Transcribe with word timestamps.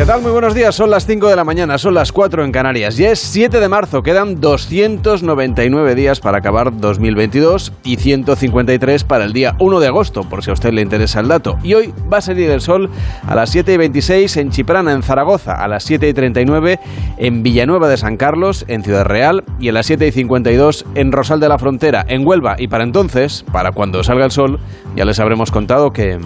¿Qué 0.00 0.06
tal? 0.06 0.22
Muy 0.22 0.32
buenos 0.32 0.54
días. 0.54 0.74
Son 0.74 0.88
las 0.88 1.04
5 1.04 1.28
de 1.28 1.36
la 1.36 1.44
mañana, 1.44 1.76
son 1.76 1.92
las 1.92 2.10
4 2.10 2.42
en 2.42 2.52
Canarias. 2.52 2.96
Ya 2.96 3.10
es 3.10 3.18
7 3.18 3.60
de 3.60 3.68
marzo, 3.68 4.02
quedan 4.02 4.40
299 4.40 5.94
días 5.94 6.20
para 6.20 6.38
acabar 6.38 6.74
2022 6.74 7.70
y 7.84 7.96
153 7.96 9.04
para 9.04 9.24
el 9.24 9.34
día 9.34 9.56
1 9.58 9.78
de 9.78 9.86
agosto, 9.88 10.22
por 10.22 10.42
si 10.42 10.48
a 10.48 10.54
usted 10.54 10.72
le 10.72 10.80
interesa 10.80 11.20
el 11.20 11.28
dato. 11.28 11.58
Y 11.62 11.74
hoy 11.74 11.92
va 12.10 12.16
a 12.16 12.20
salir 12.22 12.48
el 12.48 12.62
sol 12.62 12.88
a 13.26 13.34
las 13.34 13.50
7 13.50 13.74
y 13.74 13.76
26 13.76 14.38
en 14.38 14.50
Chiprana, 14.50 14.92
en 14.94 15.02
Zaragoza, 15.02 15.62
a 15.62 15.68
las 15.68 15.84
7 15.84 16.08
y 16.08 16.14
39 16.14 16.80
en 17.18 17.42
Villanueva 17.42 17.86
de 17.86 17.98
San 17.98 18.16
Carlos, 18.16 18.64
en 18.68 18.82
Ciudad 18.82 19.04
Real, 19.04 19.44
y 19.58 19.68
a 19.68 19.72
las 19.72 19.84
7 19.84 20.06
y 20.06 20.12
52 20.12 20.86
en 20.94 21.12
Rosal 21.12 21.40
de 21.40 21.48
la 21.50 21.58
Frontera, 21.58 22.06
en 22.08 22.26
Huelva. 22.26 22.56
Y 22.58 22.68
para 22.68 22.84
entonces, 22.84 23.44
para 23.52 23.72
cuando 23.72 24.02
salga 24.02 24.24
el 24.24 24.30
sol, 24.30 24.60
ya 24.96 25.04
les 25.04 25.20
habremos 25.20 25.50
contado 25.50 25.92
que... 25.92 26.18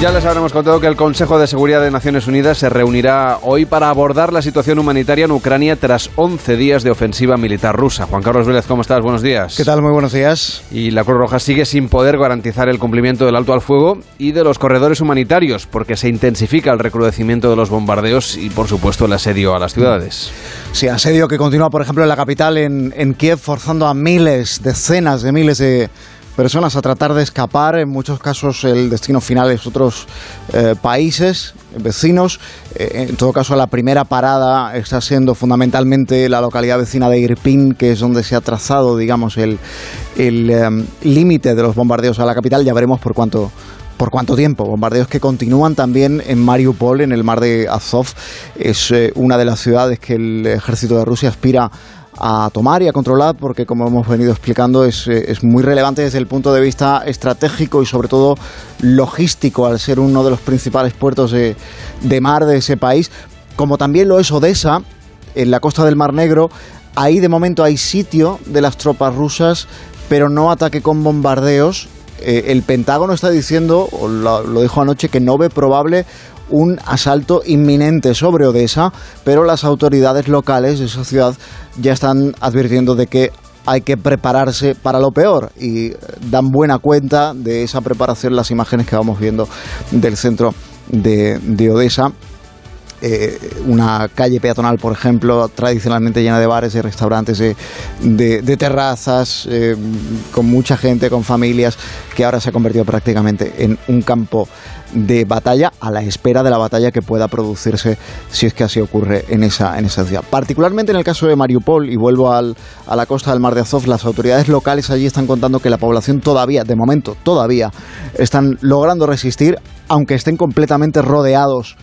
Ya 0.00 0.12
les 0.12 0.24
habremos 0.24 0.52
contado 0.52 0.78
que 0.78 0.86
el 0.86 0.94
Consejo 0.94 1.40
de 1.40 1.48
Seguridad 1.48 1.82
de 1.82 1.90
Naciones 1.90 2.28
Unidas 2.28 2.58
se 2.58 2.68
reunirá 2.68 3.40
hoy 3.42 3.66
para 3.66 3.90
abordar 3.90 4.32
la 4.32 4.42
situación 4.42 4.78
humanitaria 4.78 5.24
en 5.24 5.32
Ucrania 5.32 5.74
tras 5.74 6.10
11 6.14 6.56
días 6.56 6.84
de 6.84 6.92
ofensiva 6.92 7.36
militar 7.36 7.74
rusa. 7.74 8.06
Juan 8.06 8.22
Carlos 8.22 8.46
Vélez, 8.46 8.64
¿cómo 8.68 8.82
estás? 8.82 9.02
Buenos 9.02 9.22
días. 9.22 9.56
¿Qué 9.56 9.64
tal? 9.64 9.82
Muy 9.82 9.90
buenos 9.90 10.12
días. 10.12 10.62
Y 10.70 10.92
la 10.92 11.02
Cruz 11.02 11.18
Roja 11.18 11.40
sigue 11.40 11.64
sin 11.64 11.88
poder 11.88 12.16
garantizar 12.16 12.68
el 12.68 12.78
cumplimiento 12.78 13.26
del 13.26 13.34
alto 13.34 13.52
al 13.52 13.60
fuego 13.60 13.98
y 14.18 14.30
de 14.30 14.44
los 14.44 14.60
corredores 14.60 15.00
humanitarios, 15.00 15.66
porque 15.66 15.96
se 15.96 16.08
intensifica 16.08 16.70
el 16.70 16.78
recrudecimiento 16.78 17.50
de 17.50 17.56
los 17.56 17.68
bombardeos 17.68 18.36
y, 18.36 18.50
por 18.50 18.68
supuesto, 18.68 19.06
el 19.06 19.12
asedio 19.14 19.56
a 19.56 19.58
las 19.58 19.74
ciudades. 19.74 20.30
Sí, 20.70 20.86
asedio 20.86 21.26
que 21.26 21.38
continúa, 21.38 21.70
por 21.70 21.82
ejemplo, 21.82 22.04
en 22.04 22.08
la 22.08 22.16
capital, 22.16 22.56
en, 22.56 22.94
en 22.96 23.14
Kiev, 23.14 23.38
forzando 23.38 23.88
a 23.88 23.94
miles, 23.94 24.62
decenas 24.62 25.22
de 25.22 25.32
miles 25.32 25.58
de 25.58 25.90
personas 26.38 26.76
a 26.76 26.82
tratar 26.82 27.14
de 27.14 27.24
escapar. 27.24 27.80
En 27.80 27.88
muchos 27.88 28.20
casos 28.20 28.62
el 28.62 28.90
destino 28.90 29.20
final 29.20 29.50
es 29.50 29.66
otros 29.66 30.06
eh, 30.52 30.76
países 30.80 31.52
vecinos. 31.76 32.38
Eh, 32.76 33.06
en 33.10 33.16
todo 33.16 33.32
caso, 33.32 33.56
la 33.56 33.66
primera 33.66 34.04
parada 34.04 34.76
está 34.76 35.00
siendo 35.00 35.34
fundamentalmente 35.34 36.28
la 36.28 36.40
localidad 36.40 36.78
vecina 36.78 37.10
de 37.10 37.18
Irpin, 37.18 37.74
que 37.74 37.90
es 37.90 37.98
donde 37.98 38.22
se 38.22 38.36
ha 38.36 38.40
trazado, 38.40 38.96
digamos, 38.96 39.36
el 39.36 39.58
em, 40.16 40.86
límite 41.02 41.56
de 41.56 41.62
los 41.62 41.74
bombardeos 41.74 42.20
a 42.20 42.24
la 42.24 42.36
capital. 42.36 42.64
Ya 42.64 42.72
veremos 42.72 43.00
por 43.00 43.14
cuánto 43.14 43.50
por 43.98 44.10
cuánto 44.10 44.36
tiempo. 44.36 44.64
Bombardeos 44.64 45.08
que 45.08 45.20
continúan 45.20 45.74
también 45.74 46.22
en 46.24 46.38
Mariupol, 46.38 47.00
en 47.00 47.12
el 47.12 47.24
mar 47.24 47.40
de 47.40 47.66
Azov. 47.68 48.06
Es 48.56 48.92
eh, 48.92 49.12
una 49.16 49.36
de 49.36 49.44
las 49.44 49.60
ciudades 49.60 49.98
que 49.98 50.14
el 50.14 50.46
ejército 50.46 50.96
de 50.96 51.04
Rusia 51.04 51.28
aspira 51.28 51.70
a 52.20 52.50
tomar 52.52 52.82
y 52.82 52.88
a 52.88 52.92
controlar 52.92 53.36
porque 53.36 53.64
como 53.64 53.86
hemos 53.86 54.06
venido 54.08 54.32
explicando 54.32 54.84
es, 54.84 55.06
eh, 55.06 55.30
es, 55.30 55.44
muy 55.44 55.62
relevante 55.62 56.02
desde 56.02 56.18
el 56.18 56.26
punto 56.26 56.52
de 56.52 56.60
vista 56.60 57.02
estratégico 57.06 57.82
y 57.82 57.86
sobre 57.86 58.08
todo 58.08 58.34
logístico 58.80 59.66
al 59.66 59.78
ser 59.78 60.00
uno 60.00 60.24
de 60.24 60.30
los 60.30 60.40
principales 60.40 60.92
puertos 60.94 61.30
de, 61.30 61.56
de 62.02 62.20
mar 62.20 62.44
de 62.44 62.56
ese 62.56 62.76
país 62.76 63.10
como 63.56 63.78
también 63.78 64.08
lo 64.08 64.18
es 64.18 64.30
Odessa 64.32 64.82
en 65.34 65.50
la 65.50 65.60
costa 65.60 65.84
del 65.84 65.96
Mar 65.96 66.12
Negro. 66.12 66.50
Ahí 66.94 67.20
de 67.20 67.28
momento 67.28 67.62
hay 67.62 67.76
sitio 67.76 68.38
de 68.46 68.60
las 68.60 68.76
tropas 68.76 69.14
rusas 69.14 69.68
pero 70.08 70.28
no 70.28 70.50
ataque 70.50 70.82
con 70.82 71.04
bombardeos. 71.04 71.88
Eh, 72.20 72.44
el 72.48 72.62
Pentágono 72.62 73.12
está 73.12 73.30
diciendo, 73.30 73.88
o 73.92 74.08
lo, 74.08 74.42
lo 74.42 74.62
dijo 74.62 74.80
anoche, 74.80 75.08
que 75.08 75.20
no 75.20 75.38
ve 75.38 75.50
probable 75.50 76.04
un 76.50 76.78
asalto 76.84 77.42
inminente 77.44 78.14
sobre 78.14 78.46
Odessa, 78.46 78.92
pero 79.24 79.44
las 79.44 79.64
autoridades 79.64 80.28
locales 80.28 80.78
de 80.78 80.86
esa 80.86 81.04
ciudad 81.04 81.34
ya 81.80 81.92
están 81.92 82.34
advirtiendo 82.40 82.94
de 82.94 83.06
que 83.06 83.32
hay 83.66 83.82
que 83.82 83.96
prepararse 83.96 84.74
para 84.74 84.98
lo 84.98 85.10
peor 85.10 85.52
y 85.58 85.92
dan 86.30 86.50
buena 86.50 86.78
cuenta 86.78 87.34
de 87.34 87.62
esa 87.62 87.82
preparación 87.82 88.34
las 88.34 88.50
imágenes 88.50 88.86
que 88.86 88.96
vamos 88.96 89.20
viendo 89.20 89.46
del 89.90 90.16
centro 90.16 90.54
de, 90.90 91.38
de 91.38 91.70
Odessa 91.70 92.12
eh, 93.00 93.38
una 93.66 94.08
calle 94.12 94.40
peatonal, 94.40 94.76
por 94.76 94.92
ejemplo, 94.92 95.48
tradicionalmente 95.48 96.20
llena 96.20 96.40
de 96.40 96.48
bares 96.48 96.74
y 96.74 96.80
restaurantes, 96.80 97.38
de, 97.38 98.56
terrazas, 98.58 99.46
eh, 99.48 99.76
con 100.32 100.46
mucha 100.46 100.76
gente, 100.76 101.08
con 101.08 101.22
familias, 101.22 101.78
que 102.16 102.24
ahora 102.24 102.40
se 102.40 102.48
ha 102.48 102.52
convertido 102.52 102.84
prácticamente 102.84 103.54
en 103.58 103.78
un 103.86 104.02
campo 104.02 104.48
de 104.92 105.24
batalla 105.24 105.72
a 105.80 105.90
la 105.90 106.02
espera 106.02 106.42
de 106.42 106.50
la 106.50 106.58
batalla 106.58 106.90
que 106.90 107.02
pueda 107.02 107.28
producirse 107.28 107.98
si 108.30 108.46
es 108.46 108.54
que 108.54 108.64
así 108.64 108.80
ocurre 108.80 109.24
en 109.28 109.42
esa, 109.42 109.78
en 109.78 109.86
esa 109.86 110.04
ciudad. 110.04 110.24
Particularmente 110.28 110.92
en 110.92 110.98
el 110.98 111.04
caso 111.04 111.26
de 111.26 111.36
Mariupol, 111.36 111.90
y 111.90 111.96
vuelvo 111.96 112.32
al, 112.32 112.56
a 112.86 112.96
la 112.96 113.06
costa 113.06 113.32
del 113.32 113.40
Mar 113.40 113.54
de 113.54 113.62
Azov, 113.62 113.86
las 113.86 114.04
autoridades 114.04 114.48
locales 114.48 114.90
allí 114.90 115.06
están 115.06 115.26
contando 115.26 115.60
que 115.60 115.70
la 115.70 115.78
población 115.78 116.20
todavía, 116.20 116.64
de 116.64 116.76
momento, 116.76 117.16
todavía 117.22 117.70
están 118.14 118.58
logrando 118.60 119.06
resistir, 119.06 119.56
aunque 119.88 120.14
estén 120.14 120.36
completamente 120.36 121.02
rodeados 121.02 121.76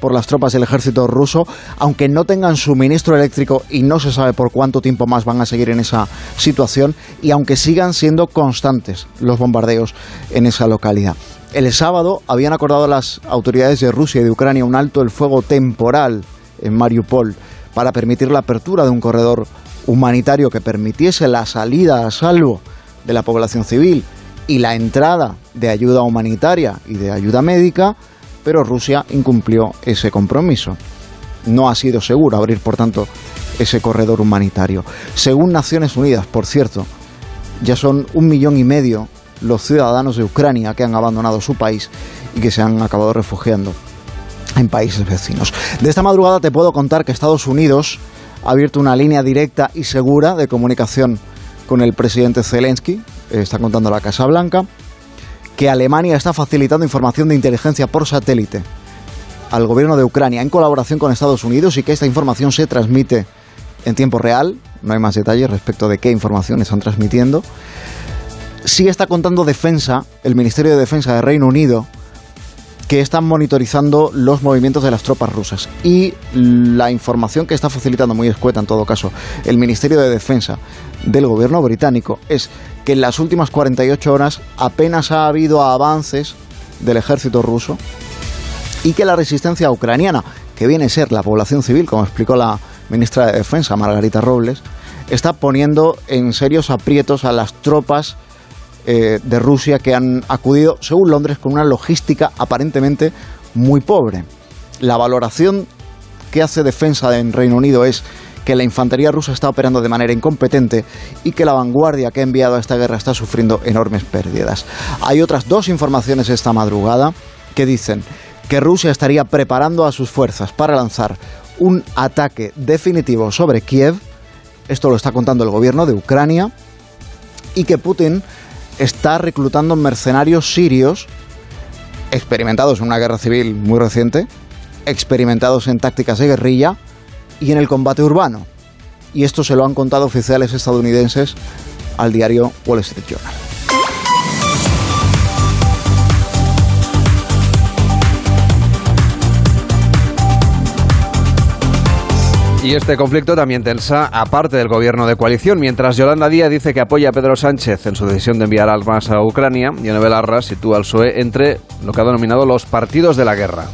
por 0.00 0.14
las 0.14 0.26
tropas 0.26 0.52
del 0.52 0.62
ejército 0.62 1.06
ruso, 1.06 1.46
aunque 1.78 2.08
no 2.08 2.24
tengan 2.24 2.56
suministro 2.56 3.16
eléctrico 3.16 3.62
y 3.68 3.82
no 3.82 4.00
se 4.00 4.12
sabe 4.12 4.32
por 4.32 4.50
cuánto 4.50 4.80
tiempo 4.80 5.06
más 5.06 5.24
van 5.24 5.40
a 5.40 5.46
seguir 5.46 5.70
en 5.70 5.80
esa 5.80 6.08
situación, 6.36 6.94
y 7.22 7.30
aunque 7.30 7.56
sigan 7.56 7.92
siendo 7.92 8.26
constantes 8.26 9.06
los 9.20 9.38
bombardeos 9.38 9.94
en 10.30 10.46
esa 10.46 10.66
localidad. 10.66 11.16
El 11.52 11.72
sábado 11.72 12.22
habían 12.28 12.52
acordado 12.52 12.86
las 12.86 13.20
autoridades 13.28 13.80
de 13.80 13.90
Rusia 13.90 14.20
y 14.20 14.24
de 14.24 14.30
Ucrania 14.30 14.64
un 14.64 14.76
alto 14.76 15.02
el 15.02 15.10
fuego 15.10 15.42
temporal 15.42 16.22
en 16.62 16.76
Mariupol 16.76 17.34
para 17.74 17.92
permitir 17.92 18.30
la 18.30 18.40
apertura 18.40 18.84
de 18.84 18.90
un 18.90 19.00
corredor 19.00 19.46
humanitario 19.86 20.50
que 20.50 20.60
permitiese 20.60 21.26
la 21.26 21.46
salida 21.46 22.06
a 22.06 22.10
salvo 22.10 22.60
de 23.04 23.14
la 23.14 23.22
población 23.22 23.64
civil 23.64 24.04
y 24.46 24.58
la 24.58 24.74
entrada 24.74 25.36
de 25.54 25.68
ayuda 25.68 26.02
humanitaria 26.02 26.78
y 26.86 26.94
de 26.94 27.10
ayuda 27.10 27.42
médica 27.42 27.96
pero 28.44 28.64
Rusia 28.64 29.04
incumplió 29.10 29.72
ese 29.82 30.10
compromiso. 30.10 30.76
No 31.46 31.68
ha 31.68 31.74
sido 31.74 32.00
seguro 32.00 32.36
abrir, 32.36 32.58
por 32.58 32.76
tanto, 32.76 33.06
ese 33.58 33.80
corredor 33.80 34.20
humanitario. 34.20 34.84
Según 35.14 35.52
Naciones 35.52 35.96
Unidas, 35.96 36.26
por 36.26 36.46
cierto, 36.46 36.86
ya 37.62 37.76
son 37.76 38.06
un 38.14 38.28
millón 38.28 38.56
y 38.56 38.64
medio 38.64 39.08
los 39.40 39.62
ciudadanos 39.62 40.16
de 40.16 40.24
Ucrania 40.24 40.74
que 40.74 40.84
han 40.84 40.94
abandonado 40.94 41.40
su 41.40 41.54
país 41.54 41.90
y 42.34 42.40
que 42.40 42.50
se 42.50 42.62
han 42.62 42.80
acabado 42.82 43.12
refugiando 43.12 43.72
en 44.56 44.68
países 44.68 45.06
vecinos. 45.06 45.52
De 45.80 45.88
esta 45.88 46.02
madrugada 46.02 46.40
te 46.40 46.50
puedo 46.50 46.72
contar 46.72 47.04
que 47.04 47.12
Estados 47.12 47.46
Unidos 47.46 47.98
ha 48.44 48.50
abierto 48.50 48.80
una 48.80 48.96
línea 48.96 49.22
directa 49.22 49.70
y 49.74 49.84
segura 49.84 50.34
de 50.34 50.48
comunicación 50.48 51.18
con 51.66 51.82
el 51.82 51.92
presidente 51.92 52.42
Zelensky, 52.42 53.00
está 53.30 53.58
contando 53.58 53.90
la 53.90 54.00
Casa 54.00 54.26
Blanca, 54.26 54.64
que 55.56 55.68
Alemania 55.68 56.16
está 56.16 56.32
facilitando 56.32 56.84
información 56.84 57.28
de 57.28 57.34
inteligencia 57.34 57.86
por 57.86 58.06
satélite 58.06 58.62
al 59.50 59.66
gobierno 59.66 59.96
de 59.96 60.04
Ucrania 60.04 60.42
en 60.42 60.48
colaboración 60.48 60.98
con 60.98 61.12
Estados 61.12 61.44
Unidos 61.44 61.76
y 61.76 61.82
que 61.82 61.92
esta 61.92 62.06
información 62.06 62.52
se 62.52 62.66
transmite 62.66 63.26
en 63.84 63.94
tiempo 63.94 64.18
real. 64.18 64.56
No 64.82 64.94
hay 64.94 64.98
más 64.98 65.14
detalles 65.14 65.50
respecto 65.50 65.88
de 65.88 65.98
qué 65.98 66.10
información 66.10 66.62
están 66.62 66.80
transmitiendo. 66.80 67.42
Sí 68.64 68.88
está 68.88 69.06
contando 69.06 69.44
Defensa, 69.44 70.04
el 70.22 70.34
Ministerio 70.34 70.72
de 70.72 70.78
Defensa 70.78 71.14
de 71.14 71.22
Reino 71.22 71.46
Unido, 71.46 71.86
que 72.88 73.00
están 73.00 73.24
monitorizando 73.24 74.10
los 74.12 74.42
movimientos 74.42 74.82
de 74.82 74.90
las 74.90 75.02
tropas 75.02 75.32
rusas. 75.32 75.68
Y 75.82 76.12
la 76.34 76.90
información 76.90 77.46
que 77.46 77.54
está 77.54 77.70
facilitando, 77.70 78.14
muy 78.14 78.28
escueta 78.28 78.60
en 78.60 78.66
todo 78.66 78.84
caso, 78.84 79.12
el 79.44 79.58
Ministerio 79.58 80.00
de 80.00 80.10
Defensa 80.10 80.58
del 81.06 81.26
gobierno 81.26 81.62
británico 81.62 82.18
es 82.28 82.50
que 82.84 82.92
en 82.92 83.00
las 83.00 83.18
últimas 83.18 83.50
48 83.50 84.12
horas 84.12 84.40
apenas 84.56 85.12
ha 85.12 85.26
habido 85.26 85.62
avances 85.62 86.34
del 86.80 86.96
ejército 86.96 87.42
ruso 87.42 87.78
y 88.82 88.92
que 88.92 89.04
la 89.04 89.16
resistencia 89.16 89.70
ucraniana, 89.70 90.24
que 90.56 90.66
viene 90.66 90.86
a 90.86 90.88
ser 90.88 91.12
la 91.12 91.22
población 91.22 91.62
civil, 91.62 91.86
como 91.86 92.02
explicó 92.02 92.36
la 92.36 92.58
ministra 92.88 93.26
de 93.26 93.32
Defensa, 93.38 93.76
Margarita 93.76 94.20
Robles, 94.20 94.62
está 95.10 95.32
poniendo 95.32 95.96
en 96.08 96.32
serios 96.32 96.70
aprietos 96.70 97.24
a 97.24 97.32
las 97.32 97.52
tropas 97.54 98.16
eh, 98.86 99.20
de 99.22 99.38
Rusia 99.38 99.78
que 99.78 99.94
han 99.94 100.24
acudido, 100.28 100.76
según 100.80 101.10
Londres, 101.10 101.38
con 101.38 101.52
una 101.52 101.64
logística 101.64 102.32
aparentemente 102.38 103.12
muy 103.54 103.80
pobre. 103.80 104.24
La 104.80 104.96
valoración 104.96 105.66
que 106.30 106.42
hace 106.42 106.62
defensa 106.62 107.18
en 107.18 107.32
Reino 107.32 107.56
Unido 107.56 107.84
es 107.84 108.02
que 108.44 108.56
la 108.56 108.62
infantería 108.62 109.12
rusa 109.12 109.32
está 109.32 109.48
operando 109.48 109.80
de 109.80 109.88
manera 109.88 110.12
incompetente 110.12 110.84
y 111.24 111.32
que 111.32 111.44
la 111.44 111.52
vanguardia 111.52 112.10
que 112.10 112.20
ha 112.20 112.22
enviado 112.22 112.56
a 112.56 112.60
esta 112.60 112.76
guerra 112.76 112.96
está 112.96 113.14
sufriendo 113.14 113.60
enormes 113.64 114.04
pérdidas. 114.04 114.64
Hay 115.02 115.20
otras 115.20 115.46
dos 115.48 115.68
informaciones 115.68 116.28
esta 116.28 116.52
madrugada 116.52 117.12
que 117.54 117.66
dicen 117.66 118.02
que 118.48 118.60
Rusia 118.60 118.90
estaría 118.90 119.24
preparando 119.24 119.84
a 119.84 119.92
sus 119.92 120.10
fuerzas 120.10 120.52
para 120.52 120.74
lanzar 120.74 121.16
un 121.58 121.84
ataque 121.94 122.52
definitivo 122.56 123.30
sobre 123.30 123.60
Kiev, 123.60 123.96
esto 124.68 124.88
lo 124.88 124.96
está 124.96 125.12
contando 125.12 125.44
el 125.44 125.50
gobierno 125.50 125.84
de 125.84 125.92
Ucrania, 125.92 126.50
y 127.54 127.64
que 127.64 127.78
Putin 127.78 128.22
está 128.80 129.18
reclutando 129.18 129.76
mercenarios 129.76 130.52
sirios 130.52 131.06
experimentados 132.10 132.80
en 132.80 132.86
una 132.86 132.98
guerra 132.98 133.18
civil 133.18 133.54
muy 133.54 133.78
reciente, 133.78 134.26
experimentados 134.86 135.68
en 135.68 135.78
tácticas 135.78 136.18
de 136.18 136.26
guerrilla 136.26 136.76
y 137.40 137.52
en 137.52 137.58
el 137.58 137.68
combate 137.68 138.02
urbano. 138.02 138.46
Y 139.14 139.24
esto 139.24 139.44
se 139.44 139.54
lo 139.54 139.64
han 139.64 139.74
contado 139.74 140.06
oficiales 140.06 140.52
estadounidenses 140.54 141.34
al 141.98 142.12
diario 142.12 142.52
Wall 142.66 142.80
Street 142.80 143.04
Journal. 143.06 143.49
Y 152.70 152.76
este 152.76 152.96
conflicto 152.96 153.34
también 153.34 153.64
tensa 153.64 154.06
aparte 154.06 154.56
del 154.56 154.68
gobierno 154.68 155.04
de 155.04 155.16
coalición, 155.16 155.58
mientras 155.58 155.96
Yolanda 155.96 156.28
Díaz 156.28 156.50
dice 156.50 156.72
que 156.72 156.78
apoya 156.78 157.08
a 157.08 157.12
Pedro 157.12 157.34
Sánchez 157.34 157.84
en 157.86 157.96
su 157.96 158.06
decisión 158.06 158.38
de 158.38 158.44
enviar 158.44 158.68
armas 158.68 159.10
a 159.10 159.20
Ucrania, 159.24 159.72
y 159.82 159.88
Anabel 159.88 160.12
Arra 160.12 160.40
sitúa 160.40 160.76
al 160.76 160.82
PSOE 160.82 161.20
entre 161.20 161.58
lo 161.84 161.90
que 161.90 162.00
ha 162.00 162.04
denominado 162.04 162.46
los 162.46 162.66
partidos 162.66 163.16
de 163.16 163.24
la 163.24 163.34
guerra. 163.34 163.64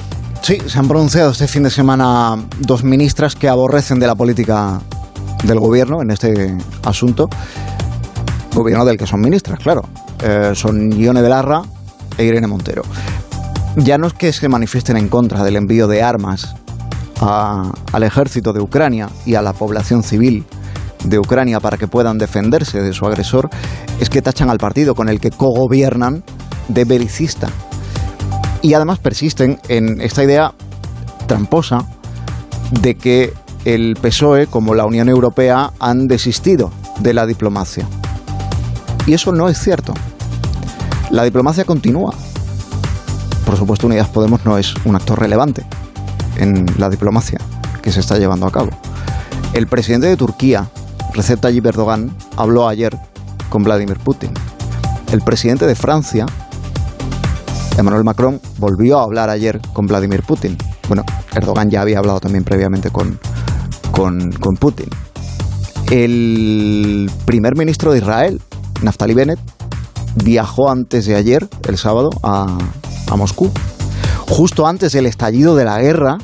Sí, 0.40 0.56
se 0.66 0.78
han 0.78 0.88
pronunciado 0.88 1.32
este 1.32 1.46
fin 1.46 1.64
de 1.64 1.68
semana 1.68 2.36
dos 2.60 2.84
ministras 2.84 3.36
que 3.36 3.50
aborrecen 3.50 4.00
de 4.00 4.06
la 4.06 4.14
política 4.14 4.80
del 5.44 5.60
gobierno 5.60 6.00
en 6.00 6.10
este 6.10 6.56
asunto. 6.82 7.28
Gobierno 8.54 8.86
del 8.86 8.96
que 8.96 9.06
son 9.06 9.20
ministras, 9.20 9.58
claro. 9.58 9.82
Eh, 10.22 10.52
son 10.54 10.90
Ione 10.98 11.20
Belarra 11.20 11.60
e 12.16 12.24
Irene 12.24 12.46
Montero. 12.46 12.80
Ya 13.76 13.98
no 13.98 14.06
es 14.06 14.14
que 14.14 14.32
se 14.32 14.48
manifiesten 14.48 14.96
en 14.96 15.10
contra 15.10 15.44
del 15.44 15.56
envío 15.56 15.86
de 15.86 16.02
armas 16.02 16.54
al 17.20 18.02
ejército 18.02 18.52
de 18.52 18.60
Ucrania 18.60 19.08
y 19.24 19.34
a 19.34 19.42
la 19.42 19.52
población 19.52 20.02
civil 20.02 20.44
de 21.04 21.18
Ucrania 21.18 21.60
para 21.60 21.76
que 21.76 21.88
puedan 21.88 22.18
defenderse 22.18 22.80
de 22.80 22.92
su 22.92 23.06
agresor, 23.06 23.48
es 24.00 24.10
que 24.10 24.22
tachan 24.22 24.50
al 24.50 24.58
partido 24.58 24.94
con 24.94 25.08
el 25.08 25.20
que 25.20 25.30
cogobiernan 25.30 26.24
de 26.68 26.84
belicista. 26.84 27.48
Y 28.62 28.74
además 28.74 28.98
persisten 28.98 29.58
en 29.68 30.00
esta 30.00 30.24
idea 30.24 30.52
tramposa 31.26 31.86
de 32.80 32.96
que 32.96 33.32
el 33.64 33.96
PSOE 34.00 34.46
como 34.46 34.74
la 34.74 34.84
Unión 34.84 35.08
Europea 35.08 35.72
han 35.78 36.06
desistido 36.06 36.70
de 37.00 37.14
la 37.14 37.26
diplomacia. 37.26 37.86
Y 39.06 39.14
eso 39.14 39.32
no 39.32 39.48
es 39.48 39.58
cierto. 39.58 39.94
La 41.10 41.22
diplomacia 41.22 41.64
continúa. 41.64 42.12
Por 43.44 43.56
supuesto, 43.56 43.86
Unidas 43.86 44.08
Podemos 44.08 44.44
no 44.44 44.58
es 44.58 44.74
un 44.84 44.96
actor 44.96 45.20
relevante 45.20 45.64
en 46.38 46.66
la 46.78 46.88
diplomacia 46.88 47.38
que 47.82 47.92
se 47.92 48.00
está 48.00 48.18
llevando 48.18 48.46
a 48.46 48.50
cabo. 48.50 48.70
El 49.52 49.66
presidente 49.66 50.06
de 50.06 50.16
Turquía, 50.16 50.68
Recep 51.14 51.40
Tayyip 51.40 51.64
Erdogan, 51.66 52.10
habló 52.36 52.68
ayer 52.68 52.96
con 53.48 53.62
Vladimir 53.62 53.98
Putin. 53.98 54.30
El 55.12 55.22
presidente 55.22 55.66
de 55.66 55.74
Francia, 55.74 56.26
Emmanuel 57.78 58.04
Macron, 58.04 58.40
volvió 58.58 58.98
a 58.98 59.04
hablar 59.04 59.30
ayer 59.30 59.60
con 59.72 59.86
Vladimir 59.86 60.22
Putin. 60.22 60.58
Bueno, 60.88 61.04
Erdogan 61.34 61.70
ya 61.70 61.80
había 61.80 61.98
hablado 61.98 62.20
también 62.20 62.44
previamente 62.44 62.90
con, 62.90 63.18
con, 63.92 64.56
Putin. 64.58 64.88
El 65.90 67.10
primer 67.24 67.56
ministro 67.56 67.92
de 67.92 67.98
Israel, 67.98 68.40
Naftali 68.82 69.14
Bennett, 69.14 69.38
viajó 70.24 70.70
antes 70.70 71.06
de 71.06 71.14
ayer, 71.14 71.48
el 71.68 71.78
sábado, 71.78 72.10
a, 72.22 72.58
a 73.08 73.16
Moscú 73.16 73.52
justo 74.28 74.66
antes 74.66 74.92
del 74.92 75.06
estallido 75.06 75.54
de 75.56 75.64
la 75.64 75.80
guerra, 75.80 76.18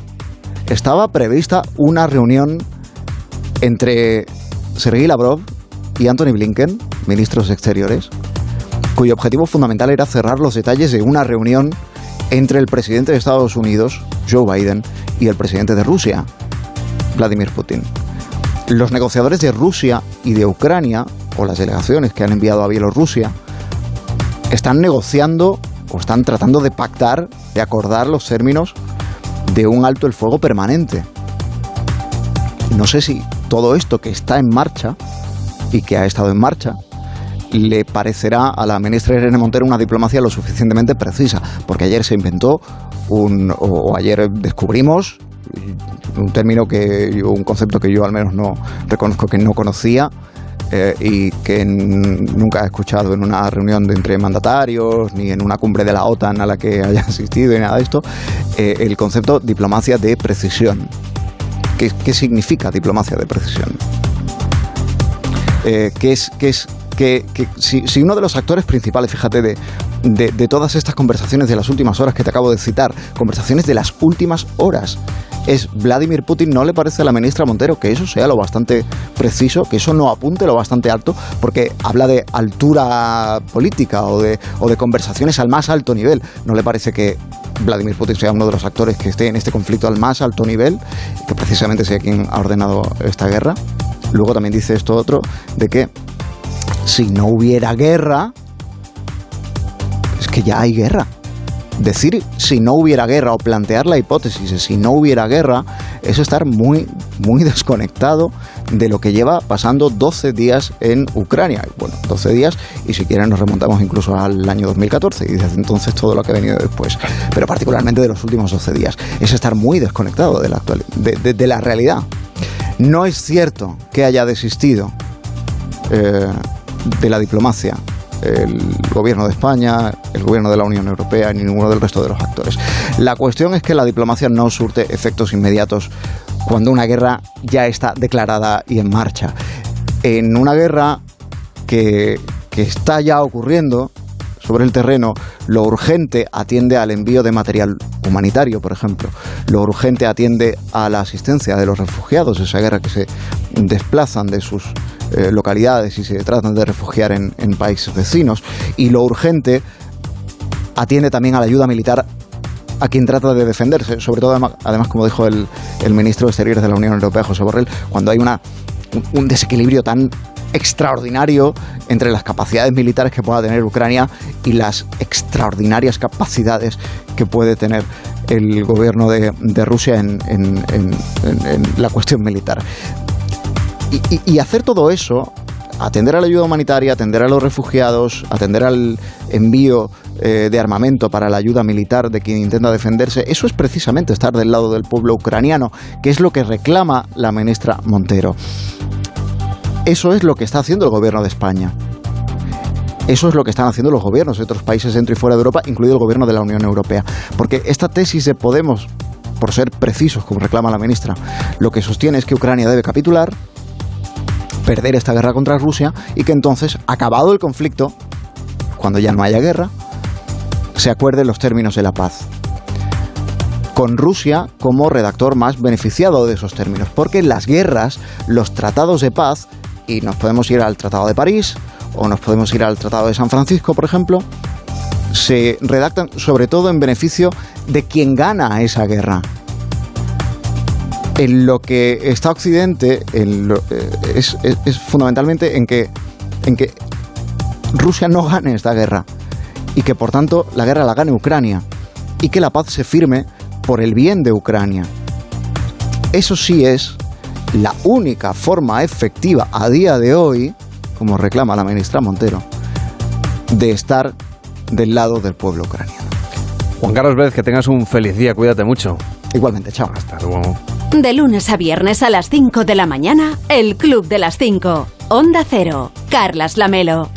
estaba 0.69 1.09
prevista 1.09 1.63
una 1.77 2.07
reunión 2.07 2.59
entre 3.61 4.27
Sergei 4.77 5.07
Lavrov 5.07 5.41
y 5.99 6.09
Anthony 6.09 6.33
Blinken, 6.33 6.79
ministros 7.07 7.51
exteriores, 7.51 8.11
cuyo 8.95 9.15
objetivo 9.15 9.47
fundamental 9.47 9.91
era 9.91 10.07
cerrar 10.07 10.39
los 10.39 10.55
detalles 10.55 10.93
de 10.93 11.03
una 11.03 11.25
reunión 11.25 11.71
entre 12.31 12.59
el 12.59 12.67
presidente 12.67 13.13
de 13.13 13.19
Estados 13.19 13.57
Unidos, 13.57 14.01
Joe 14.31 14.45
Biden, 14.47 14.83
y 15.21 15.29
el 15.29 15.37
presidente 15.37 15.75
de 15.75 15.85
Rusia, 15.85 16.25
Vladimir 17.17 17.51
Putin. 17.51 17.83
Los 18.69 18.91
negociadores 18.91 19.41
de 19.41 19.53
Rusia 19.53 20.03
y 20.25 20.33
de 20.33 20.47
Ucrania, 20.47 21.05
o 21.37 21.45
las 21.45 21.59
delegaciones 21.59 22.13
que 22.13 22.25
han 22.25 22.33
enviado 22.33 22.63
a 22.63 22.69
Bielorrusia, 22.69 23.31
están 24.51 24.81
negociando 24.81 25.61
o 25.93 25.99
están 25.99 26.25
tratando 26.25 26.61
de 26.61 26.71
pactar, 26.71 27.29
de 27.55 27.61
acordar 27.61 28.07
los 28.07 28.27
términos 28.27 28.75
de 29.55 29.67
un 29.67 29.85
alto 29.85 30.07
el 30.07 30.13
fuego 30.13 30.39
permanente. 30.39 31.05
No 32.77 32.87
sé 32.87 33.03
si 33.03 33.23
todo 33.49 33.77
esto 33.77 33.99
que 33.99 34.11
está 34.11 34.39
en 34.39 34.49
marcha 34.49 34.97
y 35.73 35.83
que 35.83 35.97
ha 35.99 36.07
estado 36.07 36.31
en 36.31 36.39
marcha 36.39 36.75
le 37.53 37.85
parecerá 37.85 38.49
a 38.49 38.65
la 38.65 38.79
ministra 38.79 39.17
Irene 39.17 39.37
Montero 39.37 39.67
una 39.67 39.77
diplomacia 39.77 40.23
lo 40.23 40.31
suficientemente 40.31 40.95
precisa, 40.95 41.43
porque 41.67 41.85
ayer 41.85 42.03
se 42.03 42.15
inventó 42.15 42.63
un, 43.11 43.53
o 43.59 43.95
ayer 43.95 44.31
descubrimos 44.31 45.19
un 46.17 46.33
término 46.33 46.65
que 46.67 47.21
un 47.23 47.45
concepto 47.45 47.79
que 47.79 47.93
yo 47.95 48.05
al 48.05 48.13
menos 48.13 48.33
no 48.33 48.55
reconozco 48.89 49.27
que 49.27 49.37
no 49.37 49.53
conocía 49.53 50.09
eh, 50.75 50.95
y 51.01 51.31
que 51.31 51.67
nunca 51.67 52.63
he 52.63 52.65
escuchado 52.65 53.13
en 53.13 53.23
una 53.23 53.51
reunión 53.51 53.87
de 53.87 53.95
entre 53.95 54.17
mandatarios 54.17 55.13
ni 55.13 55.31
en 55.31 55.43
una 55.43 55.59
cumbre 55.59 55.85
de 55.85 55.93
la 55.93 56.05
OTAN 56.05 56.41
a 56.41 56.47
la 56.47 56.57
que 56.57 56.83
haya 56.85 57.03
asistido 57.03 57.55
y 57.55 57.59
nada 57.59 57.77
de 57.77 57.83
esto, 57.83 58.03
eh, 58.57 58.77
el 58.81 58.97
concepto 58.97 59.39
diplomacia 59.39 59.99
de 59.99 60.17
precisión. 60.17 60.89
¿Qué, 61.77 61.93
qué 62.03 62.15
significa 62.15 62.71
diplomacia 62.71 63.19
de 63.19 63.27
precisión? 63.27 63.77
Eh, 65.65 65.93
¿qué 65.99 66.13
es, 66.13 66.31
qué 66.39 66.49
es 66.49 66.67
que, 66.97 67.25
si, 67.59 68.03
uno 68.03 68.15
de 68.15 68.21
los 68.21 68.37
actores 68.37 68.65
principales, 68.65 69.11
fíjate, 69.11 69.43
de, 69.43 69.57
de, 70.03 70.49
todas 70.49 70.75
estas 70.75 70.95
conversaciones 70.95 71.49
de 71.49 71.57
las 71.57 71.69
últimas 71.69 72.01
horas 72.01 72.15
que 72.15 72.23
te 72.23 72.31
acabo 72.31 72.51
de 72.51 72.59
citar, 72.59 72.95
conversaciones 73.19 73.67
de 73.67 73.75
las 73.75 73.93
últimas 74.01 74.47
horas, 74.57 74.99
es 75.47 75.69
Vladimir 75.73 76.23
Putin, 76.23 76.51
¿no 76.51 76.65
le 76.65 76.73
parece 76.73 77.03
a 77.03 77.05
la 77.05 77.13
ministra 77.13 77.45
Montero 77.45 77.79
que 77.79 77.91
eso 77.91 78.07
sea 78.07 78.27
lo 78.27 78.37
bastante 78.37 78.85
preciso, 79.17 79.65
que 79.65 79.77
eso 79.77 79.93
no 79.93 80.11
apunte 80.11 80.47
lo 80.47 80.55
bastante 80.55 80.91
alto? 80.91 81.15
Porque 81.41 81.73
habla 81.83 82.07
de 82.07 82.25
altura 82.33 83.41
política 83.53 84.05
o 84.05 84.21
de, 84.21 84.39
conversaciones 84.77 85.39
al 85.39 85.49
más 85.49 85.69
alto 85.69 85.95
nivel. 85.95 86.23
¿No 86.45 86.55
le 86.55 86.63
parece 86.63 86.93
que 86.93 87.19
Vladimir 87.65 87.97
Putin 87.97 88.17
sea 88.17 88.33
uno 88.33 88.47
de 88.47 88.53
los 88.53 88.65
actores 88.65 88.97
que 88.97 89.09
esté 89.09 89.29
en 89.29 89.37
este 89.37 89.51
conflicto 89.51 89.87
al 89.87 89.99
más 89.99 90.23
alto 90.23 90.45
nivel, 90.45 90.79
que 91.29 91.35
precisamente 91.35 91.85
sea 91.85 91.99
quien 91.99 92.27
ha 92.31 92.39
ordenado 92.39 92.83
esta 93.05 93.27
guerra? 93.29 93.55
Luego 94.13 94.35
también 94.35 94.53
dice 94.53 94.75
esto 94.75 94.95
otro, 94.95 95.21
de 95.57 95.69
que 95.69 95.89
si 96.85 97.07
no 97.07 97.27
hubiera 97.27 97.75
guerra, 97.75 98.33
es 100.21 100.29
que 100.29 100.43
ya 100.43 100.61
hay 100.61 100.75
guerra. 100.75 101.07
Decir 101.79 102.23
si 102.37 102.61
no 102.61 102.75
hubiera 102.75 103.07
guerra 103.07 103.33
o 103.33 103.39
plantear 103.39 103.87
la 103.87 103.99
hipótesis 103.99 104.51
de 104.51 104.59
si 104.59 104.77
no 104.77 104.93
hubiera 104.93 105.27
guerra 105.27 105.65
es 106.03 106.19
estar 106.19 106.45
muy, 106.45 106.87
muy 107.19 107.45
desconectado 107.45 108.31
de 108.71 108.89
lo 108.89 109.01
que 109.01 109.13
lleva 109.13 109.41
pasando 109.41 109.91
12 109.91 110.33
días 110.33 110.73
en 110.81 111.07
Ucrania. 111.15 111.65
Bueno, 111.79 111.95
12 112.09 112.31
días 112.31 112.59
y 112.87 112.95
si 112.95 113.05
quieren 113.05 113.31
nos 113.31 113.39
remontamos 113.39 113.81
incluso 113.81 114.17
al 114.17 114.49
año 114.49 114.69
2014 114.69 115.27
y 115.29 115.33
desde 115.35 115.55
entonces 115.57 115.95
todo 115.95 116.15
lo 116.15 116.23
que 116.23 116.33
ha 116.33 116.35
venido 116.35 116.57
después. 116.59 116.99
Pero 117.35 117.47
particularmente 117.47 118.01
de 118.01 118.09
los 118.09 118.23
últimos 118.23 118.51
12 118.51 118.73
días. 118.73 118.97
Es 119.21 119.33
estar 119.33 119.55
muy 119.55 119.79
desconectado 119.79 120.41
de 120.41 120.49
la, 120.49 120.57
actual, 120.57 120.85
de, 120.97 121.47
la 121.47 121.61
realidad. 121.61 122.03
No 122.79 123.07
es 123.07 123.17
cierto 123.17 123.77
que 123.93 124.05
haya 124.05 124.25
desistido 124.25 124.93
eh, 125.91 126.29
de 127.01 127.11
la 127.11 127.19
diplomacia 127.19 127.77
el 128.23 128.59
gobierno 128.95 129.27
de 129.27 129.33
España, 129.33 129.93
el 130.15 130.23
gobierno 130.23 130.51
de 130.51 130.57
la 130.57 130.65
Unión 130.65 130.87
Europea 130.87 131.33
ni 131.33 131.43
ninguno 131.43 131.69
del 131.69 131.81
resto 131.81 132.03
de 132.03 132.11
los 132.11 132.21
actores. 132.21 132.59
La 132.99 133.17
cuestión 133.17 133.55
es 133.55 133.63
que 133.63 133.75
la 133.75 133.85
diplomacia 133.85 134.29
no 134.29 134.49
surte 134.51 134.87
efectos 134.91 135.33
inmediatos 135.33 135.91
cuando 136.47 136.71
una 136.71 136.85
guerra 136.87 137.21
ya 137.43 137.67
está 137.67 137.95
declarada 137.97 138.65
y 138.67 138.79
en 138.79 138.91
marcha. 138.91 139.35
En 140.03 140.37
una 140.37 140.55
guerra 140.55 141.01
que, 141.67 142.21
que 142.51 142.63
está 142.63 143.01
ya 143.01 143.23
ocurriendo, 143.23 143.91
sobre 144.45 144.65
el 144.65 144.73
terreno, 144.73 145.15
lo 145.47 145.63
urgente 145.63 146.27
atiende 146.33 146.77
al 146.77 146.91
envío 146.91 147.23
de 147.23 147.33
material 147.33 147.77
humanitario, 148.07 148.61
por 148.61 148.73
ejemplo. 148.73 149.09
Lo 149.49 149.63
urgente 149.63 150.07
atiende 150.07 150.59
a 150.73 150.89
la 150.89 151.01
asistencia 151.01 151.57
de 151.57 151.67
los 151.67 151.79
refugiados, 151.79 152.41
esa 152.41 152.59
guerra 152.59 152.81
que 152.81 152.91
se 152.91 153.07
desplazan 153.55 154.27
de 154.27 154.41
sus 154.41 154.65
eh, 155.15 155.31
localidades 155.33 155.99
y 155.99 156.05
se 156.05 156.17
tratan 156.25 156.55
de 156.55 156.65
refugiar 156.65 157.13
en, 157.13 157.31
países 157.57 157.95
vecinos. 157.95 158.43
Y 158.77 158.91
lo 158.91 159.03
urgente 159.03 159.63
atiende 160.75 161.11
también 161.11 161.35
a 161.35 161.41
la 161.41 161.47
ayuda 161.47 161.67
militar 161.67 162.05
a 162.81 162.89
quien 162.89 163.07
trata 163.07 163.33
de 163.35 163.45
defenderse, 163.45 164.01
sobre 164.01 164.21
todo 164.21 164.35
además, 164.65 164.89
como 164.89 165.05
dijo 165.05 165.27
el, 165.27 165.47
ministro 165.91 166.27
de 166.27 166.31
Exteriores 166.31 166.63
de 166.63 166.69
la 166.69 166.75
Unión 166.75 166.95
Europea, 166.95 167.23
José 167.23 167.45
Borrell, 167.45 167.69
cuando 167.91 168.11
hay 168.11 168.19
una, 168.19 168.41
un 169.13 169.29
desequilibrio 169.29 169.83
tan 169.85 170.11
extraordinario 170.53 171.55
entre 171.89 172.11
las 172.11 172.23
capacidades 172.23 172.73
militares 172.73 173.13
que 173.13 173.23
pueda 173.23 173.43
tener 173.43 173.63
Ucrania 173.63 174.09
y 174.45 174.53
las 174.53 174.87
extraordinarias 174.99 175.99
capacidades 175.99 176.79
que 177.17 177.27
puede 177.27 177.57
tener 177.57 177.85
el 178.29 178.65
gobierno 178.65 179.09
de, 179.11 179.65
Rusia 179.65 179.99
en, 179.99 180.19
la 181.77 181.91
cuestión 181.91 182.23
militar. 182.23 182.63
Y, 183.93 184.39
hacer 184.39 184.63
todo 184.63 184.91
eso 184.91 185.33
atender 185.79 186.17
a 186.17 186.21
la 186.21 186.27
ayuda 186.27 186.45
humanitaria, 186.45 186.93
atender 186.93 187.23
a 187.23 187.29
los 187.29 187.43
refugiados, 187.43 188.25
atender 188.31 188.65
al 188.65 188.99
envío 189.31 189.91
eh, 190.21 190.49
de 190.51 190.61
armamento 190.61 191.11
para 191.11 191.29
la 191.29 191.37
ayuda 191.37 191.63
militar 191.65 192.09
de 192.11 192.21
quien 192.21 192.39
intenta 192.39 192.71
defenderse, 192.71 193.25
eso 193.27 193.47
es 193.47 193.53
precisamente 193.53 194.13
estar 194.13 194.33
del 194.33 194.51
lado 194.51 194.73
del 194.73 194.83
pueblo 194.83 195.15
ucraniano, 195.15 195.73
que 196.03 196.11
es 196.11 196.21
lo 196.21 196.31
que 196.31 196.45
reclama 196.45 197.07
la 197.17 197.33
ministra 197.33 197.79
Montero. 197.85 198.35
Eso 199.85 200.15
es 200.15 200.23
lo 200.23 200.37
que 200.37 200.45
está 200.45 200.61
haciendo 200.61 200.85
el 200.85 200.91
gobierno 200.91 201.23
de 201.23 201.29
España. 201.29 201.73
Eso 203.09 203.29
es 203.29 203.35
lo 203.35 203.43
que 203.43 203.51
están 203.51 203.67
haciendo 203.67 203.91
los 203.91 204.03
gobiernos 204.03 204.39
de 204.39 204.45
otros 204.45 204.63
países 204.63 204.95
dentro 204.95 205.13
y 205.13 205.17
fuera 205.17 205.35
de 205.35 205.41
Europa, 205.41 205.63
incluido 205.67 205.95
el 205.95 205.99
gobierno 205.99 206.25
de 206.25 206.33
la 206.33 206.41
Unión 206.41 206.63
Europea. 206.63 207.05
Porque 207.37 207.61
esta 207.67 207.89
tesis 207.89 208.25
de 208.25 208.35
Podemos, 208.35 208.87
por 209.41 209.53
ser 209.53 209.73
precisos, 209.73 210.25
como 210.25 210.39
reclama 210.39 210.71
la 210.71 210.79
ministra, 210.79 211.15
lo 211.59 211.73
que 211.73 211.83
sostiene 211.83 212.19
es 212.19 212.25
que 212.25 212.37
Ucrania 212.37 212.69
debe 212.69 212.83
capitular, 212.83 213.31
perder 214.65 214.95
esta 214.95 215.13
guerra 215.13 215.33
contra 215.33 215.59
Rusia 215.59 215.93
y 216.15 216.25
que 216.25 216.33
entonces, 216.33 216.79
acabado 216.87 217.33
el 217.33 217.39
conflicto, 217.39 217.93
cuando 218.77 218.99
ya 218.99 219.13
no 219.13 219.23
haya 219.23 219.41
guerra, 219.41 219.71
se 220.77 220.91
acuerden 220.91 221.27
los 221.27 221.39
términos 221.39 221.75
de 221.75 221.83
la 221.83 221.93
paz. 221.93 222.27
Con 223.75 223.97
Rusia 223.97 224.49
como 224.61 224.91
redactor 224.91 225.35
más 225.37 225.61
beneficiado 225.61 226.27
de 226.27 226.35
esos 226.35 226.55
términos, 226.55 226.89
porque 226.95 227.23
las 227.23 227.47
guerras, 227.47 227.99
los 228.27 228.55
tratados 228.55 229.01
de 229.01 229.11
paz, 229.11 229.49
y 229.87 230.01
nos 230.01 230.17
podemos 230.17 230.51
ir 230.51 230.61
al 230.61 230.77
Tratado 230.77 231.07
de 231.07 231.15
París 231.15 231.55
o 231.95 232.09
nos 232.09 232.21
podemos 232.21 232.53
ir 232.55 232.65
al 232.65 232.79
Tratado 232.79 233.09
de 233.09 233.15
San 233.15 233.31
Francisco, 233.31 233.75
por 233.75 233.85
ejemplo, 233.85 234.19
se 235.13 235.59
redactan 235.61 236.09
sobre 236.17 236.47
todo 236.47 236.71
en 236.71 236.81
beneficio 236.81 237.31
de 237.67 237.85
quien 237.85 238.15
gana 238.15 238.63
esa 238.63 238.87
guerra. 238.87 239.23
En 241.19 241.47
lo 241.47 241.61
que 241.61 241.99
está 242.03 242.31
Occidente 242.31 243.03
eh, 243.13 243.49
es, 244.15 244.37
es, 244.43 244.79
fundamentalmente 244.79 245.57
en 245.57 245.67
que, 245.67 245.91
en 246.47 246.57
que 246.57 246.73
Rusia 247.75 248.09
no 248.09 248.23
gane 248.25 248.55
esta 248.55 248.73
guerra 248.73 249.05
y 249.75 249.83
que 249.83 249.95
por 249.95 250.11
tanto 250.11 250.47
la 250.55 250.65
guerra 250.65 250.85
la 250.85 250.95
gane 250.95 251.13
Ucrania 251.13 251.63
y 252.21 252.29
que 252.29 252.41
la 252.41 252.51
paz 252.51 252.71
se 252.71 252.85
firme 252.85 253.27
por 253.63 253.81
el 253.81 253.95
bien 253.95 254.23
de 254.23 254.33
Ucrania. 254.33 254.85
Eso 256.13 256.37
sí 256.37 256.65
es 256.65 256.97
la 257.55 257.75
única 257.85 258.33
forma 258.33 258.83
efectiva 258.83 259.49
a 259.53 259.69
día 259.69 259.99
de 259.99 260.15
hoy, 260.15 260.55
como 260.99 261.17
reclama 261.17 261.57
la 261.57 261.65
ministra 261.65 262.01
Montero, 262.01 262.43
de 263.53 263.71
estar 263.71 264.15
del 264.71 264.95
lado 264.95 265.21
del 265.21 265.35
pueblo 265.35 265.65
ucraniano. 265.65 266.09
Juan 266.81 266.95
Carlos 266.95 267.15
Vélez, 267.15 267.35
que 267.35 267.43
tengas 267.43 267.69
un 267.69 267.87
feliz 267.87 268.17
día, 268.17 268.35
cuídate 268.35 268.65
mucho. 268.65 268.97
Igualmente, 269.35 269.71
chao. 269.71 269.91
Hasta 269.95 270.19
luego. 270.21 270.72
De 270.93 271.15
lunes 271.15 271.49
a 271.49 271.57
viernes 271.57 272.03
a 272.03 272.11
las 272.11 272.29
5 272.29 272.65
de 272.65 272.75
la 272.75 272.85
mañana, 272.85 273.39
el 273.49 273.77
Club 273.77 274.07
de 274.09 274.19
las 274.19 274.37
5. 274.37 274.87
Onda 275.09 275.43
Cero. 275.49 275.91
Carlas 276.11 276.59
Lamelo. 276.59 277.09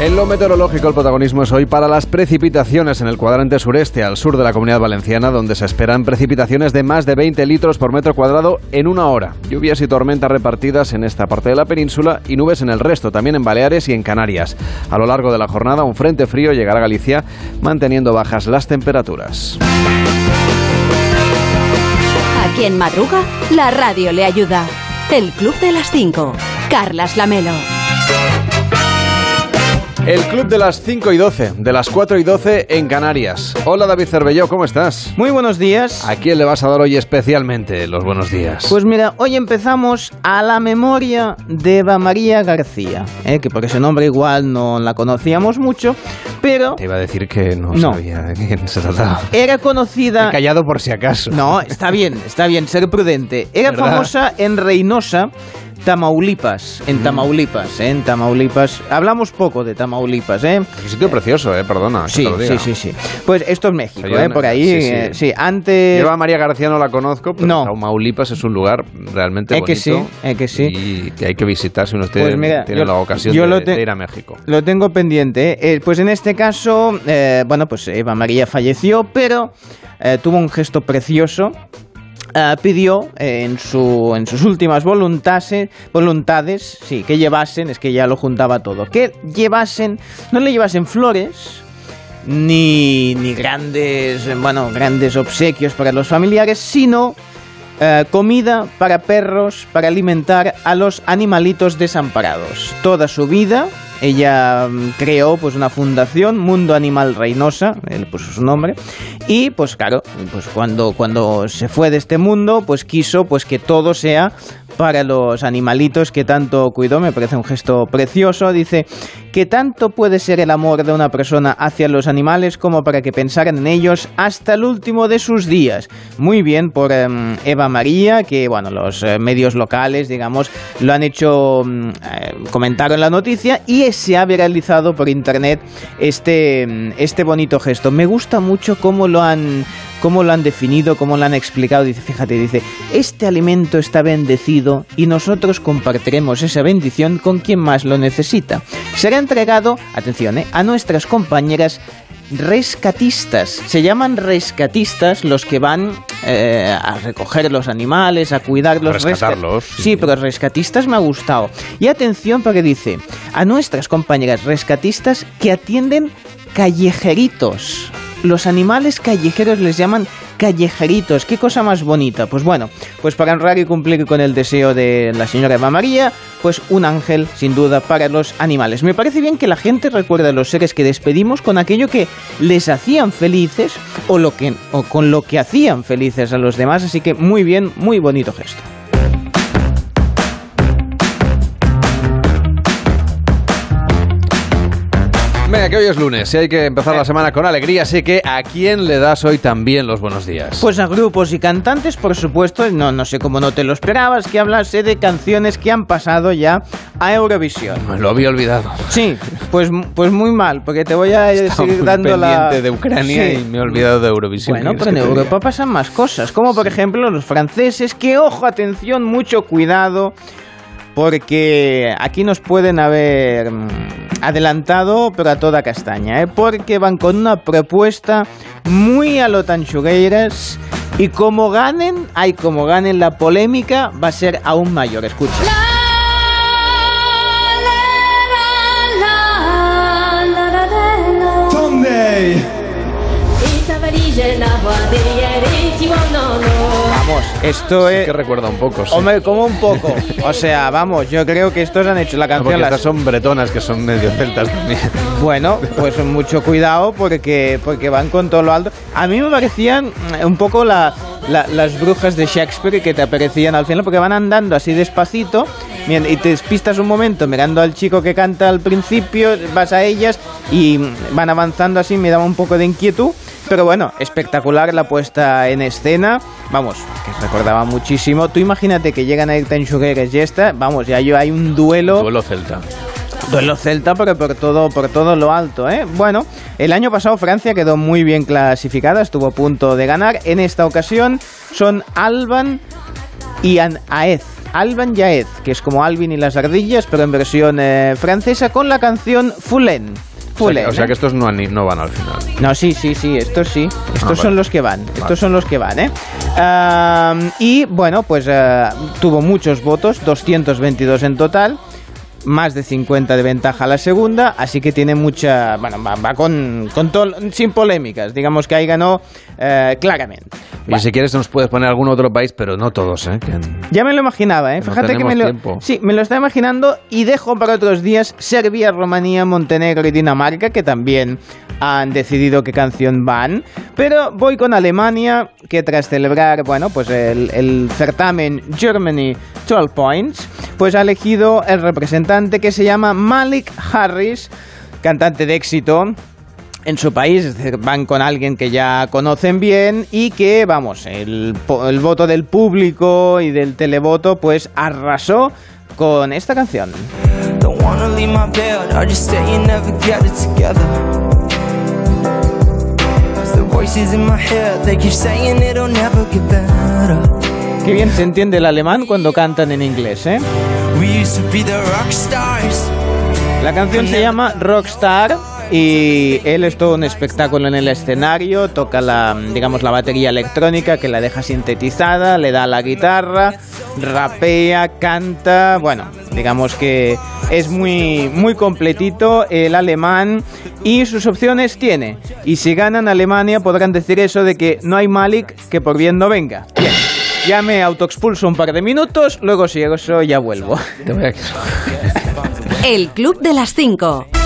En 0.00 0.16
lo 0.16 0.26
meteorológico, 0.26 0.88
el 0.88 0.94
protagonismo 0.94 1.42
es 1.42 1.52
hoy 1.52 1.64
para 1.64 1.88
las 1.88 2.04
precipitaciones 2.04 3.00
en 3.00 3.06
el 3.06 3.16
cuadrante 3.16 3.58
sureste, 3.58 4.02
al 4.02 4.18
sur 4.18 4.36
de 4.36 4.44
la 4.44 4.52
comunidad 4.52 4.80
valenciana, 4.80 5.30
donde 5.30 5.54
se 5.54 5.64
esperan 5.64 6.04
precipitaciones 6.04 6.74
de 6.74 6.82
más 6.82 7.04
de 7.06 7.14
20 7.14 7.44
litros 7.46 7.78
por 7.78 7.92
metro 7.92 8.14
cuadrado 8.14 8.58
en 8.70 8.86
una 8.86 9.06
hora. 9.06 9.34
Lluvias 9.48 9.80
y 9.80 9.88
tormentas 9.88 10.30
repartidas 10.30 10.92
en 10.92 11.04
esta 11.04 11.26
parte 11.26 11.48
de 11.48 11.56
la 11.56 11.64
península 11.64 12.20
y 12.28 12.36
nubes 12.36 12.60
en 12.60 12.68
el 12.68 12.80
resto, 12.80 13.10
también 13.10 13.36
en 13.36 13.44
Baleares 13.44 13.88
y 13.88 13.94
en 13.94 14.02
Canarias. 14.02 14.56
A 14.90 14.98
lo 14.98 15.06
largo 15.06 15.32
de 15.32 15.38
la 15.38 15.48
jornada, 15.48 15.84
un 15.84 15.94
frente 15.94 16.26
frío 16.26 16.52
llegará 16.52 16.78
a 16.78 16.82
Galicia, 16.82 17.24
manteniendo 17.62 18.12
bajas 18.12 18.46
las 18.46 18.66
temperaturas. 18.66 19.58
A 22.50 22.54
quien 22.54 22.76
madruga, 22.76 23.22
la 23.50 23.70
radio 23.70 24.10
le 24.10 24.24
ayuda. 24.24 24.66
El 25.12 25.30
Club 25.30 25.54
de 25.60 25.70
las 25.70 25.92
5. 25.92 26.32
Carlas 26.68 27.16
Lamelo. 27.16 27.52
El 30.10 30.22
club 30.22 30.48
de 30.48 30.58
las 30.58 30.82
5 30.82 31.12
y 31.12 31.18
12, 31.18 31.52
de 31.58 31.72
las 31.72 31.88
4 31.88 32.18
y 32.18 32.24
12 32.24 32.66
en 32.68 32.88
Canarias. 32.88 33.54
Hola 33.64 33.86
David 33.86 34.06
Cervelló, 34.06 34.48
¿cómo 34.48 34.64
estás? 34.64 35.14
Muy 35.16 35.30
buenos 35.30 35.56
días. 35.56 36.04
¿A 36.04 36.16
quién 36.16 36.36
le 36.36 36.44
vas 36.44 36.64
a 36.64 36.68
dar 36.68 36.80
hoy 36.80 36.96
especialmente 36.96 37.86
los 37.86 38.02
buenos 38.02 38.28
días? 38.28 38.66
Pues 38.68 38.84
mira, 38.84 39.14
hoy 39.18 39.36
empezamos 39.36 40.10
a 40.24 40.42
la 40.42 40.58
memoria 40.58 41.36
de 41.46 41.78
Eva 41.78 42.00
María 42.00 42.42
García, 42.42 43.04
¿eh? 43.24 43.38
que 43.38 43.50
por 43.50 43.64
ese 43.64 43.78
nombre 43.78 44.04
igual 44.04 44.52
no 44.52 44.80
la 44.80 44.94
conocíamos 44.94 45.60
mucho, 45.60 45.94
pero... 46.42 46.74
Te 46.74 46.86
iba 46.86 46.96
a 46.96 46.98
decir 46.98 47.28
que 47.28 47.54
no, 47.54 47.78
sabía 47.78 48.22
de 48.22 48.34
quién 48.34 48.66
se 48.66 48.80
trataba. 48.80 49.20
Era 49.30 49.58
conocida... 49.58 50.30
He 50.30 50.32
callado 50.32 50.64
por 50.64 50.80
si 50.80 50.90
acaso. 50.90 51.30
No, 51.30 51.60
está 51.60 51.92
bien, 51.92 52.20
está 52.26 52.48
bien, 52.48 52.66
ser 52.66 52.90
prudente. 52.90 53.46
Era 53.52 53.72
famosa 53.74 54.34
en 54.36 54.56
Reynosa 54.56 55.30
Tamaulipas, 55.84 56.82
en 56.86 57.00
mm. 57.00 57.02
Tamaulipas, 57.02 57.80
¿eh? 57.80 57.88
en 57.88 58.02
Tamaulipas. 58.02 58.82
Hablamos 58.90 59.32
poco 59.32 59.64
de 59.64 59.74
Tamaulipas, 59.74 60.44
¿eh? 60.44 60.56
Es 60.56 60.84
un 60.84 60.88
sitio 60.90 61.10
precioso, 61.10 61.56
¿eh? 61.56 61.64
Perdona. 61.64 62.06
Sí, 62.06 62.28
sí, 62.46 62.58
sí, 62.58 62.74
sí. 62.74 62.92
Pues 63.24 63.44
esto 63.48 63.68
es 63.68 63.74
México, 63.74 64.06
¿eh? 64.06 64.28
Por 64.28 64.44
ahí, 64.44 64.62
sí, 64.62 64.82
sí. 64.82 64.88
Eh, 64.92 65.10
sí 65.12 65.32
antes... 65.34 66.02
Yo 66.02 66.10
a 66.10 66.16
María 66.16 66.36
García 66.36 66.68
no 66.68 66.78
la 66.78 66.90
conozco, 66.90 67.32
pero 67.32 67.46
no. 67.46 67.64
Tamaulipas 67.64 68.30
es 68.30 68.44
un 68.44 68.52
lugar 68.52 68.84
realmente 69.14 69.54
bonito. 69.54 69.66
Que 69.66 69.76
sí, 69.76 69.92
es 70.22 70.36
que 70.36 70.48
sí. 70.48 70.68
Y 70.70 71.10
que 71.12 71.26
hay 71.26 71.34
que 71.34 71.46
visitar 71.46 71.88
si 71.88 71.96
uno 71.96 72.06
pues 72.12 72.36
tiene, 72.36 72.84
la 72.84 72.94
ocasión 72.94 73.34
de, 73.64 73.80
ir 73.80 73.90
a 73.90 73.94
México. 73.94 74.36
Lo 74.46 74.62
tengo 74.62 74.90
pendiente, 74.90 75.58
¿eh? 75.60 75.80
Pues 75.80 75.98
en 75.98 76.08
este 76.08 76.34
caso, 76.34 76.92
bueno, 77.46 77.66
pues 77.66 77.88
Eva 77.88 78.14
María 78.14 78.46
falleció, 78.46 79.04
pero 79.04 79.52
tuvo 80.22 80.36
un 80.36 80.50
gesto 80.50 80.82
precioso 80.82 81.52
eh, 82.34 82.56
pidió 82.62 83.08
en, 83.16 83.58
su, 83.58 84.14
en 84.16 84.26
sus 84.26 84.42
últimas 84.44 84.84
voluntades, 84.84 85.68
voluntades, 85.92 86.78
sí, 86.82 87.02
que 87.02 87.18
llevasen, 87.18 87.70
es 87.70 87.78
que 87.78 87.92
ya 87.92 88.06
lo 88.06 88.16
juntaba 88.16 88.60
todo, 88.60 88.86
que 88.86 89.12
llevasen, 89.34 89.98
no 90.32 90.40
le 90.40 90.52
llevasen 90.52 90.86
flores, 90.86 91.62
ni, 92.26 93.14
ni 93.14 93.34
grandes, 93.34 94.28
bueno, 94.40 94.70
grandes 94.72 95.16
obsequios 95.16 95.72
para 95.72 95.92
los 95.92 96.06
familiares, 96.06 96.58
sino 96.58 97.14
eh, 97.80 98.04
comida 98.10 98.66
para 98.78 98.98
perros, 98.98 99.66
para 99.72 99.88
alimentar 99.88 100.54
a 100.64 100.74
los 100.74 101.02
animalitos 101.06 101.78
desamparados. 101.78 102.74
Toda 102.82 103.08
su 103.08 103.26
vida 103.26 103.68
ella 104.00 104.68
mm, 104.68 104.90
creó 104.98 105.36
pues 105.36 105.54
una 105.54 105.68
fundación, 105.68 106.38
Mundo 106.38 106.74
Animal 106.74 107.14
Reynosa, 107.14 107.72
él 107.88 108.06
puso 108.06 108.32
su 108.32 108.42
nombre, 108.42 108.74
y 109.28 109.50
pues 109.50 109.76
claro, 109.76 110.02
pues 110.32 110.46
cuando, 110.48 110.92
cuando 110.92 111.48
se 111.48 111.68
fue 111.68 111.90
de 111.90 111.96
este 111.96 112.18
mundo, 112.18 112.62
pues 112.66 112.84
quiso 112.84 113.24
pues 113.24 113.44
que 113.44 113.58
todo 113.58 113.94
sea 113.94 114.32
para 114.76 115.04
los 115.04 115.42
animalitos 115.42 116.10
que 116.10 116.24
tanto 116.24 116.70
cuidó, 116.70 117.00
me 117.00 117.12
parece 117.12 117.36
un 117.36 117.44
gesto 117.44 117.84
precioso, 117.86 118.52
dice 118.52 118.86
que 119.32 119.46
tanto 119.46 119.90
puede 119.90 120.18
ser 120.18 120.40
el 120.40 120.50
amor 120.50 120.84
de 120.84 120.92
una 120.92 121.08
persona 121.08 121.52
hacia 121.52 121.88
los 121.88 122.06
animales 122.06 122.58
como 122.58 122.82
para 122.82 123.02
que 123.02 123.12
pensaran 123.12 123.58
en 123.58 123.66
ellos 123.66 124.08
hasta 124.16 124.54
el 124.54 124.64
último 124.64 125.08
de 125.08 125.18
sus 125.18 125.46
días. 125.46 125.88
Muy 126.18 126.42
bien 126.42 126.70
por 126.70 126.92
em, 126.92 127.36
Eva 127.44 127.68
María, 127.68 128.24
que 128.24 128.48
bueno, 128.48 128.70
los 128.70 129.02
eh, 129.02 129.18
medios 129.18 129.54
locales, 129.54 130.08
digamos, 130.08 130.50
lo 130.80 130.92
han 130.92 131.02
hecho, 131.02 131.62
mm, 131.64 131.88
eh, 131.88 132.34
comentaron 132.50 133.00
la 133.00 133.10
noticia 133.10 133.62
y 133.66 133.92
se 133.92 134.16
ha 134.16 134.24
viralizado 134.24 134.94
por 134.94 135.08
internet 135.08 135.60
este, 135.98 136.92
este 137.02 137.24
bonito 137.24 137.60
gesto. 137.60 137.90
Me 137.90 138.06
gusta 138.06 138.40
mucho 138.40 138.76
cómo 138.78 139.08
lo 139.08 139.22
han 139.22 139.64
cómo 140.00 140.22
lo 140.22 140.32
han 140.32 140.42
definido, 140.42 140.96
cómo 140.96 141.16
lo 141.16 141.24
han 141.24 141.34
explicado. 141.34 141.84
Dice, 141.84 142.00
fíjate, 142.00 142.34
dice, 142.34 142.62
este 142.92 143.26
alimento 143.26 143.78
está 143.78 144.02
bendecido 144.02 144.86
y 144.96 145.06
nosotros 145.06 145.60
compartiremos 145.60 146.42
esa 146.42 146.62
bendición 146.62 147.18
con 147.18 147.38
quien 147.38 147.60
más 147.60 147.84
lo 147.84 147.98
necesita. 147.98 148.62
Entregado, 149.20 149.78
atención, 149.94 150.38
eh, 150.38 150.46
a 150.52 150.62
nuestras 150.62 151.06
compañeras 151.06 151.80
rescatistas. 152.30 153.48
Se 153.48 153.82
llaman 153.82 154.16
rescatistas 154.16 155.24
los 155.24 155.44
que 155.44 155.58
van 155.58 155.92
eh, 156.24 156.76
a 156.80 156.98
recoger 156.98 157.50
los 157.50 157.68
animales, 157.68 158.32
a 158.32 158.40
cuidarlos. 158.40 159.02
Rescatarlos. 159.02 159.64
sí. 159.64 159.96
pero 159.96 160.16
rescatistas 160.16 160.86
me 160.86 160.96
ha 160.96 161.00
gustado. 161.00 161.50
Y 161.78 161.88
atención 161.88 162.42
porque 162.42 162.62
dice, 162.62 162.98
a 163.32 163.44
nuestras 163.44 163.88
compañeras 163.88 164.44
rescatistas 164.44 165.26
que 165.38 165.52
atienden 165.52 166.10
callejeritos. 166.52 167.90
Los 168.22 168.46
animales 168.46 169.00
callejeros 169.00 169.60
les 169.60 169.76
llaman 169.76 170.06
callejeritos. 170.40 171.26
Qué 171.26 171.36
cosa 171.36 171.62
más 171.62 171.82
bonita. 171.82 172.26
Pues 172.26 172.42
bueno, 172.42 172.70
pues 173.02 173.14
para 173.14 173.34
honrar 173.34 173.58
y 173.58 173.66
cumplir 173.66 174.06
con 174.06 174.22
el 174.22 174.32
deseo 174.32 174.72
de 174.72 175.12
la 175.14 175.26
señora 175.26 175.56
Eva 175.56 175.70
María, 175.70 176.14
pues 176.40 176.62
un 176.70 176.86
ángel, 176.86 177.28
sin 177.36 177.54
duda, 177.54 177.80
para 177.80 178.08
los 178.08 178.34
animales. 178.38 178.82
Me 178.82 178.94
parece 178.94 179.20
bien 179.20 179.36
que 179.36 179.46
la 179.46 179.56
gente 179.56 179.90
recuerde 179.90 180.30
a 180.30 180.32
los 180.32 180.48
seres 180.48 180.72
que 180.72 180.82
despedimos 180.82 181.42
con 181.42 181.58
aquello 181.58 181.88
que 181.88 182.08
les 182.40 182.70
hacían 182.70 183.12
felices 183.12 183.74
o, 184.08 184.16
lo 184.16 184.34
que, 184.34 184.54
o 184.72 184.82
con 184.82 185.10
lo 185.10 185.20
que 185.20 185.38
hacían 185.38 185.84
felices 185.84 186.32
a 186.32 186.38
los 186.38 186.56
demás. 186.56 186.84
Así 186.84 187.02
que 187.02 187.12
muy 187.12 187.44
bien, 187.44 187.70
muy 187.76 187.98
bonito 187.98 188.32
gesto. 188.32 188.79
Venga, 195.50 195.68
que 195.68 195.76
hoy 195.78 195.86
es 195.86 195.96
lunes 195.98 196.32
y 196.32 196.36
hay 196.36 196.48
que 196.48 196.66
empezar 196.66 196.94
la 196.94 197.04
semana 197.04 197.32
con 197.32 197.44
alegría, 197.44 197.82
así 197.82 198.04
que 198.04 198.22
¿a 198.24 198.40
quién 198.44 198.84
le 198.86 198.98
das 198.98 199.24
hoy 199.24 199.38
también 199.38 199.84
los 199.84 200.00
buenos 200.00 200.24
días? 200.24 200.60
Pues 200.60 200.78
a 200.78 200.86
grupos 200.86 201.32
y 201.32 201.40
cantantes, 201.40 201.96
por 201.96 202.14
supuesto, 202.14 202.70
no, 202.70 202.92
no 202.92 203.04
sé 203.04 203.18
cómo 203.18 203.40
no 203.40 203.50
te 203.50 203.64
lo 203.64 203.72
esperabas, 203.72 204.28
que 204.28 204.38
hablase 204.38 204.84
de 204.84 204.96
canciones 204.98 205.58
que 205.58 205.72
han 205.72 205.86
pasado 205.86 206.32
ya 206.32 206.62
a 207.00 207.14
Eurovisión. 207.14 207.76
Lo 208.00 208.10
había 208.10 208.28
olvidado. 208.28 208.70
Sí, 208.90 209.16
pues, 209.50 209.70
pues 209.94 210.12
muy 210.12 210.30
mal, 210.30 210.62
porque 210.64 210.84
te 210.84 210.94
voy 210.94 211.12
a 211.14 211.32
Estaba 211.32 211.56
seguir 211.56 211.78
muy 211.78 211.86
dando 211.86 212.16
la... 212.16 212.50
de 212.50 212.70
Ucrania 212.70 213.30
Sí. 213.30 213.38
y 213.40 213.44
me 213.50 213.58
he 213.58 213.60
olvidado 213.60 213.98
de 213.98 214.08
Eurovisión. 214.08 214.54
Bueno, 214.56 214.70
¿Qué 214.70 214.76
pero 214.78 214.90
en 214.92 214.98
Europa 214.98 215.40
pasan 215.40 215.68
más 215.68 215.90
cosas, 215.90 216.30
como 216.30 216.54
por 216.54 216.68
ejemplo 216.68 217.10
los 217.10 217.24
franceses, 217.24 217.94
que 217.96 218.18
ojo, 218.18 218.46
atención, 218.46 219.02
mucho 219.02 219.42
cuidado, 219.42 220.12
porque 221.00 221.96
aquí 221.98 222.24
nos 222.24 222.40
pueden 222.40 222.78
haber 222.78 223.50
mm, 223.50 223.68
adelantado, 224.20 225.10
pero 225.16 225.30
a 225.30 225.36
toda 225.36 225.62
castaña, 225.62 226.20
¿eh? 226.20 226.26
porque 226.26 226.76
van 226.76 226.98
con 226.98 227.16
una 227.16 227.36
propuesta 227.42 228.26
muy 228.64 229.18
a 229.18 229.28
lo 229.28 229.42
tanchugueiras 229.42 230.58
y 230.98 231.08
como 231.08 231.48
ganen, 231.48 232.06
ay, 232.12 232.34
como 232.34 232.66
ganen 232.66 232.98
la 232.98 233.16
polémica, 233.16 233.90
va 233.92 234.08
a 234.08 234.12
ser 234.12 234.42
aún 234.44 234.74
mayor. 234.74 235.06
Escucha. 235.06 235.32
Vamos, 247.20 247.44
esto 247.44 247.88
Sí 247.88 247.94
es... 247.94 248.04
que 248.06 248.12
recuerda 248.12 248.48
un 248.48 248.56
poco, 248.56 248.84
sí. 248.86 248.92
Hombre, 248.94 249.20
como 249.22 249.44
un 249.46 249.56
poco. 249.60 249.94
O 250.24 250.32
sea, 250.32 250.70
vamos, 250.70 251.08
yo 251.10 251.24
creo 251.26 251.52
que 251.52 251.62
estos 251.62 251.86
han 251.86 251.98
hecho 251.98 252.16
la 252.16 252.26
No, 252.26 252.28
canción. 252.28 252.44
porque 252.44 252.58
las- 252.58 252.70
estas 252.70 252.80
son 252.82 253.04
bretonas, 253.04 253.50
que 253.50 253.60
son 253.60 253.84
medio 253.84 254.10
celtas 254.12 254.48
también. 254.48 254.78
Bueno, 255.22 255.58
pues 255.78 255.96
mucho 255.98 256.42
cuidado 256.42 256.92
porque, 256.92 257.58
porque 257.64 257.88
van 257.90 258.08
con 258.10 258.30
todo 258.30 258.42
lo 258.42 258.52
alto. 258.52 258.70
A 258.94 259.06
mí 259.06 259.20
me 259.20 259.30
parecían 259.30 259.86
mm, 259.86 260.24
un 260.26 260.36
poco 260.36 260.64
la- 260.64 260.94
la- 261.28 261.46
las 261.48 261.78
brujas 261.80 262.16
de 262.16 262.26
Shakespeare 262.26 262.82
que 262.82 262.94
te 262.94 263.02
aparecían 263.02 263.54
al 263.54 263.66
final 263.66 263.84
porque 263.84 263.98
van 263.98 264.12
andando 264.12 264.56
así 264.56 264.72
despacito 264.72 265.46
y 265.88 266.16
te 266.18 266.28
despistas 266.28 266.78
un 266.78 266.86
momento 266.86 267.26
mirando 267.26 267.60
al 267.60 267.74
chico 267.74 268.00
que 268.02 268.14
canta 268.14 268.48
al 268.48 268.60
principio, 268.60 269.30
vas 269.54 269.72
a 269.72 269.82
ellas 269.82 270.18
y 270.52 270.78
van 271.12 271.30
avanzando 271.30 271.80
así, 271.80 271.96
me 271.96 272.10
daba 272.10 272.22
un 272.24 272.34
poco 272.34 272.56
de 272.58 272.64
inquietud. 272.64 273.10
Pero 273.50 273.64
bueno, 273.64 273.92
espectacular 273.98 274.72
la 274.72 274.84
puesta 274.84 275.48
en 275.48 275.60
escena. 275.60 276.20
Vamos, 276.52 276.76
que 277.04 277.10
recordaba 277.20 277.64
muchísimo. 277.64 278.28
Tú 278.28 278.38
imagínate 278.38 278.92
que 278.92 279.06
llegan 279.06 279.28
a 279.28 279.36
ir 279.36 279.46
Tensugueres 279.46 280.14
y 280.14 280.20
esta, 280.20 280.52
vamos, 280.52 280.86
ya 280.86 280.98
hay 280.98 281.30
un 281.32 281.56
duelo. 281.56 282.00
Duelo 282.00 282.22
celta. 282.22 282.60
Duelo 283.32 283.56
celta, 283.56 283.96
pero 283.96 284.16
por 284.16 284.36
todo, 284.36 284.68
por 284.68 284.88
todo 284.88 285.16
lo 285.16 285.32
alto, 285.32 285.68
¿eh? 285.68 285.84
Bueno, 285.96 286.26
el 286.58 286.72
año 286.72 286.92
pasado 286.92 287.16
Francia 287.16 287.52
quedó 287.52 287.76
muy 287.76 288.04
bien 288.04 288.24
clasificada, 288.24 289.02
estuvo 289.02 289.26
a 289.26 289.30
punto 289.32 289.74
de 289.74 289.84
ganar. 289.84 290.20
En 290.26 290.38
esta 290.38 290.64
ocasión 290.64 291.18
son 291.52 291.82
Alban 291.96 292.60
y 293.42 293.58
Aez. 293.58 294.22
Alban 294.52 294.96
y 294.96 295.02
Aez, 295.02 295.26
que 295.42 295.50
es 295.50 295.60
como 295.60 295.82
Alvin 295.82 296.12
y 296.12 296.16
las 296.16 296.36
ardillas, 296.36 296.86
pero 296.88 297.02
en 297.02 297.10
versión 297.10 297.58
eh, 297.58 297.96
francesa 297.98 298.50
con 298.50 298.68
la 298.68 298.78
canción 298.78 299.32
Fulen. 299.36 299.92
O 300.44 300.52
sea, 300.52 300.62
que, 300.64 300.68
o 300.68 300.72
sea 300.72 300.84
¿eh? 300.84 300.86
que 300.86 300.92
estos 300.94 301.14
no, 301.14 301.26
han- 301.26 301.52
no 301.54 301.64
van 301.66 301.78
al 301.80 301.88
final. 301.88 302.16
No, 302.40 302.54
sí, 302.54 302.72
sí, 302.72 302.94
sí, 302.94 303.16
estos 303.16 303.48
sí. 303.48 303.68
Estos 303.94 304.02
vale. 304.02 304.16
son 304.16 304.36
los 304.36 304.50
que 304.50 304.60
van. 304.60 304.80
Estos 304.82 305.02
Vale. 305.02 305.16
son 305.16 305.32
los 305.32 305.44
que 305.44 305.58
van, 305.58 305.78
¿eh? 305.78 305.90
Y 307.38 307.64
bueno, 307.66 308.02
pues 308.02 308.26
eh, 308.28 308.68
tuvo 309.00 309.20
muchos 309.20 309.62
votos, 309.62 310.04
222 310.04 311.02
en 311.02 311.16
total. 311.16 311.58
Más 312.26 312.52
de 312.54 312.62
50 312.62 313.16
de 313.16 313.22
ventaja 313.22 313.64
a 313.64 313.66
la 313.66 313.78
segunda, 313.78 314.34
así 314.36 314.60
que 314.60 314.72
tiene 314.72 314.94
mucha. 314.94 315.56
Bueno, 315.56 315.82
va, 315.82 315.94
va 315.94 316.12
con, 316.14 316.68
con 316.74 316.90
todo. 316.92 317.06
Sin 317.32 317.52
polémicas, 317.52 318.12
digamos 318.12 318.46
que 318.46 318.54
ahí 318.54 318.66
ganó 318.66 319.00
eh, 319.38 319.76
claramente. 319.80 320.28
Y 320.68 320.78
si 320.78 320.92
quieres 320.92 321.14
nos 321.14 321.28
puedes 321.28 321.48
poner 321.48 321.68
algún 321.70 321.88
otro 321.88 322.10
país, 322.12 322.32
pero 322.32 322.56
no 322.56 322.70
todos, 322.70 323.06
¿eh? 323.06 323.18
Que- 323.18 323.40
Ya 323.70 323.82
me 323.84 323.94
lo 323.94 324.00
imaginaba, 324.00 324.54
¿eh? 324.54 324.60
Que 324.60 324.66
no 324.66 324.72
Fíjate 324.74 324.96
que 324.96 325.04
me 325.04 325.16
lo, 325.16 325.24
tiempo. 325.24 325.56
sí, 325.60 325.80
me 325.82 325.94
lo 325.94 326.02
estaba 326.02 326.18
imaginando 326.18 326.76
y 326.90 327.04
dejo 327.04 327.34
para 327.36 327.54
otros 327.54 327.82
días 327.82 328.14
Serbia, 328.18 328.70
Rumanía, 328.70 329.24
Montenegro 329.24 329.88
y 329.88 329.90
Dinamarca, 329.90 330.50
que 330.50 330.62
también 330.62 331.18
han 331.58 331.90
decidido 331.90 332.42
qué 332.42 332.52
canción 332.52 333.04
van. 333.04 333.42
Pero 333.74 334.12
voy 334.12 334.36
con 334.36 334.52
Alemania, 334.54 335.30
que 335.48 335.62
tras 335.62 335.88
celebrar, 335.88 336.44
bueno, 336.44 336.68
pues 336.70 336.88
el, 336.90 337.30
el 337.32 337.70
certamen 337.72 338.42
Germany 338.56 339.14
12 339.48 339.74
Points, 339.74 340.28
pues 340.60 340.74
ha 340.74 340.82
elegido 340.82 341.42
el 341.44 341.62
representante 341.62 342.38
que 342.38 342.52
se 342.52 342.64
llama 342.64 342.92
Malik 342.92 343.50
Harris, 343.72 344.28
cantante 344.82 345.24
de 345.24 345.34
éxito 345.34 345.84
en 346.66 346.76
su 346.76 346.92
país, 346.92 347.34
van 347.60 347.86
con 347.86 348.02
alguien 348.02 348.36
que 348.36 348.50
ya 348.50 348.86
conocen 348.90 349.40
bien 349.40 349.86
y 349.90 350.10
que, 350.10 350.44
vamos, 350.44 350.84
el, 350.84 351.34
el 351.66 351.80
voto 351.80 352.06
del 352.06 352.24
público 352.24 353.22
y 353.22 353.30
del 353.30 353.56
televoto, 353.56 354.16
pues 354.16 354.50
arrasó 354.54 355.32
con 355.76 356.12
esta 356.12 356.34
canción. 356.34 356.70
Qué 367.70 367.74
bien 367.74 367.90
se 367.92 368.02
entiende 368.02 368.38
el 368.38 368.46
alemán 368.46 368.84
cuando 368.84 369.12
cantan 369.12 369.52
en 369.52 369.62
inglés, 369.62 370.04
¿eh? 370.04 370.18
La 373.44 373.54
canción 373.54 373.86
se 373.86 374.00
llama 374.00 374.34
Rockstar 374.40 375.16
y 375.52 376.20
él 376.24 376.42
es 376.42 376.58
todo 376.58 376.74
un 376.74 376.82
espectáculo 376.82 377.46
en 377.46 377.54
el 377.54 377.68
escenario, 377.68 378.48
toca 378.48 378.80
la, 378.80 379.16
digamos, 379.32 379.62
la 379.62 379.70
batería 379.70 380.10
electrónica 380.10 380.78
que 380.78 380.88
la 380.88 381.00
deja 381.00 381.22
sintetizada, 381.22 382.18
le 382.18 382.32
da 382.32 382.48
la 382.48 382.60
guitarra, 382.60 383.34
rapea, 383.80 384.80
canta, 384.80 385.58
bueno, 385.58 385.84
digamos 386.10 386.56
que 386.56 386.98
es 387.30 387.48
muy, 387.50 388.10
muy 388.12 388.34
completito 388.34 389.26
el 389.30 389.54
alemán 389.54 390.24
y 390.64 390.86
sus 390.86 391.06
opciones 391.06 391.56
tiene. 391.56 391.98
Y 392.24 392.34
si 392.34 392.56
ganan 392.56 392.88
Alemania 392.88 393.38
podrán 393.38 393.70
decir 393.70 394.00
eso 394.00 394.24
de 394.24 394.34
que 394.34 394.58
no 394.64 394.76
hay 394.76 394.88
Malik 394.88 395.36
que 395.48 395.60
por 395.60 395.78
bien 395.78 395.98
no 395.98 396.08
venga. 396.08 396.48
Bien. 396.58 396.89
Ya 397.30 397.42
me 397.42 397.62
autoexpulso 397.62 398.26
un 398.26 398.34
par 398.34 398.52
de 398.52 398.60
minutos, 398.60 399.20
luego 399.22 399.46
si 399.46 399.62
eso 399.62 400.02
ya 400.02 400.18
vuelvo. 400.18 400.58
El 402.64 402.88
Club 402.88 403.20
de 403.20 403.32
las 403.32 403.54
5. 403.54 404.19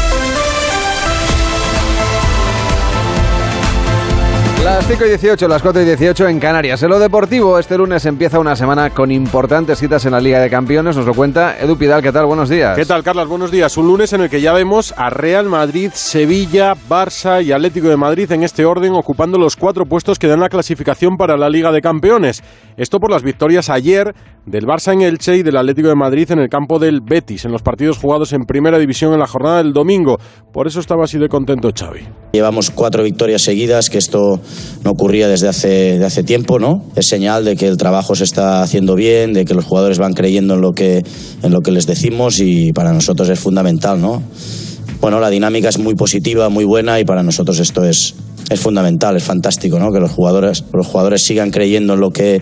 Las 4.64 4.86
5 4.86 5.04
y 5.04 5.08
18, 5.08 5.46
las 5.46 5.60
4 5.60 5.82
y 5.82 5.84
18 5.84 6.26
en 6.26 6.40
Canarias. 6.40 6.82
En 6.82 6.88
lo 6.88 6.98
deportivo, 6.98 7.58
este 7.58 7.76
lunes 7.76 8.06
empieza 8.06 8.38
una 8.38 8.56
semana 8.56 8.88
con 8.88 9.10
importantes 9.10 9.78
citas 9.78 10.06
en 10.06 10.12
la 10.12 10.20
Liga 10.22 10.40
de 10.40 10.48
Campeones. 10.48 10.96
Nos 10.96 11.04
lo 11.04 11.12
cuenta 11.12 11.58
Edu 11.60 11.76
Pidal. 11.76 12.00
¿Qué 12.00 12.10
tal? 12.10 12.24
Buenos 12.24 12.48
días. 12.48 12.74
¿Qué 12.74 12.86
tal, 12.86 13.02
Carlos? 13.02 13.28
Buenos 13.28 13.50
días. 13.50 13.76
Un 13.76 13.88
lunes 13.88 14.14
en 14.14 14.22
el 14.22 14.30
que 14.30 14.40
ya 14.40 14.54
vemos 14.54 14.94
a 14.96 15.10
Real 15.10 15.50
Madrid, 15.50 15.90
Sevilla, 15.92 16.72
Barça 16.88 17.44
y 17.44 17.52
Atlético 17.52 17.88
de 17.88 17.98
Madrid 17.98 18.32
en 18.32 18.42
este 18.42 18.64
orden, 18.64 18.94
ocupando 18.94 19.36
los 19.36 19.54
cuatro 19.54 19.84
puestos 19.84 20.18
que 20.18 20.28
dan 20.28 20.40
la 20.40 20.48
clasificación 20.48 21.18
para 21.18 21.36
la 21.36 21.50
Liga 21.50 21.70
de 21.70 21.82
Campeones. 21.82 22.42
Esto 22.78 23.00
por 23.00 23.10
las 23.10 23.22
victorias 23.22 23.68
ayer 23.68 24.14
del 24.46 24.66
Barça 24.66 24.92
en 24.92 25.02
Elche 25.02 25.38
y 25.38 25.42
del 25.42 25.56
Atlético 25.56 25.88
de 25.88 25.94
Madrid 25.94 26.30
en 26.30 26.38
el 26.38 26.48
campo 26.48 26.78
del 26.78 27.00
Betis, 27.00 27.44
en 27.44 27.52
los 27.52 27.62
partidos 27.62 27.98
jugados 27.98 28.32
en 28.32 28.44
Primera 28.44 28.78
División 28.78 29.12
en 29.12 29.20
la 29.20 29.26
jornada 29.26 29.58
del 29.58 29.72
domingo. 29.72 30.18
Por 30.52 30.66
eso 30.66 30.80
estaba 30.80 31.04
así 31.04 31.18
de 31.18 31.28
contento 31.28 31.70
Xavi. 31.74 32.00
Llevamos 32.32 32.70
cuatro 32.70 33.02
victorias 33.02 33.42
seguidas, 33.42 33.88
que 33.90 33.98
esto 33.98 34.40
no 34.84 34.90
ocurría 34.90 35.28
desde 35.28 35.48
hace, 35.48 35.98
de 35.98 36.04
hace 36.04 36.22
tiempo, 36.24 36.58
¿no? 36.58 36.84
Es 36.94 37.06
señal 37.06 37.44
de 37.44 37.56
que 37.56 37.66
el 37.66 37.76
trabajo 37.76 38.14
se 38.14 38.24
está 38.24 38.62
haciendo 38.62 38.94
bien, 38.94 39.32
de 39.32 39.44
que 39.44 39.54
los 39.54 39.64
jugadores 39.64 39.98
van 39.98 40.12
creyendo 40.12 40.54
en 40.54 40.60
lo 40.60 40.72
que, 40.72 41.04
en 41.42 41.52
lo 41.52 41.62
que 41.62 41.70
les 41.70 41.86
decimos 41.86 42.40
y 42.40 42.72
para 42.72 42.92
nosotros 42.92 43.28
es 43.30 43.40
fundamental, 43.40 44.00
¿no? 44.00 44.22
Bueno, 45.00 45.20
la 45.20 45.30
dinámica 45.30 45.68
es 45.68 45.78
muy 45.78 45.94
positiva, 45.94 46.48
muy 46.48 46.64
buena 46.64 47.00
y 47.00 47.04
para 47.04 47.22
nosotros 47.22 47.58
esto 47.58 47.84
es, 47.84 48.14
es 48.50 48.60
fundamental, 48.60 49.16
es 49.16 49.24
fantástico, 49.24 49.78
¿no? 49.78 49.92
Que 49.92 50.00
los 50.00 50.10
jugadores, 50.10 50.64
los 50.72 50.86
jugadores 50.86 51.22
sigan 51.24 51.50
creyendo 51.50 51.94
en 51.94 52.00
lo 52.00 52.10
que, 52.10 52.40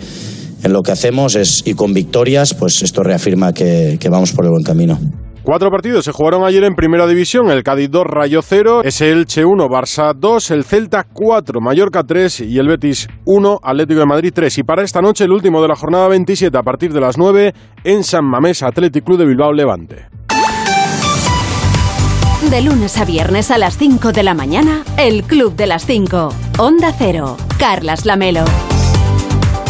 en 0.63 0.73
lo 0.73 0.83
que 0.83 0.93
hacemos 0.93 1.35
es, 1.37 1.63
y 1.67 1.75
con 1.75 1.93
victorias, 1.93 2.55
pues 2.55 2.83
esto 2.83 3.03
reafirma 3.03 3.53
que, 3.53 3.99
que 4.01 4.09
vamos 4.09 4.33
por 4.33 4.45
el 4.45 4.51
buen 4.51 4.65
camino. 4.65 4.99
Cuatro 5.43 5.71
partidos 5.71 6.05
se 6.05 6.13
jugaron 6.13 6.45
ayer 6.45 6.63
en 6.63 6.77
Primera 6.77 7.05
División, 7.05 7.51
el 7.51 7.65
Cádiz 7.65 7.91
2, 7.91 8.05
Rayo 8.07 8.43
0, 8.43 8.83
ese 8.85 9.11
Elche 9.11 9.45
1, 9.45 9.67
Barça 9.67 10.15
2, 10.17 10.51
el 10.53 10.63
Celta 10.63 11.05
4, 11.13 11.61
Mallorca 11.61 12.05
3 12.05 12.43
y 12.43 12.59
el 12.59 12.69
Betis 12.69 13.09
1, 13.25 13.59
Atlético 13.61 14.01
de 14.01 14.07
Madrid 14.07 14.33
3. 14.33 14.59
Y 14.59 14.63
para 14.63 14.85
esta 14.85 15.01
noche 15.01 15.25
el 15.25 15.33
último 15.33 15.61
de 15.61 15.67
la 15.67 15.75
jornada 15.75 16.07
27 16.07 16.57
a 16.57 16.63
partir 16.63 16.93
de 16.93 17.01
las 17.01 17.19
9 17.19 17.53
en 17.83 18.05
San 18.05 18.25
Mamés, 18.25 18.63
Athletic 18.63 19.05
Club 19.05 19.19
de 19.19 19.27
Bilbao 19.27 19.53
Levante. 19.53 20.07
De 22.49 22.63
lunes 22.63 22.97
a 22.99 23.05
viernes 23.05 23.51
a 23.51 23.59
las 23.59 23.77
5 23.79 24.13
de 24.13 24.23
la 24.23 24.35
mañana, 24.35 24.85
El 24.97 25.25
Club 25.25 25.57
de 25.57 25.67
las 25.67 25.87
5. 25.87 26.29
Onda 26.59 26.95
Cero. 26.97 27.37
Carlas 27.59 28.07
Lamelo. 28.07 28.45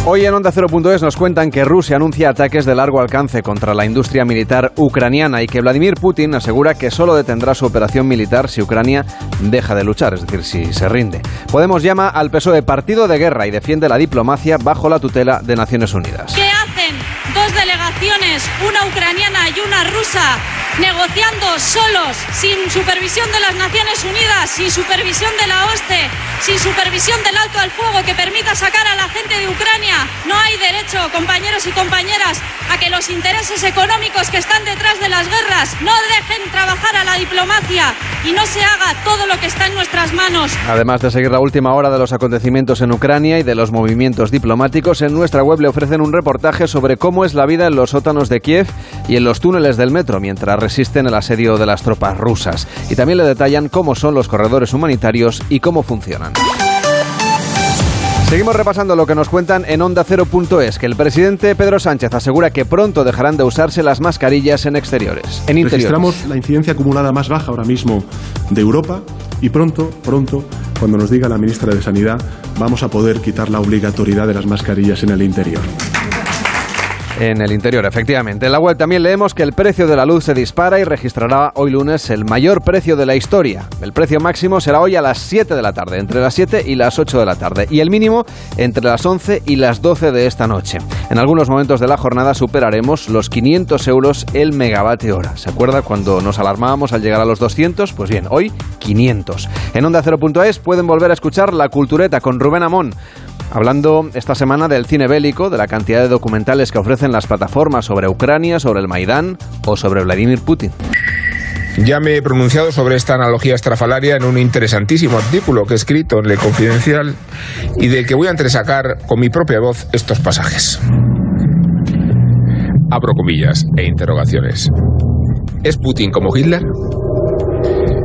Hoy 0.05 0.27
en 0.27 0.35
Onda 0.35 0.51
0.es 0.51 1.01
nos 1.01 1.17
cuentan 1.17 1.53
que 1.53 1.65
Rusia 1.65 1.95
anuncia 1.95 2.31
ataques 2.31 2.65
de 2.65 2.75
largo 2.75 3.01
alcance 3.01 3.41
contra 3.41 3.73
la 3.73 3.85
industria 3.85 4.25
militar 4.25 4.73
ucraniana 4.75 5.45
y 5.45 5.47
que 5.47 5.61
Vladimir 5.61 5.95
Putin 5.95 6.35
asegura 6.35 6.75
que 6.75 6.91
solo 6.91 7.15
detendrá 7.15 7.55
su 7.55 7.67
operación 7.67 8.09
militar 8.09 8.49
si 8.49 8.61
Ucrania 8.61 9.07
deja 9.43 9.77
de 9.77 9.85
luchar, 9.85 10.15
es 10.15 10.23
decir, 10.23 10.43
si 10.43 10.73
se 10.73 10.89
rinde. 10.89 11.23
Podemos 11.53 11.85
llama 11.85 12.09
al 12.09 12.33
PSOE 12.33 12.65
partido 12.65 13.07
de 13.07 13.17
guerra 13.17 13.47
y 13.47 13.53
defiende 13.53 13.89
la 13.89 13.97
diplomacia 13.97 14.59
bajo 14.59 14.89
la 14.89 14.99
tutela 14.99 15.39
de 15.41 15.55
Naciones 15.55 15.95
Unidas. 15.95 16.35
¿Qué 16.35 16.49
hacen 16.49 16.97
dos 17.33 17.55
delegaciones, 17.55 18.43
una 18.69 18.85
ucraniana 18.89 19.51
y 19.51 19.61
una 19.61 19.85
rusa, 19.85 20.37
negociando 20.79 21.59
solos, 21.59 22.17
sin 22.33 22.71
supervisión 22.71 23.31
de 23.33 23.41
las 23.41 23.55
Naciones 23.55 24.05
Unidas, 24.05 24.51
sin 24.51 24.71
supervisión 24.71 25.31
de 25.41 25.47
la 25.47 25.67
OSCE, 25.67 26.09
sin 26.41 26.59
supervisión 26.59 27.23
del 27.25 27.37
alto 27.37 27.59
al 27.59 27.71
fuego 27.71 28.03
que 28.05 28.15
permita 28.15 28.55
sacar 28.55 28.87
a 28.87 28.97
la 28.97 29.09
gente 29.09 29.39
de 29.39 29.49
Ucrania? 29.49 29.97
No 30.27 30.35
hay 30.35 30.57
derecho, 30.57 30.99
compañeros 31.13 31.67
y 31.67 31.73
compañeras, 31.73 32.41
a 32.71 32.79
que 32.79 32.89
los 32.89 33.11
intereses 33.11 33.63
económicos 33.65 34.31
que 34.31 34.39
están 34.39 34.65
detrás 34.65 34.99
de 35.01 35.09
las 35.09 35.29
guerras 35.29 35.77
no 35.83 35.93
dejen 36.17 36.51
trabajar 36.51 36.97
a 36.97 37.05
la 37.05 37.17
diplomacia 37.17 37.95
y 38.25 38.33
no 38.33 38.47
se 38.47 38.63
haga 38.63 38.95
todo 39.05 39.27
lo 39.27 39.39
que 39.41 39.47
está 39.47 39.67
en 39.67 39.75
nuestras 39.75 40.13
manos. 40.15 40.53
Además 40.69 41.03
de 41.03 41.11
seguir 41.11 41.31
la 41.31 41.41
última 41.41 41.75
hora 41.75 41.91
de 41.91 41.99
los 41.99 42.13
acontecimientos 42.13 42.81
en 42.81 42.93
Ucrania 42.93 43.39
y 43.39 43.43
de 43.43 43.55
los 43.55 43.73
movimientos 43.73 44.31
diplomáticos, 44.31 45.03
en 45.03 45.13
nuestra 45.13 45.43
web 45.43 45.61
le 45.61 45.69
ofrecen 45.69 46.01
un 46.01 46.13
reportaje 46.13 46.67
sobre 46.67 46.97
cómo 46.97 47.25
es 47.25 47.35
la 47.35 47.47
vida 47.47 47.67
en 47.67 47.77
los 47.77 47.91
sótanos 47.91 48.29
de 48.29 48.41
Kiev 48.41 48.69
y 49.09 49.17
en 49.17 49.25
los 49.25 49.41
túneles 49.41 49.77
del 49.77 49.91
metro 49.91 50.21
mientras 50.21 50.62
resisten 50.63 51.07
el 51.07 51.15
asedio 51.15 51.59
de 51.59 51.67
las 51.67 51.83
tropas 51.83 52.17
rusas. 52.17 52.69
Y 52.89 52.95
también 52.95 53.19
le 53.19 53.25
detallan 53.25 53.69
cómo 53.69 53.95
son 53.95 54.15
los 54.15 54.29
corredores 54.29 54.73
humanitarios 54.73 55.43
y 55.49 55.61
cómo 55.61 55.83
funcionan. 55.83 56.33
Seguimos 58.29 58.57
repasando 58.57 58.97
lo 58.97 59.05
que 59.05 59.15
nos 59.15 59.29
cuentan 59.29 59.65
en 59.67 59.83
Onda 59.83 60.07
0.es, 60.07 60.79
que 60.79 60.87
el 60.87 60.97
presidente 60.97 61.55
Pedro 61.55 61.79
Sánchez 61.79 62.15
asegura 62.15 62.51
que 62.51 62.65
pronto 62.65 63.05
dejarán 63.05 63.37
de 63.37 63.43
usarse 63.43 63.83
las 63.83 64.01
mascarillas 64.01 64.65
en 64.65 64.77
exteriores. 64.77 65.43
En 65.49 65.59
interiores. 65.59 65.73
Registramos 65.73 66.27
la 66.27 66.37
incidencia 66.37 66.73
acumulada 66.73 67.13
más 67.13 67.29
baja 67.29 67.51
ahora 67.51 67.65
mismo 67.65 68.03
de 68.49 68.61
Europa 68.63 69.03
y 69.43 69.51
pronto, 69.51 69.91
pronto, 70.03 70.45
cuando 70.79 70.97
nos 70.97 71.11
diga 71.11 71.29
la 71.29 71.37
ministra 71.37 71.75
de 71.75 71.83
Sanidad, 71.83 72.19
vamos 72.59 72.83
a 72.83 72.89
poder 72.89 73.21
quitar 73.21 73.51
la 73.51 73.61
obligatoriedad 73.61 74.27
de 74.27 74.33
las 74.33 74.47
mascarillas 74.47 75.03
en 75.03 75.11
el 75.11 75.21
interior. 75.21 75.61
En 77.23 77.41
el 77.41 77.53
interior, 77.53 77.87
efectivamente. 77.87 78.47
En 78.47 78.53
la 78.53 78.59
web 78.59 78.77
también 78.77 79.05
leemos 79.05 79.33
que 79.33 79.45
el 79.45 79.53
precio 79.53 79.87
de 79.87 79.95
la 79.95 80.05
luz 80.05 80.25
se 80.25 80.35
dispara 80.35 80.81
y 80.81 80.83
registrará 80.83 81.53
hoy 81.55 81.71
lunes 81.71 82.11
el 82.11 82.25
mayor 82.25 82.63
precio 82.63 82.97
de 82.97 83.07
la 83.07 83.15
historia. 83.15 83.69
El 83.81 83.93
precio 83.93 84.19
máximo 84.19 84.61
será 84.61 84.81
hoy 84.81 84.97
a 84.97 85.03
las 85.03 85.19
7 85.19 85.55
de 85.55 85.63
la 85.63 85.73
tarde, 85.73 86.01
entre 86.01 86.21
las 86.21 86.35
7 86.35 86.65
y 86.67 86.75
las 86.75 86.99
8 86.99 87.21
de 87.21 87.25
la 87.25 87.37
tarde, 87.37 87.69
y 87.71 87.79
el 87.79 87.91
mínimo 87.91 88.25
entre 88.57 88.83
las 88.83 89.07
11 89.07 89.45
y 89.47 89.55
las 89.55 89.81
12 89.81 90.11
de 90.11 90.27
esta 90.27 90.49
noche. 90.49 90.79
En 91.11 91.19
algunos 91.19 91.49
momentos 91.49 91.79
de 91.79 91.87
la 91.87 91.97
jornada 91.97 92.35
superaremos 92.35 93.09
los 93.09 93.31
500 93.31 93.87
euros 93.87 94.27
el 94.35 94.53
megavatio 94.53 95.17
hora. 95.17 95.37
¿Se 95.37 95.49
acuerda 95.49 95.83
cuando 95.83 96.23
nos 96.23 96.41
alarmábamos 96.41 96.93
al 96.93 97.03
llegar 97.03 97.21
a 97.21 97.25
los 97.25 97.39
200? 97.39 97.93
Pues 97.93 98.11
bien, 98.11 98.27
hoy 98.31 98.51
500. 98.81 99.49
En 99.75 99.85
Onda 99.85 100.03
0.es 100.03 100.59
pueden 100.59 100.89
volver 100.89 101.13
a 101.13 101.15
escuchar 101.15 101.55
La 101.55 101.69
Cultureta 101.69 102.21
con 102.21 102.41
Rubén 102.41 102.65
Amón 102.65 102.93
hablando 103.53 104.09
esta 104.15 104.35
semana 104.35 104.69
del 104.69 104.87
cine 104.87 105.09
bélico, 105.09 105.51
de 105.51 105.59
la 105.59 105.67
cantidad 105.67 106.01
de 106.01 106.09
documentales 106.09 106.73
que 106.73 106.79
ofrecen 106.79 107.13
las 107.13 107.27
plataformas 107.27 107.85
sobre 107.85 108.09
Ucrania, 108.09 108.61
sobre 108.61 108.81
el 108.81 108.89
Maidán 108.89 109.39
o 109.67 109.77
sobre 109.77 110.03
Vladimir 110.03 110.41
Putin. 110.41 110.73
Ya 111.79 112.01
me 112.01 112.17
he 112.17 112.23
pronunciado 112.23 112.71
sobre 112.71 112.97
esta 112.97 113.15
analogía 113.15 113.55
estrafalaria 113.55 114.17
en 114.17 114.25
un 114.25 114.37
interesantísimo 114.37 115.17
artículo 115.17 115.65
que 115.65 115.73
he 115.73 115.77
escrito 115.77 116.19
en 116.19 116.29
Le 116.29 116.37
Confidencial 116.37 117.15
y 117.79 117.89
del 117.89 118.07
que 118.07 118.15
voy 118.15 118.27
a 118.27 118.31
entresacar 118.31 118.99
con 119.07 119.19
mi 119.19 119.31
propia 119.31 119.59
voz 119.59 119.87
estos 119.93 120.21
pasajes. 120.21 120.81
Abro 122.91 123.15
comillas 123.15 123.65
e 123.77 123.85
interrogaciones. 123.87 124.69
¿Es 125.63 125.79
Putin 125.79 126.11
como 126.11 126.37
Hitler? 126.37 126.63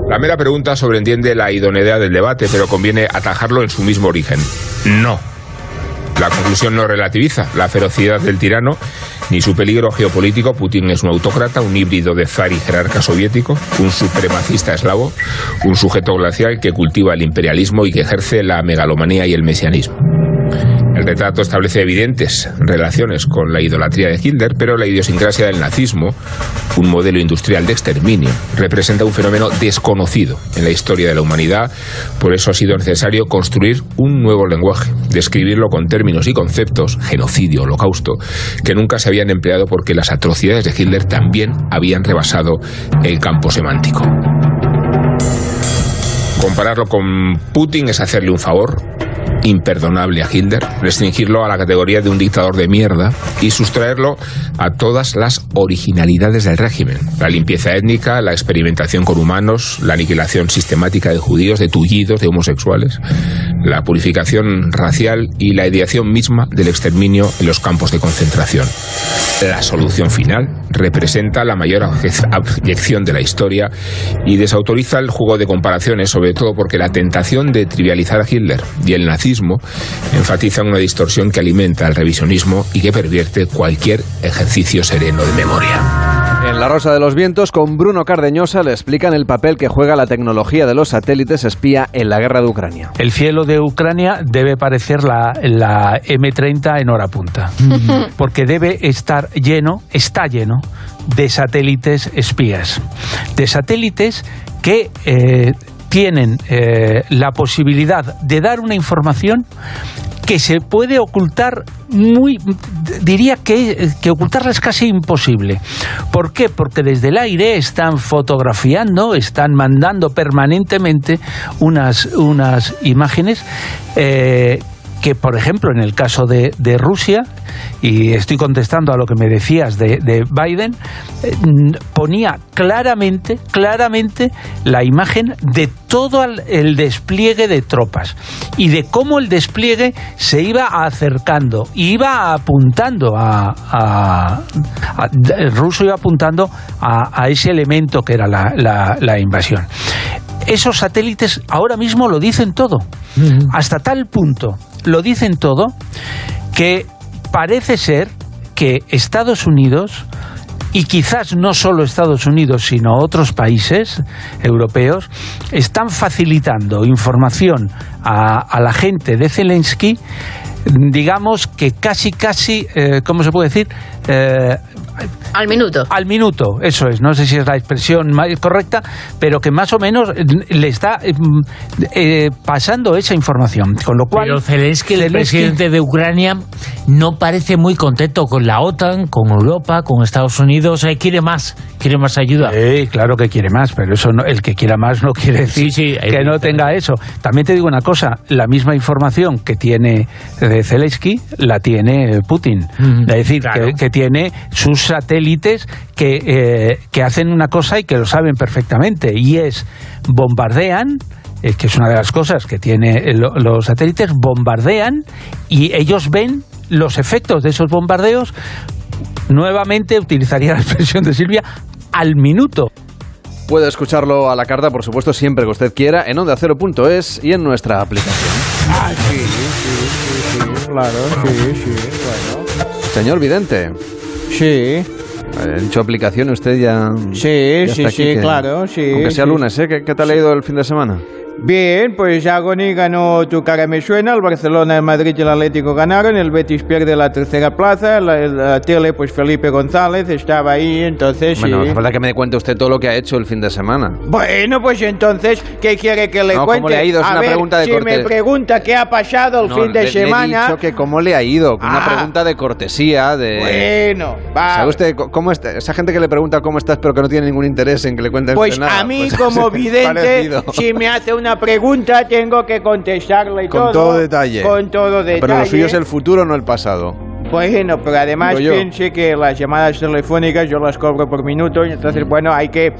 La 0.09 0.17
mera 0.17 0.37
pregunta 0.37 0.77
sobreentiende 0.77 1.35
la 1.35 1.51
idoneidad 1.51 1.99
del 1.99 2.13
debate, 2.13 2.47
pero 2.49 2.67
conviene 2.67 3.05
atajarlo 3.13 3.61
en 3.63 3.69
su 3.69 3.81
mismo 3.81 4.07
origen. 4.07 4.39
No. 4.85 5.19
La 6.19 6.29
conclusión 6.29 6.75
no 6.75 6.87
relativiza 6.87 7.47
la 7.55 7.67
ferocidad 7.67 8.19
del 8.19 8.39
tirano 8.39 8.71
ni 9.29 9.41
su 9.41 9.55
peligro 9.55 9.91
geopolítico. 9.91 10.53
Putin 10.53 10.89
es 10.89 11.03
un 11.03 11.09
autócrata, 11.09 11.61
un 11.61 11.75
híbrido 11.77 12.15
de 12.15 12.25
zar 12.25 12.51
y 12.51 12.59
jerarca 12.59 13.01
soviético, 13.01 13.57
un 13.79 13.91
supremacista 13.91 14.73
eslavo, 14.73 15.11
un 15.65 15.75
sujeto 15.75 16.13
glacial 16.15 16.59
que 16.59 16.71
cultiva 16.71 17.13
el 17.13 17.21
imperialismo 17.21 17.85
y 17.85 17.91
que 17.91 18.01
ejerce 18.01 18.43
la 18.43 18.63
megalomanía 18.63 19.27
y 19.27 19.33
el 19.33 19.43
mesianismo. 19.43 19.97
El 20.97 21.05
retrato 21.05 21.43
establece 21.43 21.81
evidentes 21.81 22.49
relaciones 22.57 23.27
con 23.27 23.53
la 23.53 23.61
idolatría 23.61 24.07
de 24.07 24.19
Hitler, 24.21 24.55
pero 24.57 24.77
la 24.77 24.87
idiosincrasia 24.87 25.45
del 25.45 25.59
nazismo, 25.59 26.07
un 26.75 26.89
modelo 26.89 27.19
industrial 27.19 27.67
de 27.67 27.73
exterminio, 27.73 28.31
representa 28.57 29.05
un 29.05 29.13
fenómeno 29.13 29.49
desconocido 29.61 30.39
en 30.55 30.63
la 30.63 30.71
historia 30.71 31.07
de 31.07 31.13
la 31.13 31.21
humanidad. 31.21 31.71
Por 32.19 32.33
eso 32.33 32.49
ha 32.49 32.55
sido 32.55 32.75
necesario 32.75 33.25
construir 33.25 33.83
un 33.97 34.23
nuevo 34.23 34.47
lenguaje, 34.47 34.91
describirlo 35.11 35.67
con 35.69 35.85
términos 35.85 36.25
y 36.25 36.33
conceptos, 36.33 36.97
genocidio, 36.99 37.61
holocausto, 37.61 38.13
que 38.65 38.73
nunca 38.73 38.97
se 38.97 39.09
habían 39.09 39.29
empleado 39.29 39.65
porque 39.65 39.93
las 39.93 40.11
atrocidades 40.11 40.65
de 40.65 40.71
Hitler 40.71 41.05
también 41.05 41.51
habían 41.69 42.03
rebasado 42.03 42.57
el 43.03 43.19
campo 43.19 43.51
semántico. 43.51 44.01
Compararlo 46.41 46.85
con 46.85 47.35
Putin 47.53 47.89
es 47.89 47.99
hacerle 47.99 48.31
un 48.31 48.39
favor 48.39 48.96
imperdonable 49.43 50.23
a 50.23 50.29
Hitler, 50.31 50.65
restringirlo 50.81 51.45
a 51.45 51.47
la 51.47 51.57
categoría 51.57 52.01
de 52.01 52.09
un 52.09 52.17
dictador 52.17 52.55
de 52.55 52.67
mierda 52.67 53.11
y 53.41 53.51
sustraerlo 53.51 54.17
a 54.57 54.71
todas 54.71 55.15
las 55.15 55.45
originalidades 55.53 56.45
del 56.45 56.57
régimen. 56.57 56.97
La 57.19 57.29
limpieza 57.29 57.75
étnica, 57.75 58.21
la 58.21 58.31
experimentación 58.31 59.05
con 59.05 59.19
humanos, 59.19 59.79
la 59.81 59.93
aniquilación 59.93 60.49
sistemática 60.49 61.11
de 61.11 61.17
judíos, 61.17 61.59
de 61.59 61.69
tullidos, 61.69 62.21
de 62.21 62.27
homosexuales, 62.27 62.99
la 63.63 63.83
purificación 63.83 64.71
racial 64.71 65.29
y 65.37 65.53
la 65.53 65.67
ideación 65.67 66.11
misma 66.11 66.47
del 66.51 66.67
exterminio 66.67 67.29
en 67.39 67.47
los 67.47 67.59
campos 67.59 67.91
de 67.91 67.99
concentración. 67.99 68.65
La 69.41 69.61
solución 69.61 70.09
final 70.09 70.63
representa 70.71 71.43
la 71.43 71.55
mayor 71.55 71.83
abyección 71.83 73.03
de 73.03 73.13
la 73.13 73.21
historia 73.21 73.69
y 74.25 74.37
desautoriza 74.37 74.99
el 74.99 75.09
juego 75.09 75.37
de 75.37 75.45
comparaciones, 75.45 76.09
sobre 76.09 76.33
todo 76.33 76.53
porque 76.55 76.77
la 76.77 76.89
tentación 76.89 77.51
de 77.51 77.67
trivializar 77.67 78.19
a 78.19 78.25
Hitler 78.27 78.61
y 78.85 78.93
el 78.93 79.05
nazismo 79.05 79.26
enfatiza 80.13 80.61
una 80.61 80.77
distorsión 80.77 81.31
que 81.31 81.39
alimenta 81.39 81.87
el 81.87 81.95
revisionismo 81.95 82.65
y 82.73 82.81
que 82.81 82.91
pervierte 82.91 83.45
cualquier 83.45 84.03
ejercicio 84.23 84.83
sereno 84.83 85.23
de 85.23 85.33
memoria. 85.33 86.17
En 86.45 86.59
La 86.59 86.69
Rosa 86.69 86.93
de 86.93 86.99
los 86.99 87.13
Vientos, 87.13 87.51
con 87.51 87.77
Bruno 87.77 88.05
Cardeñosa, 88.05 88.63
le 88.63 88.71
explican 88.71 89.13
el 89.13 89.25
papel 89.25 89.57
que 89.57 89.67
juega 89.67 89.95
la 89.95 90.07
tecnología 90.07 90.65
de 90.65 90.75
los 90.75 90.89
satélites 90.89 91.43
espía 91.43 91.89
en 91.91 92.09
la 92.09 92.19
guerra 92.19 92.41
de 92.41 92.47
Ucrania. 92.47 92.91
El 92.99 93.11
cielo 93.11 93.43
de 93.43 93.59
Ucrania 93.59 94.21
debe 94.23 94.55
parecer 94.55 95.03
la, 95.03 95.33
la 95.41 95.99
M30 96.01 96.81
en 96.81 96.89
hora 96.89 97.07
punta, 97.07 97.51
porque 98.17 98.45
debe 98.45 98.87
estar 98.87 99.29
lleno, 99.31 99.81
está 99.91 100.27
lleno, 100.27 100.61
de 101.15 101.27
satélites 101.27 102.11
espías. 102.15 102.81
De 103.35 103.47
satélites 103.47 104.23
que... 104.61 104.89
Eh, 105.05 105.53
tienen 105.89 106.37
eh, 106.49 107.03
la 107.09 107.31
posibilidad 107.31 108.19
de 108.21 108.41
dar 108.41 108.59
una 108.59 108.75
información 108.75 109.45
que 110.25 110.39
se 110.39 110.59
puede 110.59 110.99
ocultar 110.99 111.63
muy, 111.87 112.37
diría 113.01 113.37
que, 113.37 113.89
que, 114.01 114.11
ocultarla 114.11 114.51
es 114.51 114.59
casi 114.59 114.87
imposible. 114.87 115.61
¿Por 116.11 116.33
qué? 116.33 116.49
Porque 116.49 116.83
desde 116.83 117.07
el 117.07 117.17
aire 117.17 117.55
están 117.55 117.97
fotografiando, 117.97 119.15
están 119.15 119.53
mandando 119.53 120.09
permanentemente 120.09 121.17
unas, 121.61 122.07
unas 122.07 122.75
imágenes 122.81 123.41
eh, 123.95 124.59
que, 125.07 125.15
por 125.15 125.37
ejemplo, 125.37 125.71
en 125.71 125.81
el 125.81 125.93
caso 125.93 126.25
de, 126.25 126.53
de, 126.57 126.77
Rusia, 126.77 127.23
y 127.81 128.11
estoy 128.11 128.35
contestando 128.35 128.91
a 128.91 128.97
lo 128.97 129.05
que 129.05 129.15
me 129.15 129.29
decías 129.29 129.77
de, 129.77 129.99
de 130.03 130.25
Biden, 130.29 130.75
eh, 131.23 131.33
ponía 131.93 132.39
claramente, 132.53 133.39
claramente 133.51 134.33
la 134.65 134.83
imagen 134.83 135.33
de 135.39 135.67
todo 135.87 136.25
el, 136.25 136.75
despliegue 136.75 137.47
de 137.47 137.61
tropas 137.61 138.17
y 138.57 138.67
de 138.67 138.83
cómo 138.83 139.17
el 139.17 139.29
despliegue 139.29 139.93
se 140.17 140.41
iba 140.41 140.65
acercando, 140.65 141.69
iba 141.73 142.33
apuntando 142.33 143.15
a, 143.15 143.55
a, 143.71 144.41
a 144.97 145.09
el 145.37 145.55
ruso 145.55 145.85
iba 145.85 145.93
apuntando 145.93 146.49
a, 146.81 147.23
a, 147.23 147.29
ese 147.29 147.51
elemento 147.51 148.01
que 148.01 148.15
era 148.15 148.27
la, 148.27 148.51
la, 148.57 148.97
la 148.99 149.17
invasión 149.19 149.65
esos 150.47 150.77
satélites 150.77 151.41
ahora 151.49 151.75
mismo 151.75 152.07
lo 152.07 152.19
dicen 152.19 152.53
todo. 152.53 152.77
Hasta 153.51 153.79
tal 153.79 154.05
punto 154.05 154.57
lo 154.87 155.01
dicen 155.01 155.37
todo 155.37 155.67
que 156.55 156.85
parece 157.31 157.77
ser 157.77 158.09
que 158.55 158.79
Estados 158.89 159.45
Unidos 159.45 160.05
y 160.73 160.85
quizás 160.85 161.35
no 161.35 161.53
solo 161.53 161.83
Estados 161.83 162.25
Unidos, 162.25 162.65
sino 162.65 162.97
otros 162.97 163.33
países 163.33 164.01
europeos, 164.41 165.09
están 165.51 165.89
facilitando 165.89 166.85
información 166.85 167.69
a, 168.03 168.59
la 168.59 168.73
gente 168.73 169.17
de 169.17 169.29
Zelensky 169.29 169.97
digamos 170.65 171.47
que 171.47 171.71
casi, 171.71 172.11
casi, 172.11 172.67
eh, 172.75 173.01
¿cómo 173.05 173.23
se 173.23 173.31
puede 173.31 173.49
decir? 173.49 173.69
Eh, 174.07 174.55
Al 175.33 175.47
minuto. 175.47 175.83
al 175.89 176.05
minuto, 176.05 176.57
eso 176.61 176.87
es, 176.87 177.01
no 177.01 177.13
sé 177.13 177.25
si 177.27 177.37
es 177.37 177.45
la 177.45 177.55
expresión 177.55 178.07
más 178.11 178.27
correcta, 178.39 178.81
pero 179.19 179.39
que 179.39 179.51
más 179.51 179.71
o 179.73 179.77
menos 179.79 180.09
le 180.49 180.67
está 180.67 180.97
eh, 181.03 181.13
eh, 181.93 182.29
pasando 182.45 182.95
esa 182.95 183.13
información. 183.13 183.75
Con 183.83 183.97
lo 183.97 184.05
cual, 184.05 184.25
Pero 184.27 184.41
Zelensky, 184.41 184.95
el 184.95 185.01
Zelensky- 185.01 185.11
presidente 185.11 185.69
de 185.69 185.81
Ucrania, 185.81 186.37
no 186.87 187.17
parece 187.19 187.57
muy 187.57 187.75
contento 187.75 188.23
con 188.25 188.47
la 188.47 188.61
OTAN, 188.61 189.07
con 189.07 189.29
Europa, 189.29 189.83
con 189.83 190.03
Estados 190.03 190.39
Unidos. 190.39 190.83
Eh, 190.83 190.97
quiere 190.97 191.21
más, 191.21 191.55
quiere 191.79 191.97
más 191.97 192.17
ayuda. 192.17 192.51
Sí, 192.51 192.87
claro 192.87 193.15
que 193.15 193.29
quiere 193.29 193.49
más, 193.49 193.73
pero 193.73 193.93
eso 193.93 194.09
no- 194.11 194.23
el 194.25 194.41
que 194.41 194.55
quiera 194.55 194.77
más 194.77 195.03
no 195.03 195.11
quiere 195.11 195.41
decir 195.41 195.71
Sí, 195.71 195.93
sí, 195.93 195.97
que 196.01 196.23
no 196.23 196.39
tenga 196.39 196.73
eso. 196.73 196.93
También 197.21 197.45
te 197.45 197.53
digo 197.53 197.67
una 197.67 197.81
cosa, 197.81 198.15
la 198.29 198.47
misma 198.47 198.73
información 198.73 199.39
que 199.39 199.55
tiene 199.55 200.07
de 200.39 200.63
Zelensky 200.63 201.19
la 201.37 201.59
tiene 201.59 202.21
Putin. 202.27 202.59
Mm, 202.79 203.01
es 203.01 203.15
decir, 203.15 203.41
claro. 203.41 203.65
que, 203.67 203.73
que 203.73 203.89
tiene 203.97 204.31
sus 204.51 204.79
satélites 204.81 205.67
que, 205.95 206.19
eh, 206.23 206.79
que 206.91 207.01
hacen 207.01 207.29
una 207.29 207.47
cosa 207.47 207.79
y 207.79 207.83
que 207.83 207.97
lo 207.97 208.05
saben 208.05 208.35
perfectamente, 208.35 209.11
y 209.15 209.37
es 209.37 209.65
bombardean 210.07 210.99
eh, 211.41 211.53
que 211.57 211.65
es 211.65 211.75
una 211.77 211.89
de 211.89 211.95
las 211.95 212.11
cosas 212.11 212.45
que 212.45 212.59
tiene 212.59 212.97
eh, 212.97 213.13
lo- 213.15 213.33
los 213.35 213.65
satélites, 213.65 214.11
bombardean 214.13 215.03
y 215.49 215.73
ellos 215.73 216.11
ven 216.11 216.43
los 216.69 216.99
efectos 216.99 217.41
de 217.41 217.49
esos 217.49 217.71
bombardeos 217.71 218.35
nuevamente 219.29 219.99
utilizaría 219.99 220.53
la 220.53 220.59
expresión 220.59 221.03
de 221.03 221.15
Silvia 221.15 221.43
al 221.91 222.15
minuto. 222.15 222.67
Puede 223.47 223.67
escucharlo 223.67 224.29
a 224.29 224.35
la 224.35 224.45
carta, 224.45 224.69
por 224.69 224.83
supuesto, 224.83 225.11
siempre 225.11 225.45
que 225.45 225.49
usted 225.51 225.73
quiera, 225.73 226.03
en 226.05 226.19
onda 226.19 226.33
ondacero.es 226.35 227.21
y 227.23 227.33
en 227.33 227.41
nuestra 227.43 227.81
aplicación. 227.81 228.29
Ah, 228.69 228.91
sí, 229.09 229.17
sí, 229.17 229.25
sí, 229.25 230.19
sí, 230.33 230.65
claro, 230.67 230.99
sí, 231.23 231.55
sí, 231.55 231.71
bueno. 232.03 232.36
Señor 232.97 233.19
Vidente. 233.19 233.71
Sí. 234.31 234.83
He 235.45 235.61
dicho 235.61 235.79
aplicación, 235.79 236.31
usted 236.31 236.57
ya. 236.57 236.95
Sí, 237.13 237.65
ya 237.67 237.75
sí, 237.75 237.85
sí, 237.91 238.03
que- 238.15 238.19
claro, 238.19 238.65
sí. 238.65 238.89
Aunque 238.91 239.11
sea 239.11 239.25
sí. 239.25 239.29
lunes, 239.29 239.59
¿eh? 239.59 239.67
¿Qué, 239.67 239.83
qué 239.83 239.93
tal 239.93 240.09
ha 240.09 240.15
ido 240.15 240.33
el 240.33 240.41
fin 240.41 240.55
de 240.55 240.63
semana? 240.63 240.99
Bien, 241.39 241.95
pues 241.95 242.25
Agoni 242.25 242.73
ganó 242.73 243.27
Tu 243.27 243.43
cara 243.43 243.67
me 243.67 243.79
suena, 243.81 244.13
el 244.13 244.21
Barcelona, 244.21 244.75
el 244.77 244.81
Madrid 244.81 245.15
y 245.17 245.21
el 245.21 245.29
Atlético 245.29 245.73
ganaron, 245.75 246.17
el 246.17 246.31
Betis 246.31 246.63
pierde 246.63 246.95
la 246.95 247.11
tercera 247.11 247.55
plaza, 247.55 247.99
la, 248.01 248.17
la 248.27 248.59
tele 248.61 248.91
pues 248.93 249.11
Felipe 249.11 249.49
González 249.49 250.09
estaba 250.09 250.53
ahí, 250.53 250.83
entonces 250.83 251.39
Bueno, 251.39 251.63
sí. 251.63 251.69
es 251.69 251.75
verdad 251.75 251.91
que 251.91 251.99
me 251.99 252.13
cuente 252.13 252.37
usted 252.37 252.57
todo 252.57 252.69
lo 252.69 252.79
que 252.79 252.89
ha 252.89 252.95
hecho 252.95 253.17
el 253.17 253.25
fin 253.25 253.39
de 253.39 253.49
semana. 253.49 253.97
Bueno, 254.07 254.61
pues 254.61 254.81
entonces, 254.81 255.43
¿qué 255.61 255.77
quiere 255.77 256.09
que 256.09 256.23
le 256.23 256.33
No, 256.33 256.39
¿cómo 256.41 256.47
cuente? 256.53 256.69
le 256.69 256.77
ha 256.77 256.83
ido? 256.83 257.01
Es 257.01 257.05
A 257.05 257.11
una 257.11 257.19
ver, 257.21 257.29
pregunta 257.29 257.59
de 257.59 257.65
si 257.65 257.71
corte. 257.71 257.97
me 257.97 258.03
pregunta 258.03 258.59
qué 258.61 258.75
ha 258.75 258.89
pasado 258.89 259.43
el 259.43 259.49
No, 259.49 259.55
fin 259.55 259.65
de 259.73 259.83
le- 259.83 259.83
Le 259.83 259.87
he 259.89 259.91
semana... 260.05 260.41
dicho 260.47 260.57
que 260.57 260.73
cómo 260.73 260.99
le 261.01 261.13
ha 261.15 261.21
ido. 261.23 261.55
Una 261.57 261.85
Ah. 261.85 261.93
pregunta 261.93 262.23
de 262.23 262.35
cortesía, 262.35 263.15
de. 263.15 263.37
Bueno, 263.95 264.15
va. 264.35 264.55
¿Sabe 264.55 264.69
usted 264.69 264.95
cómo 264.95 265.31
está? 265.31 265.51
Esa 265.51 265.73
gente 265.73 265.93
que 265.93 265.99
le 265.99 266.09
pregunta 266.09 266.41
cómo 266.41 266.57
estás, 266.57 266.77
pero 266.79 266.93
que 266.93 267.01
no 267.01 267.09
tiene 267.09 267.27
ningún 267.27 267.45
interés 267.45 267.85
en 267.85 267.95
que 267.95 268.01
le 268.01 268.09
cuenten 268.11 268.35
Pues 268.35 268.57
nada. 268.57 268.79
a 268.79 268.83
mí 268.83 269.05
pues 269.09 269.13
como 269.21 269.51
vidente, 269.51 270.31
si 270.53 270.73
me 270.73 270.87
hace 270.87 271.13
una 271.13 271.26
pregunta 271.35 272.07
tengo 272.07 272.45
que 272.45 272.61
contestarle 272.61 273.45
y 273.45 273.47
Con 273.47 273.61
todo. 273.61 273.71
todo 273.71 273.97
detalle. 273.97 274.41
Con 274.41 274.69
todo 274.69 275.03
detalle. 275.03 275.21
Pero 275.21 275.39
lo 275.39 275.45
suyo 275.45 275.65
es 275.65 275.73
el 275.73 275.85
futuro, 275.85 276.25
no 276.25 276.35
el 276.35 276.43
pasado. 276.43 276.95
Bueno, 277.31 277.77
pero 277.83 277.97
además 277.97 278.35
piense 278.35 278.91
que 278.91 279.15
las 279.15 279.37
llamadas 279.37 279.79
telefónicas 279.79 280.49
yo 280.49 280.59
las 280.59 280.77
cobro 280.77 281.09
por 281.09 281.23
minuto 281.23 281.63
entonces, 281.63 282.07
bueno, 282.07 282.33
hay 282.33 282.49
que... 282.49 282.73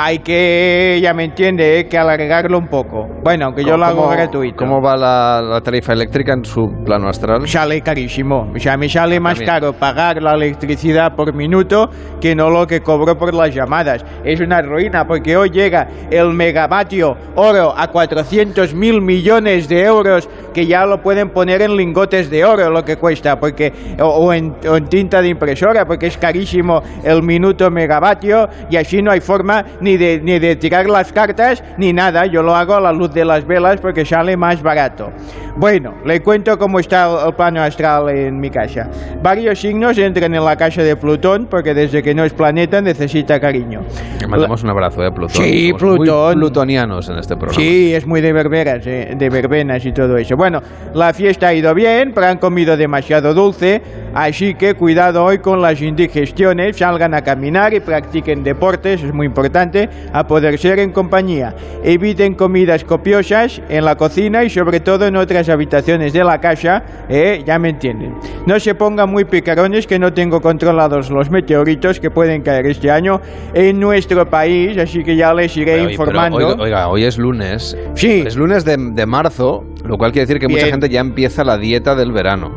Hay 0.00 0.20
que, 0.20 1.00
ya 1.02 1.12
me 1.12 1.24
entiende, 1.24 1.80
eh, 1.80 1.88
que 1.88 1.98
alargarlo 1.98 2.56
un 2.56 2.68
poco. 2.68 3.08
Bueno, 3.24 3.46
aunque 3.46 3.64
yo 3.64 3.76
lo 3.76 3.84
hago 3.84 4.02
¿Cómo- 4.02 4.10
gratuito. 4.12 4.56
¿Cómo 4.56 4.80
va 4.80 4.96
la, 4.96 5.42
la 5.42 5.60
tarifa 5.60 5.92
eléctrica 5.92 6.34
en 6.34 6.44
su 6.44 6.68
plano 6.84 7.08
astral? 7.08 7.48
Sale 7.48 7.80
carísimo. 7.80 8.48
O 8.54 8.58
sea, 8.60 8.76
me 8.76 8.88
sale 8.88 9.18
más 9.18 9.34
También. 9.38 9.50
caro 9.54 9.72
pagar 9.72 10.22
la 10.22 10.34
electricidad 10.34 11.16
por 11.16 11.34
minuto 11.34 11.90
que 12.20 12.36
no 12.36 12.48
lo 12.48 12.64
que 12.64 12.80
cobro 12.80 13.18
por 13.18 13.34
las 13.34 13.52
llamadas. 13.52 14.04
Es 14.22 14.38
una 14.40 14.62
ruina 14.62 15.04
porque 15.04 15.36
hoy 15.36 15.50
llega 15.50 15.88
el 16.12 16.32
megavatio 16.32 17.16
oro 17.34 17.74
a 17.76 17.88
400 17.88 18.74
mil 18.74 19.02
millones 19.02 19.68
de 19.68 19.82
euros 19.82 20.28
que 20.54 20.64
ya 20.66 20.86
lo 20.86 21.02
pueden 21.02 21.30
poner 21.30 21.60
en 21.62 21.76
lingotes 21.76 22.30
de 22.30 22.44
oro 22.44 22.70
lo 22.70 22.84
que 22.84 22.96
cuesta 22.96 23.38
porque 23.40 23.72
o, 24.00 24.06
o 24.06 24.32
en, 24.32 24.54
o 24.68 24.76
en 24.76 24.86
tinta 24.86 25.20
de 25.20 25.28
impresora 25.28 25.84
porque 25.86 26.06
es 26.06 26.16
carísimo 26.18 26.82
el 27.02 27.22
minuto 27.24 27.68
megavatio 27.70 28.48
y 28.70 28.76
así 28.76 29.02
no 29.02 29.10
hay 29.10 29.20
forma 29.20 29.64
ni 29.80 29.87
de, 29.96 30.20
ni 30.22 30.38
de 30.38 30.56
tirar 30.56 30.88
las 30.88 31.12
cartas 31.12 31.62
ni 31.76 31.92
nada. 31.92 32.26
Yo 32.26 32.42
lo 32.42 32.54
hago 32.54 32.74
a 32.74 32.80
la 32.80 32.92
luz 32.92 33.12
de 33.12 33.24
las 33.24 33.46
velas 33.46 33.80
porque 33.80 34.04
sale 34.04 34.36
más 34.36 34.62
barato. 34.62 35.10
Bueno, 35.56 35.94
le 36.04 36.20
cuento 36.20 36.56
cómo 36.56 36.78
está 36.78 37.26
el, 37.26 37.34
plano 37.34 37.62
astral 37.62 38.08
en 38.10 38.38
mi 38.38 38.50
casa. 38.50 38.88
Varios 39.22 39.60
signos 39.60 39.98
entran 39.98 40.34
en 40.34 40.44
la 40.44 40.56
casa 40.56 40.82
de 40.82 40.94
Plutón 40.96 41.46
porque 41.50 41.74
desde 41.74 42.02
que 42.02 42.14
no 42.14 42.24
es 42.24 42.32
planeta 42.32 42.80
necesita 42.80 43.40
cariño. 43.40 43.80
Le 44.20 44.26
mandamos 44.26 44.62
un 44.62 44.70
abrazo, 44.70 45.02
¿eh, 45.02 45.10
Plutón? 45.10 45.44
Sí, 45.44 45.68
Somos 45.70 45.82
muy 45.82 46.06
Plutón. 46.06 46.34
plutonianos 46.34 47.08
en 47.08 47.18
este 47.18 47.36
programa. 47.36 47.60
Sí, 47.60 47.94
es 47.94 48.06
muy 48.06 48.20
de 48.20 48.32
verbenas, 48.32 48.86
eh, 48.86 49.14
de 49.16 49.30
verbenas 49.30 49.84
y 49.84 49.92
todo 49.92 50.16
eso. 50.16 50.36
Bueno, 50.36 50.60
la 50.94 51.12
fiesta 51.12 51.48
ha 51.48 51.54
ido 51.54 51.74
bien, 51.74 52.12
pero 52.14 52.26
han 52.28 52.38
comido 52.38 52.76
demasiado 52.76 53.34
dulce, 53.34 53.82
así 54.14 54.54
que 54.54 54.74
cuidado 54.74 55.24
hoy 55.24 55.38
con 55.38 55.60
las 55.60 55.80
indigestiones, 55.80 56.76
salgan 56.76 57.14
a 57.14 57.22
caminar 57.22 57.74
y 57.74 57.80
practiquen 57.80 58.42
deportes, 58.42 59.02
es 59.02 59.12
muy 59.12 59.26
importante, 59.26 59.77
a 60.12 60.26
poder 60.26 60.58
ser 60.58 60.78
en 60.78 60.92
compañía. 60.92 61.54
Eviten 61.84 62.34
comidas 62.34 62.84
copiosas 62.84 63.60
en 63.68 63.84
la 63.84 63.96
cocina 63.96 64.44
y 64.44 64.50
sobre 64.50 64.80
todo 64.80 65.06
en 65.06 65.16
otras 65.16 65.48
habitaciones 65.48 66.12
de 66.12 66.24
la 66.24 66.40
casa, 66.40 66.82
eh, 67.08 67.42
ya 67.46 67.58
me 67.58 67.70
entienden. 67.70 68.14
No 68.46 68.58
se 68.58 68.74
pongan 68.74 69.10
muy 69.10 69.24
picarones 69.24 69.86
que 69.86 69.98
no 69.98 70.12
tengo 70.12 70.40
controlados 70.40 71.10
los 71.10 71.30
meteoritos 71.30 72.00
que 72.00 72.10
pueden 72.10 72.42
caer 72.42 72.66
este 72.66 72.90
año 72.90 73.20
en 73.54 73.78
nuestro 73.78 74.28
país, 74.28 74.76
así 74.78 75.02
que 75.04 75.16
ya 75.16 75.32
les 75.34 75.56
iré 75.56 75.72
Pero, 75.72 75.74
oye, 75.76 75.96
pero, 75.96 76.02
informando. 76.10 76.36
oiga, 76.38 76.62
oiga, 76.62 76.88
hoy 76.88 77.04
es 77.04 77.18
lunes. 77.18 77.76
Sí. 77.94 78.24
Es 78.26 78.36
lunes 78.36 78.64
de, 78.64 78.76
de 78.78 79.06
marzo, 79.06 79.64
lo 79.84 79.96
cual 79.98 80.12
quiere 80.12 80.26
decir 80.26 80.40
que 80.40 80.48
mucha 80.48 80.66
gente 80.66 80.88
ya 80.88 81.00
empieza 81.00 81.44
la 81.44 81.58
dieta 81.58 81.94
del 81.94 82.12
verano. 82.12 82.52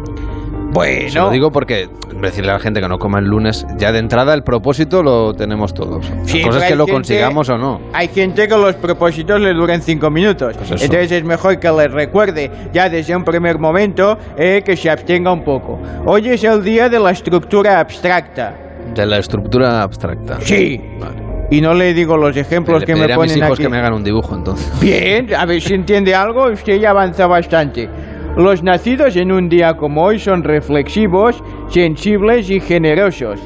Bueno. 0.72 1.10
Se 1.10 1.20
lo 1.20 1.30
digo 1.30 1.52
porque 1.52 1.90
decirle 2.22 2.52
a 2.52 2.54
la 2.56 2.60
gente 2.60 2.80
que 2.82 2.88
no 2.88 2.98
coma 2.98 3.20
el 3.20 3.26
lunes, 3.26 3.66
ya 3.78 3.92
de 3.92 4.00
entrada 4.00 4.34
el 4.34 4.44
propósito 4.44 5.04
lo 5.04 5.34
tenemos 5.34 5.74
todos. 5.74 6.06
Sí, 6.26 6.40
la 6.40 6.48
cosa 6.48 6.60
es 6.60 6.66
que 6.66 6.76
lo 6.76 6.86
gente- 6.86 6.94
consigamos 6.94 7.50
o 7.50 7.58
no. 7.58 7.82
Hay 7.94 8.08
gente 8.08 8.48
que 8.48 8.58
los 8.58 8.76
propósitos 8.76 9.40
le 9.42 9.54
duran 9.54 9.82
cinco 9.82 10.10
minutos. 10.10 10.56
Pues. 10.58 10.72
Entonces 10.82 11.12
es 11.12 11.24
mejor 11.24 11.60
que 11.60 11.70
les 11.72 11.92
recuerde 11.92 12.50
ya 12.74 12.90
desde 12.90 13.16
un 13.16 13.24
primer 13.24 13.60
momento 13.60 14.18
eh, 14.38 14.62
que 14.66 14.78
se 14.78 14.90
abstenga 14.90 15.32
un 15.32 15.44
poco. 15.44 15.80
Hoy 16.06 16.30
es 16.30 16.44
el 16.44 16.64
día 16.64 16.88
de 16.90 17.00
la 17.00 17.12
estructura 17.12 17.80
abstracta. 17.80 18.56
De 18.96 19.06
la 19.06 19.18
estructura 19.20 19.82
abstracta. 19.84 20.38
Sí. 20.42 20.82
Vale. 21.00 21.32
Y 21.52 21.60
no 21.60 21.74
le 21.74 21.94
digo 21.94 22.16
los 22.16 22.38
ejemplos 22.38 22.80
Le 22.80 22.86
que 22.86 22.94
me 22.94 23.00
pediré 23.02 23.14
a 23.14 23.18
mis 23.18 23.32
ponen 23.34 23.44
hijos 23.44 23.60
aquí. 23.60 23.64
que 23.64 23.70
me 23.70 23.78
hagan 23.78 23.92
un 23.94 24.04
dibujo 24.06 24.34
entonces. 24.36 24.72
Bien, 24.80 25.34
a 25.36 25.46
ver 25.46 25.62
si 25.62 25.74
entiende 25.74 26.16
algo, 26.16 26.46
usted 26.50 26.80
ya 26.80 26.92
avanza 26.92 27.28
bastante. 27.28 27.90
Los 28.38 28.64
nacidos 28.64 29.18
en 29.18 29.32
un 29.32 29.50
día 29.50 29.76
como 29.76 30.04
hoy 30.04 30.18
son 30.18 30.44
reflexivos, 30.44 31.44
sensibles 31.68 32.50
y 32.50 32.62
generosos. 32.62 33.42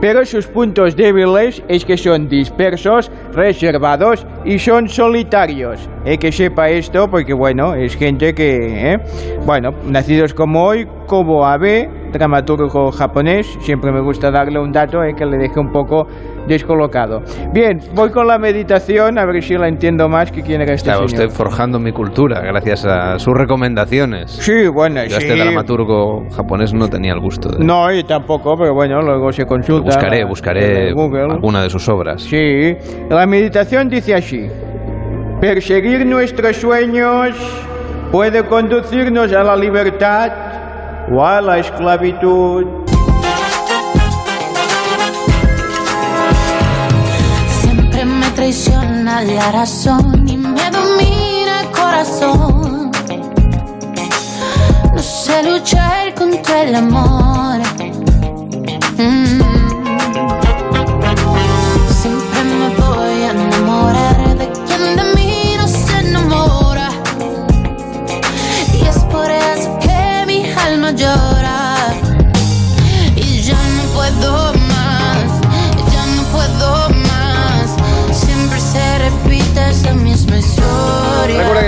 Pero 0.00 0.24
sus 0.24 0.46
puntos 0.46 0.96
débiles 0.96 1.62
es 1.68 1.84
que 1.84 1.98
son 1.98 2.26
dispersos, 2.26 3.12
reservados 3.34 4.26
y 4.46 4.58
son 4.58 4.88
solitarios. 4.88 5.90
Hay 6.06 6.16
que 6.16 6.32
sepa 6.32 6.70
esto 6.70 7.10
porque, 7.10 7.34
bueno, 7.34 7.74
es 7.74 7.94
gente 7.96 8.32
que, 8.34 8.94
¿eh? 8.94 8.98
bueno, 9.44 9.72
nacidos 9.84 10.32
como 10.32 10.64
hoy, 10.64 10.86
Kobo 11.06 11.44
Abe, 11.44 11.90
dramaturgo 12.12 12.90
japonés, 12.92 13.46
siempre 13.60 13.90
me 13.92 14.00
gusta 14.00 14.30
darle 14.30 14.58
un 14.58 14.72
dato 14.72 15.02
eh, 15.02 15.14
que 15.16 15.24
le 15.26 15.36
deje 15.38 15.58
un 15.60 15.70
poco 15.72 16.06
descolocado. 16.46 17.20
Bien, 17.52 17.78
voy 17.94 18.10
con 18.10 18.26
la 18.26 18.38
meditación 18.38 19.18
a 19.18 19.24
ver 19.24 19.42
si 19.42 19.54
la 19.56 19.68
entiendo 19.68 20.08
más 20.08 20.30
que 20.32 20.42
quién 20.42 20.60
era 20.62 20.74
este 20.74 20.90
Estaba 20.90 21.06
señor. 21.08 21.26
usted 21.26 21.36
forjando 21.36 21.78
mi 21.78 21.92
cultura 21.92 22.40
gracias 22.40 22.84
a 22.84 23.18
sus 23.18 23.34
recomendaciones. 23.34 24.30
Sí, 24.30 24.66
bueno, 24.68 25.02
Yo 25.04 25.20
sí. 25.20 25.26
este 25.28 25.36
dramaturgo 25.36 26.24
japonés 26.34 26.72
no 26.74 26.88
tenía 26.88 27.12
el 27.12 27.20
gusto 27.20 27.48
de... 27.50 27.64
No, 27.64 27.92
y 27.92 28.02
tampoco, 28.04 28.56
pero 28.58 28.74
bueno, 28.74 29.00
luego 29.02 29.30
se 29.32 29.44
consulta. 29.46 29.84
Buscaré, 29.86 30.24
buscaré 30.24 30.90
alguna 30.90 31.62
de 31.62 31.70
sus 31.70 31.88
obras. 31.88 32.22
Sí, 32.22 32.74
la 33.08 33.26
meditación 33.26 33.88
dice 33.88 34.14
así. 34.14 34.48
Perseguir 35.40 36.04
nuestros 36.06 36.56
sueños 36.56 37.34
puede 38.12 38.44
conducirnos 38.46 39.32
a 39.32 39.42
la 39.42 39.56
libertad 39.56 40.30
a 41.18 41.40
la 41.40 41.58
esclavitud. 41.58 42.64
Siempre 47.60 48.04
me 48.04 48.30
traiciona 48.30 49.20
la 49.22 49.50
razón 49.50 50.28
y 50.28 50.36
me 50.36 50.70
domina 50.70 51.62
el 51.62 51.70
corazón. 51.72 52.92
No 54.94 55.02
sé 55.02 55.42
luchar 55.42 56.14
contra 56.14 56.62
el 56.62 56.76
amor. 56.76 57.60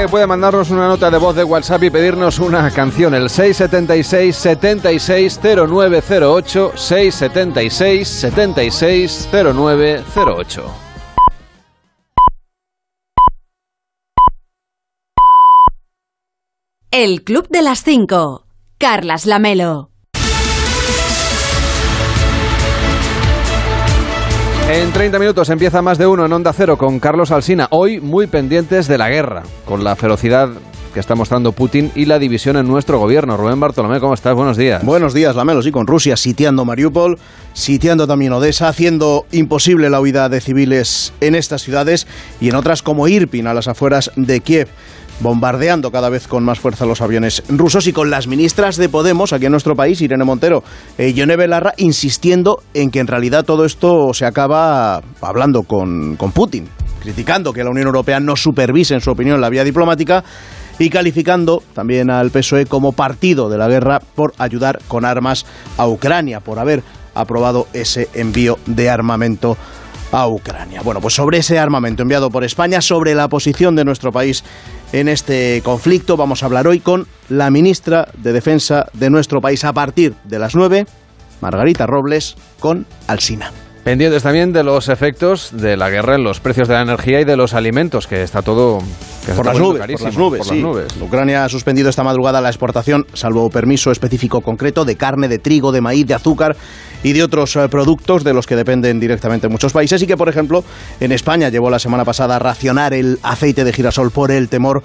Puede 0.09 0.27
mandarnos 0.27 0.71
una 0.71 0.89
nota 0.89 1.11
de 1.11 1.19
voz 1.19 1.37
de 1.37 1.45
WhatsApp 1.45 1.85
y 1.85 1.91
pedirnos 1.91 2.39
una 2.39 2.71
canción. 2.71 3.15
El 3.15 3.29
676 3.29 4.37
76 4.37 5.41
0908 5.43 6.73
676 6.75 8.09
76 8.09 9.29
0908. 9.33 10.65
El 16.91 17.25
Club 17.25 17.49
de 17.49 17.63
las 17.63 17.83
5. 17.85 18.45
Carlas 18.77 19.25
Lamelo. 19.25 19.92
En 24.69 24.93
30 24.93 25.19
minutos 25.19 25.51
empieza 25.51 25.83
más 25.83 25.99
de 25.99 26.07
uno 26.07 26.25
en 26.25 26.33
Onda 26.33 26.53
Cero 26.53 26.79
con 26.79 26.99
Carlos 26.99 27.31
Alsina. 27.31 27.69
Hoy 27.71 28.01
muy 28.01 28.27
pendientes 28.27 28.87
de 28.89 28.97
la 28.97 29.11
guerra, 29.11 29.43
con 29.67 29.85
la 29.85 29.97
ferocidad 29.97 30.51
que 30.95 31.01
está 31.01 31.15
mostrando 31.15 31.53
Putin 31.53 31.91
y 31.95 32.05
la 32.05 32.19
división 32.19 32.57
en 32.57 32.67
nuestro 32.67 32.99
gobierno. 32.99 33.37
Rubén 33.37 33.59
Bartolomé, 33.59 33.99
¿cómo 33.99 34.15
estás? 34.15 34.35
Buenos 34.35 34.57
días. 34.57 34.85
Buenos 34.85 35.15
días, 35.15 35.35
Lamelo. 35.35 35.63
Sí, 35.63 35.73
con 35.73 35.87
Rusia 35.87 36.17
sitiando 36.17 36.65
Mariupol, 36.65 37.19
sitiando 37.55 38.07
también 38.07 38.33
Odessa, 38.33 38.69
haciendo 38.69 39.27
imposible 39.33 39.91
la 39.91 40.01
huida 40.01 40.29
de 40.29 40.41
civiles 40.41 41.13
en 41.21 41.35
estas 41.35 41.63
ciudades 41.63 42.07
y 42.41 42.49
en 42.49 42.55
otras 42.55 42.83
como 42.83 43.09
Irpin, 43.09 43.47
a 43.47 43.55
las 43.55 43.69
afueras 43.69 44.11
de 44.17 44.41
Kiev 44.41 44.69
bombardeando 45.23 45.91
cada 45.91 46.11
vez 46.11 46.27
con 46.27 46.45
más 46.45 46.59
fuerza 46.59 46.85
los 46.85 47.01
aviones 47.01 47.43
rusos 47.49 47.87
y 47.87 47.93
con 47.93 48.11
las 48.11 48.27
ministras 48.27 48.77
de 48.77 48.89
Podemos 48.89 49.33
aquí 49.33 49.47
en 49.47 49.53
nuestro 49.53 49.77
país, 49.77 50.01
Irene 50.01 50.25
Montero 50.25 50.63
y 50.99 51.13
Yone 51.13 51.37
Belarra, 51.37 51.73
insistiendo 51.77 52.63
en 52.75 52.91
que 52.91 52.99
en 52.99 53.07
realidad 53.07 53.45
todo 53.45 53.65
esto 53.65 54.13
se 54.13 54.27
acaba 54.27 55.01
hablando 55.21 55.63
con, 55.63 56.17
con 56.17 56.33
Putin, 56.33 56.69
criticando 57.01 57.53
que 57.53 57.65
la 57.65 57.71
Unión 57.71 57.87
Europea 57.87 58.21
no 58.21 58.37
supervise, 58.37 58.95
en 58.95 59.01
su 59.01 59.11
opinión, 59.11 59.41
la 59.41 59.49
vía 59.49 59.65
diplomática 59.65 60.25
y 60.79 60.91
calificando 60.91 61.63
también 61.75 62.11
al 62.11 62.31
PSOE 62.31 62.67
como 62.67 62.93
partido 62.93 63.49
de 63.49 63.59
la 63.59 63.69
guerra 63.69 64.01
por 64.01 64.35
ayudar 64.39 64.81
con 64.89 65.05
armas 65.05 65.47
a 65.79 65.87
Ucrania, 65.87 66.41
por 66.41 66.59
haber 66.59 66.83
aprobado 67.15 67.69
ese 67.73 68.09
envío 68.15 68.59
de 68.67 68.91
armamento 68.91 69.57
a 70.13 70.29
Ucrania. 70.29 70.83
Bueno, 70.83 71.01
pues 71.01 71.15
sobre 71.15 71.39
ese 71.39 71.59
armamento 71.59 72.03
enviado 72.03 72.31
por 72.31 72.45
España, 72.45 72.81
sobre 72.81 73.15
la 73.15 73.29
posición 73.29 73.75
de 73.75 73.85
nuestro 73.85 74.13
país 74.13 74.45
en 74.93 75.09
este 75.09 75.63
conflicto, 75.65 76.17
vamos 76.17 76.43
a 76.43 76.47
hablar 76.47 76.67
hoy 76.67 76.81
con 76.81 77.07
la 77.29 77.51
ministra 77.51 78.09
de 78.17 78.33
Defensa 78.33 78.87
de 78.93 79.11
nuestro 79.11 79.41
país 79.41 79.65
a 79.65 79.73
partir 79.73 80.15
de 80.25 80.39
las 80.39 80.55
9, 80.55 80.87
Margarita 81.41 81.87
Robles, 81.87 82.37
con 82.61 82.87
Alsina. 83.07 83.51
Pendientes 83.85 84.23
también 84.23 84.53
de 84.53 84.63
los 84.63 84.89
efectos 84.89 85.51
de 85.53 85.77
la 85.77 85.91
guerra 85.91 86.15
en 86.15 86.23
los 86.23 86.39
precios 86.39 86.69
de 86.69 86.75
la 86.75 86.83
energía 86.83 87.21
y 87.21 87.25
de 87.25 87.37
los 87.37 87.53
alimentos, 87.53 88.07
que 88.07 88.23
está 88.23 88.41
todo 88.41 88.79
que 89.27 89.33
Por 89.33 89.47
está 89.47 89.53
las, 89.53 89.59
nubes, 89.59 89.81
por 89.81 90.03
las 90.03 90.17
nubes, 90.17 90.39
por 90.39 90.47
sí. 90.47 90.55
las 90.55 90.63
nubes. 90.63 90.87
Ucrania 91.01 91.45
ha 91.45 91.49
suspendido 91.49 91.89
esta 91.91 92.05
madrugada 92.05 92.41
la 92.41 92.49
exportación, 92.49 93.07
salvo 93.13 93.51
permiso 93.51 93.91
específico 93.91 94.41
concreto, 94.41 94.85
de 94.85 94.95
carne, 94.95 95.27
de 95.27 95.41
trigo, 95.41 95.73
de 95.73 95.81
maíz, 95.81 96.07
de 96.07 96.15
azúcar 96.15 96.57
y 97.03 97.13
de 97.13 97.25
otros 97.25 97.57
eh, 97.57 97.69
productos 97.69 98.23
de 98.23 98.33
los 98.33 98.47
que 98.47 98.55
dependen 98.55 99.01
directamente 99.01 99.49
muchos 99.49 99.73
países 99.73 100.01
y 100.01 100.07
que, 100.07 100.17
por 100.17 100.29
ejemplo, 100.29 100.63
en 101.01 101.11
España 101.11 101.49
llevó 101.49 101.69
la 101.69 101.81
semana 101.81 102.05
pasada 102.05 102.37
a 102.37 102.39
racionar 102.39 102.95
el 102.95 103.19
aceite 103.25 103.65
de 103.65 103.73
girasol 103.73 104.13
por 104.13 104.31
el 104.31 104.49
temor 104.49 104.85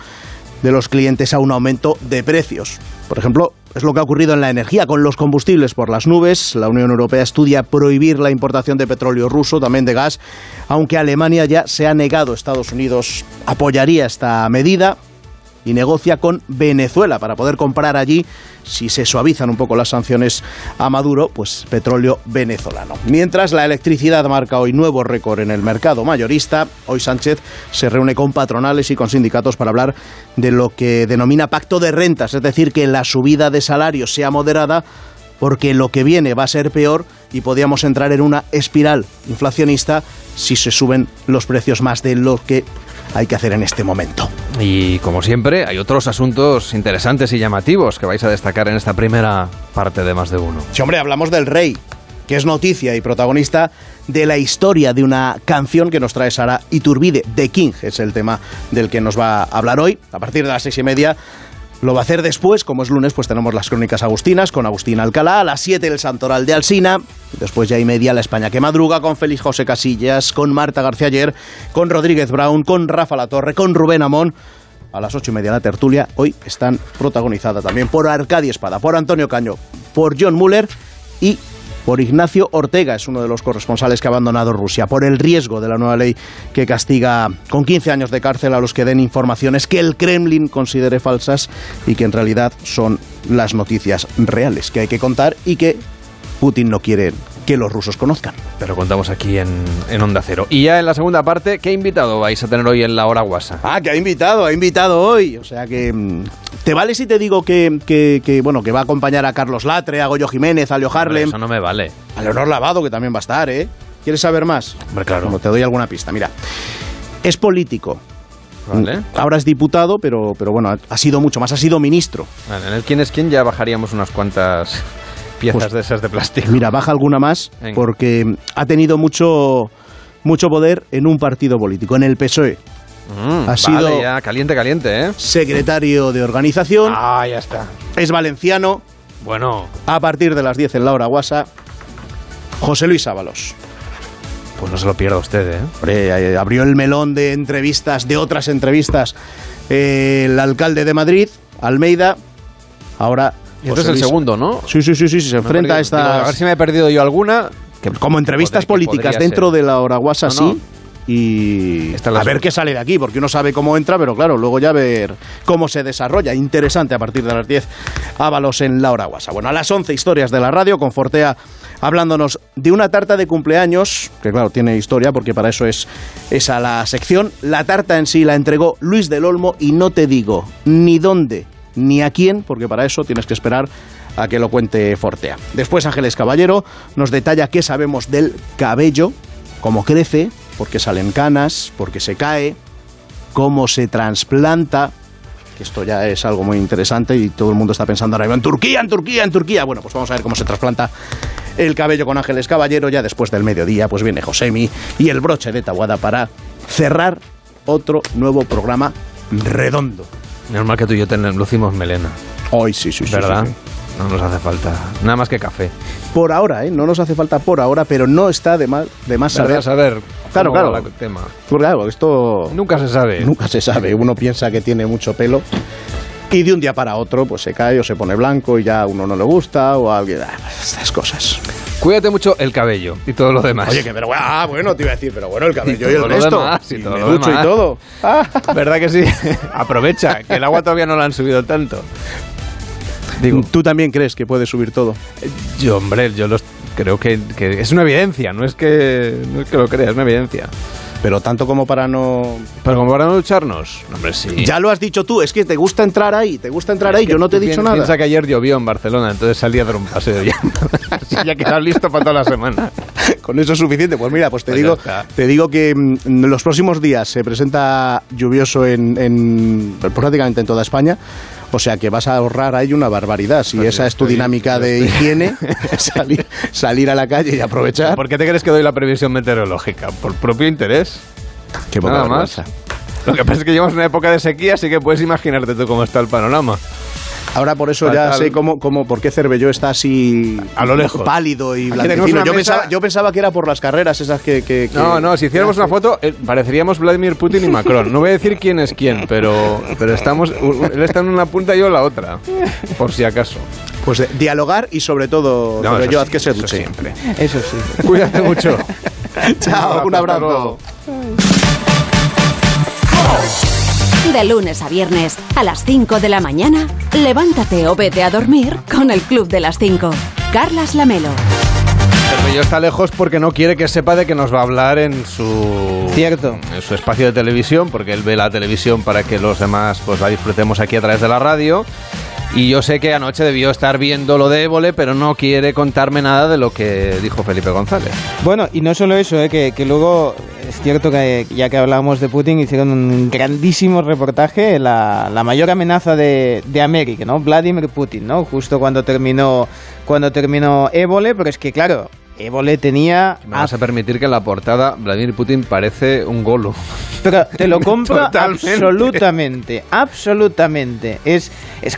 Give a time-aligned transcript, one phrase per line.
[0.64, 2.80] de los clientes a un aumento de precios.
[3.08, 6.08] Por ejemplo, es lo que ha ocurrido en la energía con los combustibles por las
[6.08, 6.56] nubes.
[6.56, 10.20] La Unión Europea estudia prohibir la importación de petróleo ruso, también de gas,
[10.68, 12.34] aunque Alemania ya se ha negado.
[12.34, 14.98] Estados Unidos apoyaría esta medida
[15.68, 18.26] y negocia con Venezuela para poder comprar allí,
[18.64, 20.44] si se suavizan un poco las sanciones
[20.78, 22.96] a Maduro, pues petróleo venezolano.
[23.06, 27.40] Mientras la electricidad marca hoy nuevo récord en el mercado mayorista, hoy Sánchez
[27.72, 29.94] se reúne con patronales y con sindicatos para hablar
[30.38, 34.32] de lo que denomina pacto de rentas, es decir, que la subida de salarios sea
[34.32, 34.86] moderada
[35.40, 40.02] porque lo que viene va a ser peor y podríamos entrar en una espiral inflacionista
[40.36, 42.64] si se suben los precios más de lo que
[43.14, 44.30] hay que hacer en este momento.
[44.60, 48.94] Y como siempre, hay otros asuntos interesantes y llamativos que vais a destacar en esta
[48.94, 50.62] primera parte de más de uno.
[50.72, 51.78] Sí, hombre, hablamos del rey,
[52.28, 53.72] que es noticia y protagonista
[54.08, 57.24] de la historia de una canción que nos trae Sara Iturbide.
[57.36, 58.40] The King es el tema
[58.72, 59.98] del que nos va a hablar hoy.
[60.12, 61.16] A partir de las seis y media
[61.82, 65.00] lo va a hacer después, como es lunes, pues tenemos las crónicas agustinas con Agustín
[65.00, 66.98] Alcalá, a las 7 el Santoral de Alsina,
[67.40, 71.08] después ya y media la España que madruga con Félix José Casillas, con Marta García
[71.08, 71.36] Ayer,
[71.74, 74.34] con Rodríguez Brown, con Rafa Latorre, con Rubén Amón.
[74.92, 78.96] A las ocho y media la tertulia, hoy están protagonizada también por Arcadia Espada, por
[78.96, 79.56] Antonio Caño,
[79.94, 80.68] por John Muller
[81.22, 81.38] y
[81.88, 85.62] por Ignacio Ortega, es uno de los corresponsales que ha abandonado Rusia, por el riesgo
[85.62, 86.18] de la nueva ley
[86.52, 90.50] que castiga con 15 años de cárcel a los que den informaciones que el Kremlin
[90.50, 91.50] considere falsas
[91.86, 95.78] y que en realidad son las noticias reales que hay que contar y que
[96.42, 97.14] Putin no quiere
[97.48, 98.36] que los rusos conozcan.
[98.60, 99.48] Pero contamos aquí en,
[99.90, 100.46] en Onda Cero.
[100.52, 103.22] Y ya en la segunda parte, ¿qué invitado vais a tener hoy en la hora
[103.22, 103.60] guasa?
[103.64, 105.38] Ah, que ha invitado, ha invitado hoy.
[105.38, 105.92] O sea que.
[105.92, 106.26] mm,
[106.64, 109.64] ¿Te vale si te digo que, que- que, bueno, que va a acompañar a Carlos
[109.64, 111.30] Latre, a Goyo Jiménez, a Leo Harlem?
[111.30, 111.90] Eso no me vale.
[112.18, 113.68] A Leonor Lavado, que también va a estar, ¿eh?
[114.04, 114.76] ¿Quieres saber más?
[114.90, 115.40] Hombre, claro.
[115.40, 116.12] Te doy alguna pista.
[116.12, 116.30] Mira,
[117.24, 117.98] es político.
[118.72, 119.00] Vale.
[119.16, 122.28] Ahora es diputado, pero, pero bueno, ha sido mucho más, ha sido ministro.
[122.50, 124.84] Vale, en el quién es quién ya bajaríamos unas cuantas
[125.40, 126.48] piezas Pues- de esas de plástico.
[126.52, 127.76] Mira, baja alguna más Venga.
[127.76, 129.70] porque ha tenido mucho,
[130.24, 132.58] mucho poder en un partido político, en el PSOE.
[133.16, 135.12] Mm, ha vale, sido- ya, caliente, caliente, ¿eh?
[135.16, 137.66] Secretario de organización, Ah, ya está.
[137.96, 138.82] es valenciano,
[139.24, 141.46] Bueno, a partir de las 10 en la hora guasa,
[142.60, 143.56] José Luis Ábalos.
[144.60, 145.60] pues no se lo pierda usted, ¿eh?
[145.76, 149.16] Hombre, eh, abrió el melón de entrevistas, de otras entrevistas,
[149.70, 151.30] eh, el alcalde de Madrid,
[151.62, 152.18] Almeida,
[153.00, 153.34] ahora...
[153.64, 154.62] Y este José es el segundo, ¿no?
[154.68, 156.24] Sí, sí, sí, sí, se enfrenta a estas...
[156.24, 157.50] a ver si me he perdido yo alguna.
[158.00, 160.62] como entrevistas políticas dentro de la Oraguasa, sí.
[161.08, 164.36] Y Esta a ver qué sale de aquí, porque uno sabe cómo entra, pero claro,
[164.38, 165.16] luego ya ver
[165.46, 166.34] cómo se desarrolla.
[166.34, 167.66] Interesante a partir de las 10,
[168.18, 169.32] Ábalos en la Oraguasa.
[169.32, 171.38] Bueno, a las 11, historias de la radio, con Fortea
[171.80, 175.88] hablándonos de una tarta de cumpleaños, que claro, tiene historia, porque para eso es
[176.30, 177.32] esa la sección.
[177.42, 181.46] La tarta en sí la entregó Luis del Olmo y no te digo ni dónde
[181.78, 183.70] ni a quién, porque para eso tienes que esperar
[184.18, 185.38] a que lo cuente Fortea.
[185.54, 186.66] Después Ángeles Caballero
[186.96, 189.14] nos detalla qué sabemos del cabello,
[189.62, 192.56] cómo crece, por qué salen canas, por qué se cae,
[193.34, 194.92] cómo se trasplanta
[195.64, 198.80] esto ya es algo muy interesante y todo el mundo está pensando ahora en Turquía,
[198.80, 199.64] en Turquía, en Turquía.
[199.64, 200.90] Bueno, pues vamos a ver cómo se trasplanta
[201.58, 202.90] el cabello con Ángeles Caballero.
[202.90, 204.70] Ya después del mediodía, pues viene Josemi
[205.00, 206.30] y el broche de Taguada para
[206.68, 207.20] cerrar
[207.66, 208.94] otro nuevo programa
[209.32, 210.06] redondo.
[210.50, 212.10] Normal que tú y yo ten- lucimos melena.
[212.52, 213.12] Hoy sí, sí, sí.
[213.14, 213.46] ¿Verdad?
[213.46, 213.74] sí, sí.
[214.00, 214.72] No nos hace falta
[215.02, 215.72] nada más que café.
[216.14, 216.72] Por ahora, ¿eh?
[216.72, 219.62] No nos hace falta por ahora, pero no está de, mal, de más saber.
[219.64, 220.78] saber Claro, claro.
[220.78, 221.22] el tema.
[221.50, 223.22] Porque, claro, esto Nunca se sabe.
[223.22, 223.96] nunca se sabe.
[223.96, 225.42] Uno piensa que tiene mucho pelo
[226.30, 228.82] y de un día para otro pues se cae o se pone blanco y ya
[228.82, 230.20] a uno no le gusta o a alguien...
[230.22, 231.40] ah, estas cosas.
[231.80, 233.70] Cuídate mucho el cabello y todo lo demás.
[233.70, 236.06] Oye, que pero ah, bueno, te iba a decir, pero bueno, el cabello y, todo
[236.06, 236.40] el resto.
[236.40, 237.44] demás, y y todo me lo ducho demás.
[237.44, 237.78] y todo.
[238.04, 238.30] Ah.
[238.56, 239.04] ¿Verdad que sí?
[239.54, 241.82] Aprovecha, que el agua todavía no la han subido tanto.
[243.22, 244.96] Digo, ¿Tú también crees que puede subir todo?
[245.60, 246.44] yo, hombre, yo los
[246.76, 249.94] creo que, que es una evidencia, no es que no es que lo crea, es
[249.94, 250.48] una evidencia.
[251.02, 252.38] Pero tanto como para no...
[252.64, 254.46] Pero como para no ducharnos, no, hombre, sí.
[254.46, 257.04] Ya lo has dicho tú, es que te gusta entrar ahí, te gusta entrar ahí,
[257.04, 257.76] Es que yo no te he dicho nada.
[257.76, 260.34] Piensa que ayer llovió en Barcelona, entonces salí a dar un paseo ya.
[260.90, 262.72] Así ya quedas listo para toda la semana.
[263.22, 263.98] Con eso es suficiente.
[263.98, 264.78] Pues mira, pues te Pues digo,
[265.16, 270.48] te digo que mm, en los próximos días se presenta lluvioso en, en- prácticamente en
[270.48, 270.98] toda España.
[271.52, 273.44] O sea que vas a ahorrar ahí una barbaridad.
[273.44, 275.36] Si Pues esa es tu estoy- dinámica de higiene,
[275.78, 277.96] salir, salir a la calle y aprovechar.
[277.96, 279.88] ¿Por qué te crees que doy la previsión meteorológica?
[280.02, 281.00] ¿Por propio interés?
[281.72, 282.42] Qué poca Nada más.
[283.06, 285.66] Lo que pasa es que llevamos una época de sequía, así que puedes imaginarte tú
[285.66, 286.58] cómo está el panorama.
[287.38, 291.02] Ahora por eso ya sé cómo, cómo, por qué Cervelló está así A lo lejos.
[291.04, 292.26] pálido y blanquecino.
[292.26, 294.42] Yo, mesa- pensaba, yo pensaba que era por las carreras esas que...
[294.44, 297.92] que- que- No, no, si hiciéramos una foto, eh, pareceríamos Vladimir Putin y Macron.
[297.94, 300.32] No voy a decir quién es quién, pero, pero estamos.
[300.74, 302.18] Él está en una punta y yo en la otra.
[302.78, 303.38] Por si acaso.
[303.86, 306.58] Pues de- dialogar y sobre todo, No, Cervelló, eso haz que sí, se eso duche.
[306.58, 306.94] siempre.
[307.20, 307.84] Eso sí.
[307.88, 308.58] Cuídate mucho.
[309.40, 310.58] Chao, un abrazo.
[314.14, 318.58] De lunes a viernes, a las 5 de la mañana, levántate o vete a dormir
[318.72, 319.92] con el Club de las 5.
[320.32, 321.10] Carlas Lamelo.
[321.10, 324.80] El Bello está lejos porque no quiere que sepa de que nos va a hablar
[324.80, 325.92] en su.
[325.94, 326.40] Cierto.
[326.56, 330.00] En su espacio de televisión, porque él ve la televisión para que los demás pues
[330.00, 331.66] la disfrutemos aquí a través de la radio.
[332.36, 336.04] Y yo sé que anoche debió estar viendo lo de Évole, pero no quiere contarme
[336.04, 337.92] nada de lo que dijo Felipe González.
[338.24, 340.14] Bueno, y no solo eso, eh, que, que luego
[340.48, 345.50] es cierto que ya que hablábamos de Putin, hicieron un grandísimo reportaje, la, la mayor
[345.50, 347.20] amenaza de, de América, ¿no?
[347.20, 348.24] Vladimir Putin, ¿no?
[348.26, 349.48] Justo cuando terminó,
[349.86, 351.90] cuando terminó Évole, pero es que claro,
[352.20, 353.18] Évole tenía...
[353.26, 356.54] Me vas a permitir que en la portada Vladimir Putin parece un golo.
[357.04, 358.52] Pero te lo compro Totalmente.
[358.52, 361.00] absolutamente, absolutamente.
[361.06, 361.78] Es, es.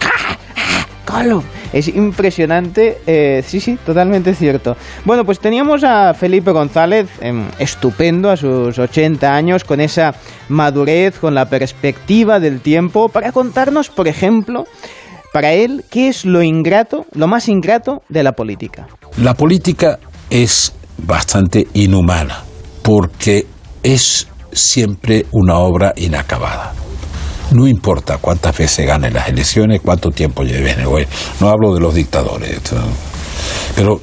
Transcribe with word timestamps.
Es 1.73 1.87
impresionante, 1.87 2.99
eh, 3.07 3.43
sí, 3.45 3.59
sí, 3.59 3.77
totalmente 3.83 4.35
cierto. 4.35 4.77
Bueno, 5.05 5.25
pues 5.25 5.39
teníamos 5.39 5.83
a 5.83 6.13
Felipe 6.13 6.51
González, 6.51 7.09
em, 7.19 7.45
estupendo 7.57 8.29
a 8.29 8.37
sus 8.37 8.77
80 8.77 9.33
años, 9.33 9.63
con 9.63 9.81
esa 9.81 10.13
madurez, 10.49 11.17
con 11.19 11.33
la 11.33 11.49
perspectiva 11.49 12.39
del 12.39 12.61
tiempo, 12.61 13.09
para 13.09 13.31
contarnos, 13.31 13.89
por 13.89 14.07
ejemplo, 14.07 14.65
para 15.33 15.53
él, 15.53 15.83
qué 15.89 16.09
es 16.09 16.25
lo 16.25 16.41
ingrato, 16.43 17.05
lo 17.13 17.27
más 17.27 17.49
ingrato 17.49 18.03
de 18.07 18.23
la 18.23 18.33
política. 18.33 18.87
La 19.17 19.33
política 19.33 19.99
es 20.29 20.73
bastante 20.97 21.67
inhumana 21.73 22.43
porque 22.81 23.47
es 23.83 24.27
siempre 24.51 25.25
una 25.31 25.57
obra 25.57 25.93
inacabada. 25.95 26.73
No 27.51 27.67
importa 27.67 28.17
cuántas 28.17 28.57
veces 28.57 28.85
gane 28.85 29.09
las 29.09 29.27
elecciones, 29.27 29.81
cuánto 29.83 30.11
tiempo 30.11 30.43
lleve 30.43 30.71
en 30.71 30.81
el 30.81 30.85
gobierno. 30.85 31.13
No 31.39 31.49
hablo 31.49 31.73
de 31.73 31.79
los 31.79 31.93
dictadores. 31.95 32.61
Pero 33.75 34.01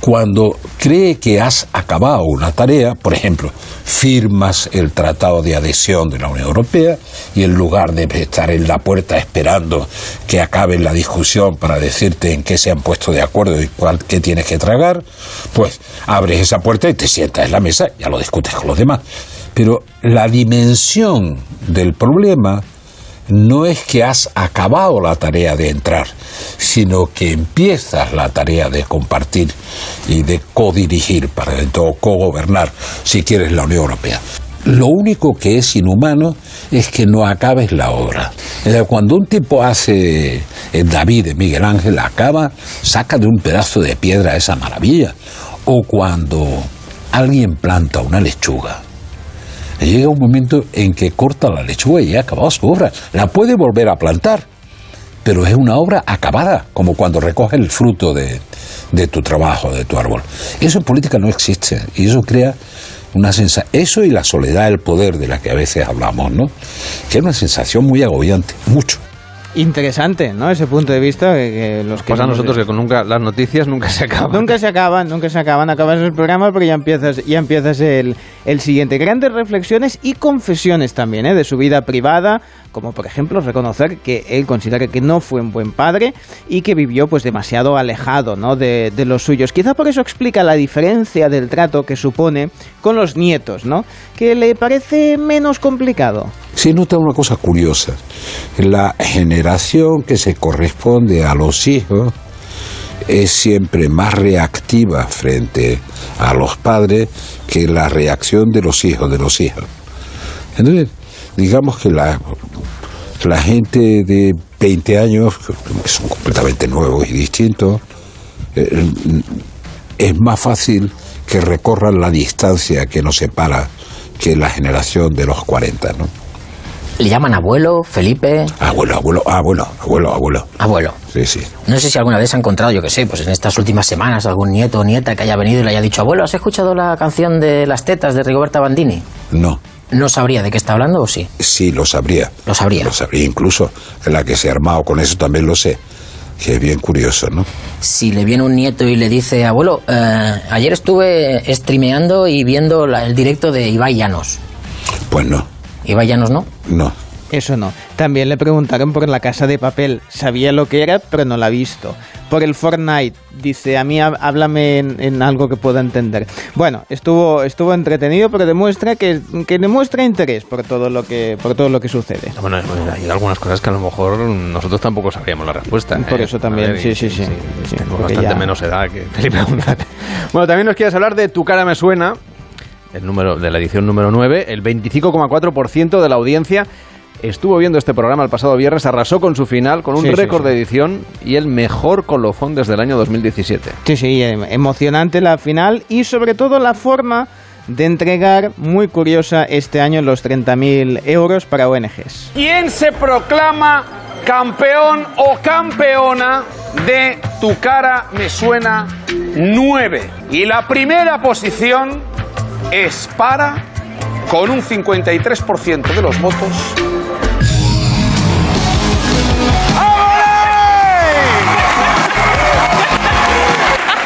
cuando 0.00 0.56
cree 0.78 1.16
que 1.16 1.40
has 1.40 1.66
acabado 1.72 2.24
una 2.24 2.52
tarea, 2.52 2.94
por 2.94 3.14
ejemplo, 3.14 3.50
firmas 3.84 4.68
el 4.72 4.92
tratado 4.92 5.42
de 5.42 5.56
adhesión 5.56 6.08
de 6.08 6.18
la 6.18 6.28
Unión 6.28 6.46
Europea 6.46 6.98
y 7.34 7.42
en 7.42 7.54
lugar 7.54 7.92
de 7.92 8.04
estar 8.20 8.50
en 8.50 8.68
la 8.68 8.78
puerta 8.78 9.18
esperando 9.18 9.88
que 10.26 10.40
acabe 10.40 10.78
la 10.78 10.92
discusión 10.92 11.56
para 11.56 11.78
decirte 11.78 12.32
en 12.32 12.42
qué 12.42 12.58
se 12.58 12.70
han 12.70 12.80
puesto 12.80 13.12
de 13.12 13.22
acuerdo 13.22 13.60
y 13.60 13.68
cuál, 13.68 13.98
qué 14.04 14.20
tienes 14.20 14.46
que 14.46 14.58
tragar, 14.58 15.02
pues 15.52 15.80
abres 16.06 16.40
esa 16.40 16.58
puerta 16.58 16.88
y 16.88 16.94
te 16.94 17.08
sientas 17.08 17.46
en 17.46 17.52
la 17.52 17.60
mesa, 17.60 17.86
ya 17.98 18.08
lo 18.08 18.18
discutes 18.18 18.54
con 18.54 18.68
los 18.68 18.78
demás. 18.78 19.00
Pero 19.54 19.82
la 20.02 20.28
dimensión 20.28 21.38
del 21.66 21.94
problema 21.94 22.62
no 23.28 23.66
es 23.66 23.84
que 23.84 24.02
has 24.02 24.30
acabado 24.34 25.00
la 25.00 25.16
tarea 25.16 25.56
de 25.56 25.70
entrar, 25.70 26.06
sino 26.56 27.06
que 27.06 27.32
empiezas 27.32 28.12
la 28.12 28.28
tarea 28.28 28.68
de 28.68 28.84
compartir 28.84 29.52
y 30.08 30.22
de 30.22 30.40
codirigir, 30.54 31.28
para 31.28 31.54
dentro 31.54 31.94
cogobernar, 32.00 32.72
si 33.04 33.22
quieres, 33.22 33.52
la 33.52 33.64
Unión 33.64 33.82
Europea. 33.82 34.20
Lo 34.64 34.88
único 34.88 35.34
que 35.34 35.56
es 35.56 35.76
inhumano 35.76 36.36
es 36.70 36.88
que 36.88 37.06
no 37.06 37.26
acabes 37.26 37.72
la 37.72 37.90
obra. 37.90 38.32
Cuando 38.86 39.14
un 39.14 39.26
tipo 39.26 39.62
hace 39.62 40.42
David 40.72 41.26
de 41.26 41.34
Miguel 41.34 41.64
Ángel, 41.64 41.98
acaba, 41.98 42.50
saca 42.82 43.18
de 43.18 43.26
un 43.26 43.38
pedazo 43.38 43.80
de 43.80 43.96
piedra 43.96 44.36
esa 44.36 44.56
maravilla. 44.56 45.14
O 45.64 45.82
cuando 45.82 46.46
alguien 47.12 47.54
planta 47.54 48.00
una 48.00 48.20
lechuga, 48.20 48.82
llega 49.86 50.08
un 50.08 50.18
momento 50.18 50.64
en 50.72 50.92
que 50.92 51.10
corta 51.12 51.50
la 51.50 51.62
lechuga 51.62 52.00
y 52.00 52.16
ha 52.16 52.20
acabado 52.20 52.50
su 52.50 52.66
obra. 52.66 52.92
La 53.12 53.26
puede 53.26 53.54
volver 53.54 53.88
a 53.88 53.96
plantar, 53.96 54.44
pero 55.22 55.46
es 55.46 55.54
una 55.54 55.76
obra 55.76 56.02
acabada, 56.06 56.66
como 56.72 56.94
cuando 56.94 57.20
recoges 57.20 57.58
el 57.58 57.70
fruto 57.70 58.12
de, 58.12 58.40
de 58.92 59.06
tu 59.08 59.20
trabajo, 59.20 59.70
de 59.70 59.84
tu 59.84 59.98
árbol. 59.98 60.22
Eso 60.60 60.78
en 60.78 60.84
política 60.84 61.18
no 61.18 61.28
existe 61.28 61.80
y 61.96 62.06
eso 62.06 62.22
crea 62.22 62.54
una 63.14 63.32
sensación, 63.32 63.70
eso 63.72 64.04
y 64.04 64.10
la 64.10 64.24
soledad 64.24 64.66
del 64.66 64.78
poder 64.78 65.18
de 65.18 65.28
la 65.28 65.40
que 65.40 65.50
a 65.50 65.54
veces 65.54 65.86
hablamos, 65.86 66.32
¿no? 66.32 66.46
Que 67.10 67.18
es 67.18 67.24
una 67.24 67.32
sensación 67.32 67.84
muy 67.84 68.02
agobiante, 68.02 68.54
mucho. 68.66 68.98
Interesante, 69.58 70.32
¿no? 70.32 70.52
Ese 70.52 70.68
punto 70.68 70.92
de 70.92 71.00
vista 71.00 71.34
que, 71.34 71.50
que 71.50 71.84
los 71.84 72.04
que 72.04 72.12
Pasa 72.12 72.22
a 72.22 72.26
nosotros 72.28 72.56
que 72.56 72.64
con 72.64 72.76
nunca 72.76 73.02
las 73.02 73.20
noticias 73.20 73.66
nunca 73.66 73.88
se 73.88 74.04
acaban. 74.04 74.30
Nunca 74.30 74.56
se 74.56 74.68
acaban, 74.68 75.08
nunca 75.08 75.28
se 75.28 75.36
acaban. 75.36 75.68
Acabas 75.68 75.98
el 75.98 76.12
programa 76.12 76.52
porque 76.52 76.68
ya 76.68 76.74
empiezas, 76.74 77.26
ya 77.26 77.40
empiezas 77.40 77.80
el, 77.80 78.14
el 78.44 78.60
siguiente. 78.60 78.98
Grandes 78.98 79.32
reflexiones 79.32 79.98
y 80.00 80.12
confesiones 80.12 80.94
también, 80.94 81.26
¿eh? 81.26 81.34
De 81.34 81.42
su 81.42 81.56
vida 81.56 81.80
privada, 81.82 82.40
como 82.70 82.92
por 82.92 83.04
ejemplo 83.06 83.40
reconocer 83.40 83.98
que 83.98 84.24
él 84.28 84.46
considera 84.46 84.86
que 84.86 85.00
no 85.00 85.18
fue 85.18 85.40
un 85.40 85.50
buen 85.50 85.72
padre 85.72 86.14
y 86.48 86.62
que 86.62 86.76
vivió 86.76 87.08
pues 87.08 87.24
demasiado 87.24 87.76
alejado, 87.76 88.36
¿no? 88.36 88.54
De, 88.54 88.92
de 88.94 89.04
los 89.06 89.24
suyos. 89.24 89.52
Quizá 89.52 89.74
por 89.74 89.88
eso 89.88 90.00
explica 90.00 90.44
la 90.44 90.54
diferencia 90.54 91.28
del 91.28 91.48
trato 91.48 91.82
que 91.82 91.96
supone 91.96 92.50
con 92.80 92.94
los 92.94 93.16
nietos, 93.16 93.64
¿no? 93.64 93.84
Que 94.16 94.36
le 94.36 94.54
parece 94.54 95.18
menos 95.18 95.58
complicado. 95.58 96.26
se 96.54 96.72
nota 96.72 96.96
una 96.96 97.12
cosa 97.12 97.34
curiosa. 97.34 97.94
La 98.58 98.94
generación 99.00 99.47
que 100.06 100.18
se 100.18 100.34
corresponde 100.34 101.24
a 101.24 101.34
los 101.34 101.66
hijos 101.66 102.12
es 103.06 103.30
siempre 103.30 103.88
más 103.88 104.12
reactiva 104.12 105.06
frente 105.06 105.78
a 106.18 106.34
los 106.34 106.56
padres 106.56 107.08
que 107.46 107.66
la 107.66 107.88
reacción 107.88 108.50
de 108.50 108.60
los 108.60 108.84
hijos 108.84 109.10
de 109.10 109.18
los 109.18 109.40
hijos. 109.40 109.64
Entonces, 110.58 110.88
digamos 111.36 111.78
que 111.78 111.90
la, 111.90 112.20
la 113.24 113.40
gente 113.40 114.04
de 114.04 114.34
20 114.60 114.98
años, 114.98 115.38
que 115.38 115.88
son 115.88 116.08
completamente 116.08 116.68
nuevos 116.68 117.08
y 117.08 117.12
distintos, 117.14 117.80
eh, 118.54 118.84
es 119.96 120.20
más 120.20 120.38
fácil 120.38 120.92
que 121.26 121.40
recorran 121.40 122.00
la 122.00 122.10
distancia 122.10 122.86
que 122.86 123.02
nos 123.02 123.16
separa 123.16 123.68
que 124.18 124.36
la 124.36 124.50
generación 124.50 125.14
de 125.14 125.24
los 125.24 125.44
40, 125.44 125.92
¿no? 125.94 126.27
¿Le 126.98 127.08
llaman 127.08 127.32
abuelo, 127.32 127.82
Felipe? 127.84 128.44
Abuelo, 128.58 128.96
abuelo, 128.96 129.22
abuelo, 129.24 129.68
abuelo, 129.80 130.12
abuelo. 130.14 130.46
Abuelo. 130.58 130.94
Sí, 131.12 131.24
sí. 131.24 131.40
No 131.68 131.78
sé 131.78 131.90
si 131.90 131.96
alguna 131.98 132.18
vez 132.18 132.34
ha 132.34 132.38
encontrado, 132.38 132.72
yo 132.72 132.82
que 132.82 132.90
sé, 132.90 133.06
pues 133.06 133.20
en 133.20 133.28
estas 133.28 133.56
últimas 133.56 133.86
semanas 133.86 134.26
algún 134.26 134.50
nieto 134.50 134.80
o 134.80 134.84
nieta 134.84 135.14
que 135.14 135.22
haya 135.22 135.36
venido 135.36 135.60
y 135.60 135.64
le 135.64 135.70
haya 135.70 135.80
dicho, 135.80 136.00
abuelo, 136.02 136.24
¿has 136.24 136.34
escuchado 136.34 136.74
la 136.74 136.96
canción 136.96 137.38
de 137.38 137.66
Las 137.68 137.84
tetas 137.84 138.16
de 138.16 138.24
Rigoberta 138.24 138.58
Bandini? 138.58 139.00
No. 139.30 139.60
¿No 139.92 140.08
sabría 140.08 140.42
de 140.42 140.50
qué 140.50 140.56
está 140.58 140.72
hablando 140.72 141.00
o 141.00 141.06
sí? 141.06 141.28
Sí, 141.38 141.70
lo 141.70 141.86
sabría. 141.86 142.30
Lo 142.46 142.52
sabría. 142.54 142.84
Lo 142.84 142.92
sabría 142.92 143.24
incluso. 143.24 143.70
La 144.06 144.24
que 144.24 144.36
se 144.36 144.48
ha 144.48 144.52
armado 144.52 144.82
con 144.82 144.98
eso 144.98 145.16
también 145.16 145.46
lo 145.46 145.54
sé. 145.54 145.78
Que 146.44 146.54
es 146.54 146.60
bien 146.60 146.80
curioso, 146.80 147.28
¿no? 147.30 147.44
Si 147.80 148.10
le 148.12 148.24
viene 148.24 148.42
un 148.42 148.54
nieto 148.56 148.84
y 148.86 148.96
le 148.96 149.08
dice, 149.08 149.46
abuelo, 149.46 149.82
eh, 149.88 150.42
ayer 150.50 150.72
estuve 150.72 151.42
streameando 151.54 152.26
y 152.26 152.42
viendo 152.44 152.86
la- 152.88 153.04
el 153.06 153.14
directo 153.14 153.50
de 153.52 153.68
Ibai 153.68 153.94
Llanos. 153.94 154.38
Pues 155.10 155.26
no, 155.26 155.46
¿Ibai 155.88 156.06
Llanos 156.06 156.30
no? 156.30 156.44
no. 156.68 156.92
Eso 157.30 157.58
no. 157.58 157.74
También 157.96 158.30
le 158.30 158.38
preguntaron 158.38 158.94
por 158.94 159.06
la 159.06 159.20
casa 159.20 159.46
de 159.46 159.58
papel. 159.58 160.00
Sabía 160.08 160.50
lo 160.50 160.64
que 160.66 160.82
era, 160.82 160.98
pero 160.98 161.26
no 161.26 161.36
la 161.36 161.46
ha 161.46 161.50
visto. 161.50 161.94
Por 162.30 162.42
el 162.42 162.54
Fortnite. 162.54 163.18
Dice, 163.42 163.76
a 163.76 163.84
mí 163.84 164.00
há- 164.00 164.16
háblame 164.18 164.78
en, 164.78 164.96
en 164.98 165.20
algo 165.20 165.46
que 165.46 165.56
pueda 165.56 165.80
entender. 165.80 166.26
Bueno, 166.54 166.84
estuvo, 166.88 167.42
estuvo 167.42 167.74
entretenido, 167.74 168.30
pero 168.30 168.46
demuestra 168.46 168.96
que, 168.96 169.20
que 169.46 169.58
demuestra 169.58 170.04
interés 170.04 170.44
por 170.44 170.62
todo 170.62 170.88
lo 170.88 171.02
que, 171.04 171.36
por 171.42 171.54
todo 171.54 171.68
lo 171.68 171.80
que 171.80 171.88
sucede. 171.90 172.32
Bueno, 172.40 172.56
hay 172.94 173.10
algunas 173.10 173.38
cosas 173.38 173.60
que 173.60 173.68
a 173.68 173.74
lo 173.74 173.80
mejor 173.80 174.18
nosotros 174.18 174.80
tampoco 174.80 175.12
sabríamos 175.12 175.46
la 175.46 175.52
respuesta. 175.52 175.98
Por 175.98 176.20
¿eh? 176.22 176.24
eso 176.24 176.40
también, 176.40 176.72
ver, 176.72 176.80
sí, 176.80 176.88
y- 176.88 176.94
sí, 176.94 177.10
sí. 177.10 177.24
sí, 177.26 177.76
Tenemos 177.76 177.90
porque 178.00 178.14
bastante 178.14 178.30
ya- 178.30 178.34
menos 178.36 178.62
edad 178.62 178.88
que 178.90 179.02
Felipe. 179.02 179.36
Bueno, 180.32 180.46
también 180.46 180.64
nos 180.66 180.76
quieres 180.76 180.94
hablar 180.94 181.14
de 181.14 181.28
Tu 181.28 181.44
cara 181.44 181.66
me 181.66 181.74
suena, 181.74 182.14
el 182.94 183.04
número 183.06 183.36
de 183.36 183.50
la 183.50 183.58
edición 183.58 183.86
número 183.86 184.10
9, 184.10 184.46
el 184.48 184.62
25,4% 184.62 186.00
de 186.00 186.08
la 186.08 186.14
audiencia 186.14 186.66
estuvo 187.22 187.56
viendo 187.58 187.78
este 187.78 187.94
programa 187.94 188.22
el 188.22 188.30
pasado 188.30 188.56
viernes, 188.56 188.86
arrasó 188.86 189.20
con 189.20 189.34
su 189.34 189.44
final, 189.44 189.82
con 189.82 189.96
un 189.96 190.02
Sí, 190.02 190.08
sí, 190.08 190.14
récord 190.14 190.42
sí. 190.42 190.48
de 190.48 190.54
edición 190.56 191.00
y 191.24 191.34
el 191.36 191.46
mejor 191.48 192.04
colofón 192.06 192.54
desde 192.54 192.74
el 192.74 192.80
año 192.80 192.96
2017. 192.96 193.70
Sí, 193.84 193.96
sí, 193.96 194.22
em- 194.22 194.44
emocionante 194.44 195.20
la 195.20 195.36
final 195.36 195.82
y 195.88 196.04
sobre 196.04 196.34
todo 196.34 196.58
la 196.60 196.74
forma 196.74 197.26
de 197.66 197.84
entregar, 197.84 198.52
muy 198.56 198.88
curiosa 198.88 199.44
este 199.44 199.80
año, 199.80 200.00
los 200.00 200.22
30.000 200.24 201.02
euros 201.04 201.44
para 201.44 201.68
ONGs. 201.68 202.30
¿Quién 202.34 202.70
se 202.70 202.92
proclama 202.92 203.84
campeón 204.24 205.04
o 205.16 205.36
campeona 205.42 206.44
de 206.86 207.18
Tu 207.40 207.54
cara 207.60 208.06
me 208.16 208.28
suena 208.30 208.86
9? 209.36 210.10
Y 210.30 210.46
la 210.46 210.66
primera 210.66 211.20
posición 211.20 212.00
es 212.70 213.08
para, 213.16 213.62
con 214.30 214.50
un 214.50 214.62
53% 214.62 215.94
de 215.94 216.02
los 216.02 216.20
votos, 216.20 216.74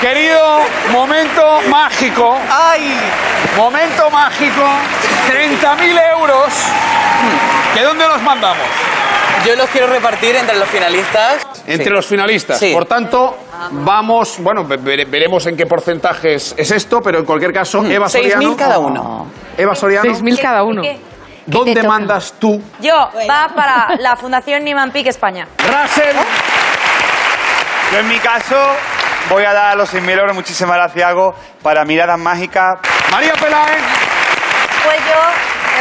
Querido 0.01 0.63
momento 0.91 1.61
mágico. 1.71 2.37
¡Ay! 2.51 2.99
Momento 3.57 4.11
mágico. 4.11 4.69
30.000 5.31 6.11
euros. 6.11 6.53
¿De 7.73 7.83
dónde 7.83 8.09
los 8.09 8.21
mandamos? 8.21 8.67
Yo 9.47 9.55
los 9.55 9.71
quiero 9.71 9.87
repartir 9.87 10.35
entre 10.35 10.59
los 10.59 10.69
finalistas. 10.69 11.52
Entre 11.67 11.85
Sí. 11.87 11.91
los 11.91 12.07
finalistas. 12.07 12.59
Sí. 12.59 12.73
Por 12.73 12.87
tanto, 12.87 13.37
vamos. 13.71 14.37
Bueno, 14.41 14.65
ve- 14.65 14.79
vere- 14.79 15.05
veremos 15.09 15.47
en 15.47 15.57
qué 15.57 15.67
porcentaje 15.67 16.35
es, 16.35 16.55
es 16.57 16.71
esto, 16.73 17.01
pero 17.01 17.21
en 17.21 17.25
cualquier 17.25 17.53
caso, 17.53 17.85
Eva 17.85 18.09
6.000 18.09 18.33
Soriano. 18.33 18.57
cada 18.57 18.79
uno. 18.79 19.27
Eva 19.57 19.75
Soriano. 19.75 20.11
6.000 20.11 20.39
cada 20.41 20.65
uno. 20.65 20.83
¿Dónde 21.47 21.83
mandas 21.83 22.35
tú? 22.39 22.61
Yo, 22.81 23.11
va 23.29 23.49
para 23.55 23.97
la 23.99 24.17
Fundación 24.17 24.65
Niman 24.65 24.91
Pic 24.93 25.07
España. 25.09 25.47
Russell. 25.59 26.17
Yo 27.93 27.99
en 27.99 28.09
mi 28.09 28.19
caso 28.19 28.57
voy 29.29 29.45
a 29.45 29.53
dar 29.53 29.77
los 29.77 29.93
6.000 29.93 30.19
euros, 30.19 30.35
muchísimas 30.35 30.77
gracias, 30.77 31.09
hago 31.09 31.35
para 31.63 31.85
Miradas 31.85 32.19
Mágicas. 32.19 32.79
María 33.11 33.33
Peláez. 33.35 33.83
Pues 34.85 34.97
yo 34.99 35.21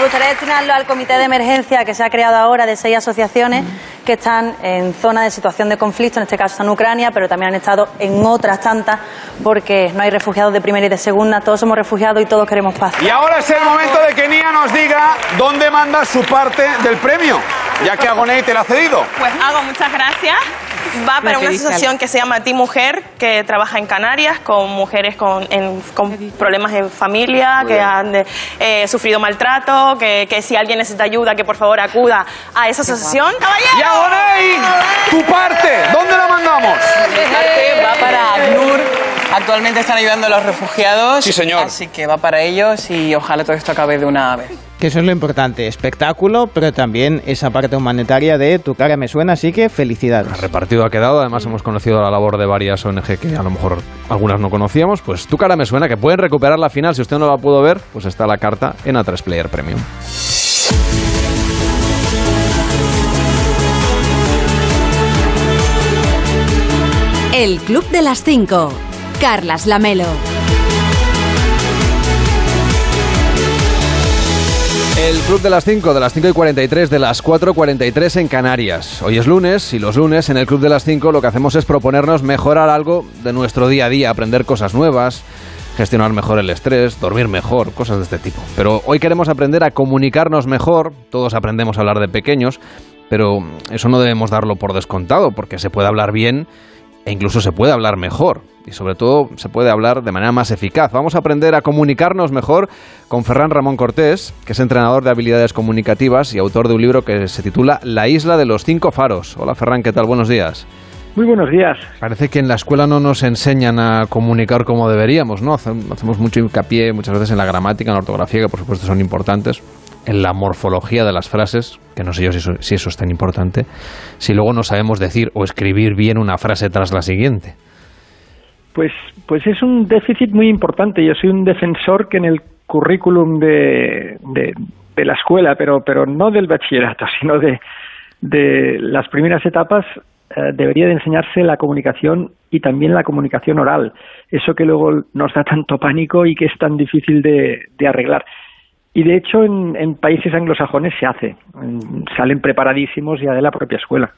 me 0.02 0.06
gustaría 0.06 0.30
destinarlo 0.30 0.74
al 0.74 0.88
comité 0.88 1.14
de 1.14 1.26
emergencia 1.26 1.86
que 1.86 1.94
se 1.94 2.04
ha 2.04 2.10
creado 2.10 2.36
ahora 2.36 2.66
de 2.66 2.76
seis 2.76 2.98
asociaciones 2.98 3.64
que 4.04 4.14
están 4.14 4.56
en 4.64 4.96
zona 4.96 5.22
de 5.22 5.30
situación 5.30 5.70
de 5.70 5.78
conflicto, 5.78 6.18
en 6.18 6.24
este 6.24 6.40
caso 6.40 6.54
está 6.54 6.64
en 6.64 6.70
Ucrania, 6.72 7.12
pero 7.12 7.30
también 7.30 7.50
han 7.50 7.60
estado 7.60 7.88
en 8.00 8.26
otras 8.26 8.60
tantas 8.62 9.00
porque 9.44 9.92
no 9.94 10.02
hay 10.02 10.10
refugiados 10.10 10.54
de 10.54 10.60
primera 10.60 10.88
y 10.88 10.90
de 10.90 10.98
segunda, 10.98 11.42
todos 11.42 11.60
somos 11.60 11.78
refugiados 11.78 12.20
y 12.20 12.26
todos 12.26 12.50
queremos 12.50 12.74
paz. 12.74 12.96
Y 13.00 13.10
ahora 13.10 13.38
es 13.38 13.50
el 13.52 13.64
momento 13.64 14.02
de 14.02 14.16
que 14.16 14.28
Nia 14.28 14.52
nos 14.52 14.74
diga 14.74 15.18
dónde 15.38 15.70
manda 15.70 16.04
su 16.04 16.24
parte 16.24 16.64
del 16.82 16.98
premio, 16.98 17.40
ya 17.86 17.96
que 17.96 18.08
Agoney 18.08 18.42
te 18.42 18.56
la 18.56 18.62
ha 18.62 18.64
cedido. 18.64 19.06
Pues 19.20 19.32
hago 19.40 19.62
muchas 19.62 19.94
gracias. 19.94 20.38
Va 21.08 21.22
para 21.22 21.40
una 21.40 21.50
asociación 21.50 21.98
que 21.98 22.08
se 22.08 22.18
llama 22.18 22.42
Ti 22.42 22.54
Mujer, 22.54 23.04
que 23.18 23.44
trabaja 23.44 23.78
en 23.78 23.86
Canarias 23.86 24.40
con 24.40 24.70
mujeres 24.72 25.16
con, 25.16 25.48
en- 25.52 25.82
con 25.94 26.16
problemas 26.32 26.74
en 26.74 26.90
familia, 26.90 27.64
que 27.68 27.80
han 27.80 28.26
eh, 28.60 28.88
sufrido 28.88 29.20
maltrato, 29.20 29.98
que, 29.98 30.28
que 30.30 30.42
si 30.42 30.56
alguien 30.56 30.80
necesita 30.80 31.04
ayuda, 31.04 31.36
que 31.36 31.46
por 31.46 31.56
favor 31.56 31.80
acuda 31.80 32.26
a 32.56 32.68
esa 32.70 32.82
asociación. 32.82 33.34
Y 33.78 33.82
Agoney, 33.82 34.58
tu 35.10 35.24
parte, 35.32 35.70
¿dónde 35.94 36.18
la 36.18 36.28
mandamos? 36.28 36.78
Mi 37.10 37.34
parte 37.34 37.84
va 37.84 37.94
para 38.00 38.34
ACNUR. 38.36 38.82
Actualmente 39.34 39.80
están 39.80 39.98
ayudando 39.98 40.28
a 40.28 40.30
los 40.30 40.44
refugiados. 40.44 41.24
Sí, 41.24 41.32
señor. 41.32 41.66
Así 41.66 41.88
que 41.88 42.06
va 42.06 42.18
para 42.18 42.42
ellos 42.42 42.90
y 42.90 43.16
ojalá 43.16 43.44
todo 43.46 43.56
esto 43.56 43.72
acabe 43.72 43.98
de 43.98 44.06
una 44.06 44.36
vez. 44.36 44.52
Que 44.82 44.88
eso 44.88 44.98
es 44.98 45.06
lo 45.06 45.12
importante, 45.12 45.68
espectáculo, 45.68 46.48
pero 46.48 46.74
también 46.74 47.22
esa 47.28 47.52
parte 47.52 47.76
humanitaria 47.76 48.40
de 48.40 48.58
tu 48.58 48.74
cara 48.74 48.98
me 48.98 49.08
suena, 49.08 49.34
así 49.34 49.54
que 49.54 49.70
felicidades. 49.70 50.42
Repartido 50.42 50.84
ha 50.84 50.90
quedado, 50.90 51.20
además 51.20 51.46
hemos 51.46 51.62
conocido 51.62 52.02
la 52.02 52.10
labor 52.10 52.40
de 52.40 52.48
varias 52.48 52.84
ONG 52.84 53.20
que 53.20 53.36
a 53.36 53.44
lo 53.44 53.52
mejor 53.52 53.78
algunas 54.10 54.40
no 54.40 54.50
conocíamos, 54.50 55.02
pues 55.02 55.28
tu 55.28 55.38
cara 55.38 55.56
me 55.56 55.68
suena 55.68 55.88
que 55.88 55.98
pueden 55.98 56.18
recuperar 56.18 56.58
la 56.58 56.72
final, 56.72 56.96
si 56.96 57.04
usted 57.04 57.20
no 57.20 57.28
la 57.28 57.38
pudo 57.38 57.62
ver, 57.62 57.80
pues 57.94 58.06
está 58.06 58.26
la 58.26 58.40
carta 58.40 58.74
en 58.84 58.96
A3 58.96 59.22
Player 59.22 59.50
Premium. 59.50 59.80
El 67.36 67.60
Club 67.60 67.88
de 67.92 68.02
las 68.02 68.24
5. 68.24 68.74
Carlas 69.20 69.68
Lamelo. 69.68 70.31
El 75.02 75.18
Club 75.22 75.42
de 75.42 75.50
las 75.50 75.66
5, 75.66 75.96
de 75.96 76.00
las 76.00 76.14
5 76.14 76.30
y 76.30 76.32
43, 76.32 76.92
de 76.92 77.00
las 77.00 77.24
4 77.24 77.52
y 77.52 77.54
43 77.56 78.18
en 78.18 78.28
Canarias. 78.28 79.02
Hoy 79.02 79.18
es 79.18 79.26
lunes 79.26 79.74
y 79.74 79.80
los 79.80 79.98
lunes 79.98 80.30
en 80.30 80.38
el 80.38 80.46
Club 80.46 80.60
de 80.60 80.70
las 80.70 80.84
5 80.84 81.12
lo 81.12 81.22
que 81.22 81.28
hacemos 81.28 81.56
es 81.56 81.66
proponernos 81.66 82.22
mejorar 82.22 82.70
algo 82.70 83.04
de 83.24 83.34
nuestro 83.34 83.68
día 83.68 83.88
a 83.88 83.90
día, 83.90 84.12
aprender 84.12 84.46
cosas 84.46 84.76
nuevas, 84.76 85.24
gestionar 85.76 86.14
mejor 86.14 86.38
el 86.38 86.52
estrés, 86.52 87.00
dormir 87.00 87.28
mejor, 87.30 87.74
cosas 87.74 87.98
de 87.98 88.04
este 88.04 88.20
tipo. 88.20 88.44
Pero 88.56 88.84
hoy 88.86 89.00
queremos 89.00 89.28
aprender 89.28 89.64
a 89.64 89.72
comunicarnos 89.72 90.46
mejor, 90.46 90.94
todos 91.10 91.34
aprendemos 91.34 91.78
a 91.78 91.82
hablar 91.82 91.98
de 91.98 92.08
pequeños, 92.08 92.60
pero 93.10 93.40
eso 93.72 93.90
no 93.90 94.00
debemos 94.00 94.30
darlo 94.30 94.56
por 94.56 94.74
descontado, 94.74 95.32
porque 95.32 95.58
se 95.58 95.72
puede 95.72 95.88
hablar 95.88 96.12
bien 96.12 96.46
e 97.06 97.12
incluso 97.12 97.42
se 97.42 97.52
puede 97.52 97.74
hablar 97.74 97.98
mejor 97.98 98.51
y 98.66 98.72
sobre 98.72 98.96
todo 98.96 99.30
se 99.38 99.50
puede 99.50 99.70
hablar 99.70 100.04
de 100.04 100.12
manera 100.12 100.32
más 100.32 100.52
eficaz. 100.52 100.92
Vamos 100.92 101.16
a 101.16 101.20
aprender 101.20 101.56
a 101.56 101.62
comunicarnos 101.62 102.32
mejor 102.32 102.70
con 103.08 103.24
Ferran 103.24 103.50
Ramón 103.50 103.78
Cortés, 103.78 104.34
que 104.46 104.54
es 104.54 104.60
entrenador 104.60 105.04
de 105.04 105.10
habilidades 105.10 105.54
comunicativas 105.54 106.34
y 106.34 106.40
autor 106.40 106.68
de 106.68 106.76
un 106.76 106.82
libro 106.82 107.04
que 107.04 107.28
se 107.28 107.44
titula 107.44 107.80
La 107.84 108.08
isla 108.08 108.38
de 108.38 108.46
los 108.46 108.64
cinco 108.64 108.92
faros. 108.92 109.36
Hola 109.38 109.56
Ferran, 109.56 109.84
¿qué 109.84 109.92
tal? 109.94 110.06
Buenos 110.06 110.28
días. 110.30 110.68
Muy 111.16 111.26
buenos 111.26 111.50
días. 111.50 111.78
Parece 112.00 112.30
que 112.30 112.40
en 112.40 112.48
la 112.48 112.56
escuela 112.56 112.88
no 112.88 113.02
nos 113.02 113.24
enseñan 113.24 113.80
a 113.80 114.06
comunicar 114.08 114.64
como 114.64 114.90
deberíamos, 114.90 115.42
¿no? 115.42 115.54
Hace- 115.54 115.74
Hacemos 115.92 116.20
mucho 116.20 116.40
hincapié 116.40 116.94
muchas 116.94 117.14
veces 117.16 117.32
en 117.32 117.38
la 117.38 117.46
gramática, 117.46 117.92
en 117.92 117.96
la 117.96 118.00
ortografía, 118.00 118.42
que 118.42 118.48
por 118.48 118.60
supuesto 118.62 118.86
son 118.88 119.02
importantes, 119.02 119.62
en 120.06 120.22
la 120.22 120.32
morfología 120.34 121.04
de 121.04 121.12
las 121.12 121.28
frases, 121.28 121.80
que 121.96 122.04
no 122.06 122.14
sé 122.14 122.24
yo 122.24 122.32
si 122.32 122.38
eso, 122.38 122.52
si 122.62 122.76
eso 122.76 122.88
es 122.90 122.96
tan 122.96 123.12
importante, 123.12 123.66
si 124.20 124.34
luego 124.34 124.54
no 124.54 124.64
sabemos 124.64 125.00
decir 125.00 125.32
o 125.34 125.44
escribir 125.44 125.96
bien 125.96 126.18
una 126.18 126.38
frase 126.38 126.70
tras 126.70 126.94
la 126.94 127.02
siguiente. 127.02 127.56
Pues, 128.74 128.92
pues 129.28 129.46
es 129.48 129.62
un 129.62 129.88
déficit 129.88 130.32
muy 130.32 130.48
importante. 130.48 131.04
Yo 131.06 131.14
soy 131.16 131.30
un 131.30 131.44
defensor 131.44 132.08
que 132.10 132.18
en 132.18 132.26
el 132.26 132.42
currículum 132.68 133.40
de, 133.40 134.18
de 134.96 135.06
la 135.06 135.14
escuela, 135.14 135.56
pero, 135.56 135.84
pero 135.84 136.06
no 136.06 136.32
del 136.32 136.48
bachillerato, 136.48 137.06
sino 137.20 137.38
de, 137.40 137.60
de 138.22 138.78
las 138.80 139.08
primeras 139.10 139.46
etapas, 139.46 139.86
eh, 140.36 140.52
debería 140.54 140.86
de 140.86 140.94
enseñarse 140.94 141.44
la 141.44 141.58
comunicación 141.58 142.32
y 142.50 142.62
también 142.62 142.94
la 142.94 143.04
comunicación 143.04 143.60
oral. 143.60 143.92
Eso 144.30 144.54
que 144.56 144.64
luego 144.66 145.04
nos 145.14 145.34
da 145.34 145.44
tanto 145.44 145.78
pánico 145.78 146.26
y 146.26 146.36
que 146.36 146.46
es 146.46 146.58
tan 146.58 146.78
difícil 146.78 147.22
de, 147.22 147.64
de 147.78 147.88
arreglar. 147.88 148.24
Y 148.94 149.04
de 149.04 149.16
hecho 149.18 149.44
en, 149.44 149.96
países 149.96 150.34
anglosajones 150.34 150.94
se 151.00 151.06
hace. 151.06 151.36
En- 151.62 152.06
Salen 152.16 152.40
preparadísimos 152.42 153.20
ya 153.22 153.34
de 153.34 153.42
la 153.42 153.52
propia 153.52 153.78
escuela. 153.78 154.12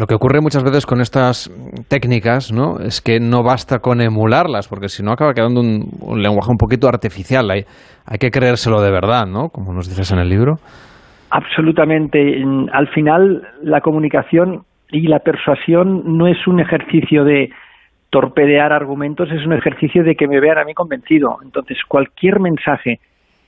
Lo 0.00 0.06
que 0.06 0.14
ocurre 0.14 0.40
muchas 0.40 0.64
veces 0.64 0.86
con 0.86 1.02
estas 1.02 1.50
técnicas, 1.88 2.54
¿no? 2.54 2.78
Es 2.78 3.02
que 3.02 3.20
no 3.20 3.42
basta 3.42 3.80
con 3.80 4.00
emularlas, 4.00 4.66
porque 4.66 4.88
si 4.88 5.02
no 5.02 5.12
acaba 5.12 5.34
quedando 5.34 5.60
un, 5.60 6.22
lenguaje 6.22 6.50
un 6.50 6.56
poquito 6.56 6.88
artificial. 6.88 7.50
Hay, 7.50 7.64
hay 8.06 8.16
que 8.18 8.30
creérselo 8.30 8.80
de 8.80 8.90
verdad, 8.90 9.26
¿no? 9.26 9.50
Como 9.50 9.74
nos 9.74 9.90
dices 9.90 10.10
en 10.10 10.18
el 10.20 10.30
libro. 10.30 10.54
Absolutamente. 11.28 12.40
En- 12.40 12.70
Al 12.72 12.88
final, 12.88 13.46
la 13.62 13.82
comunicación 13.82 14.62
y 14.90 15.06
la 15.06 15.18
persuasión 15.18 16.16
no 16.16 16.28
es 16.28 16.46
un 16.46 16.60
ejercicio 16.60 17.24
de 17.24 17.50
torpedear 18.08 18.72
argumentos, 18.72 19.30
es 19.30 19.44
un 19.44 19.52
ejercicio 19.52 20.02
de 20.02 20.14
que 20.14 20.26
me 20.26 20.40
vean 20.40 20.56
a 20.56 20.64
mí 20.64 20.72
convencido. 20.72 21.40
Entonces, 21.44 21.76
cualquier 21.86 22.40
mensaje 22.40 23.00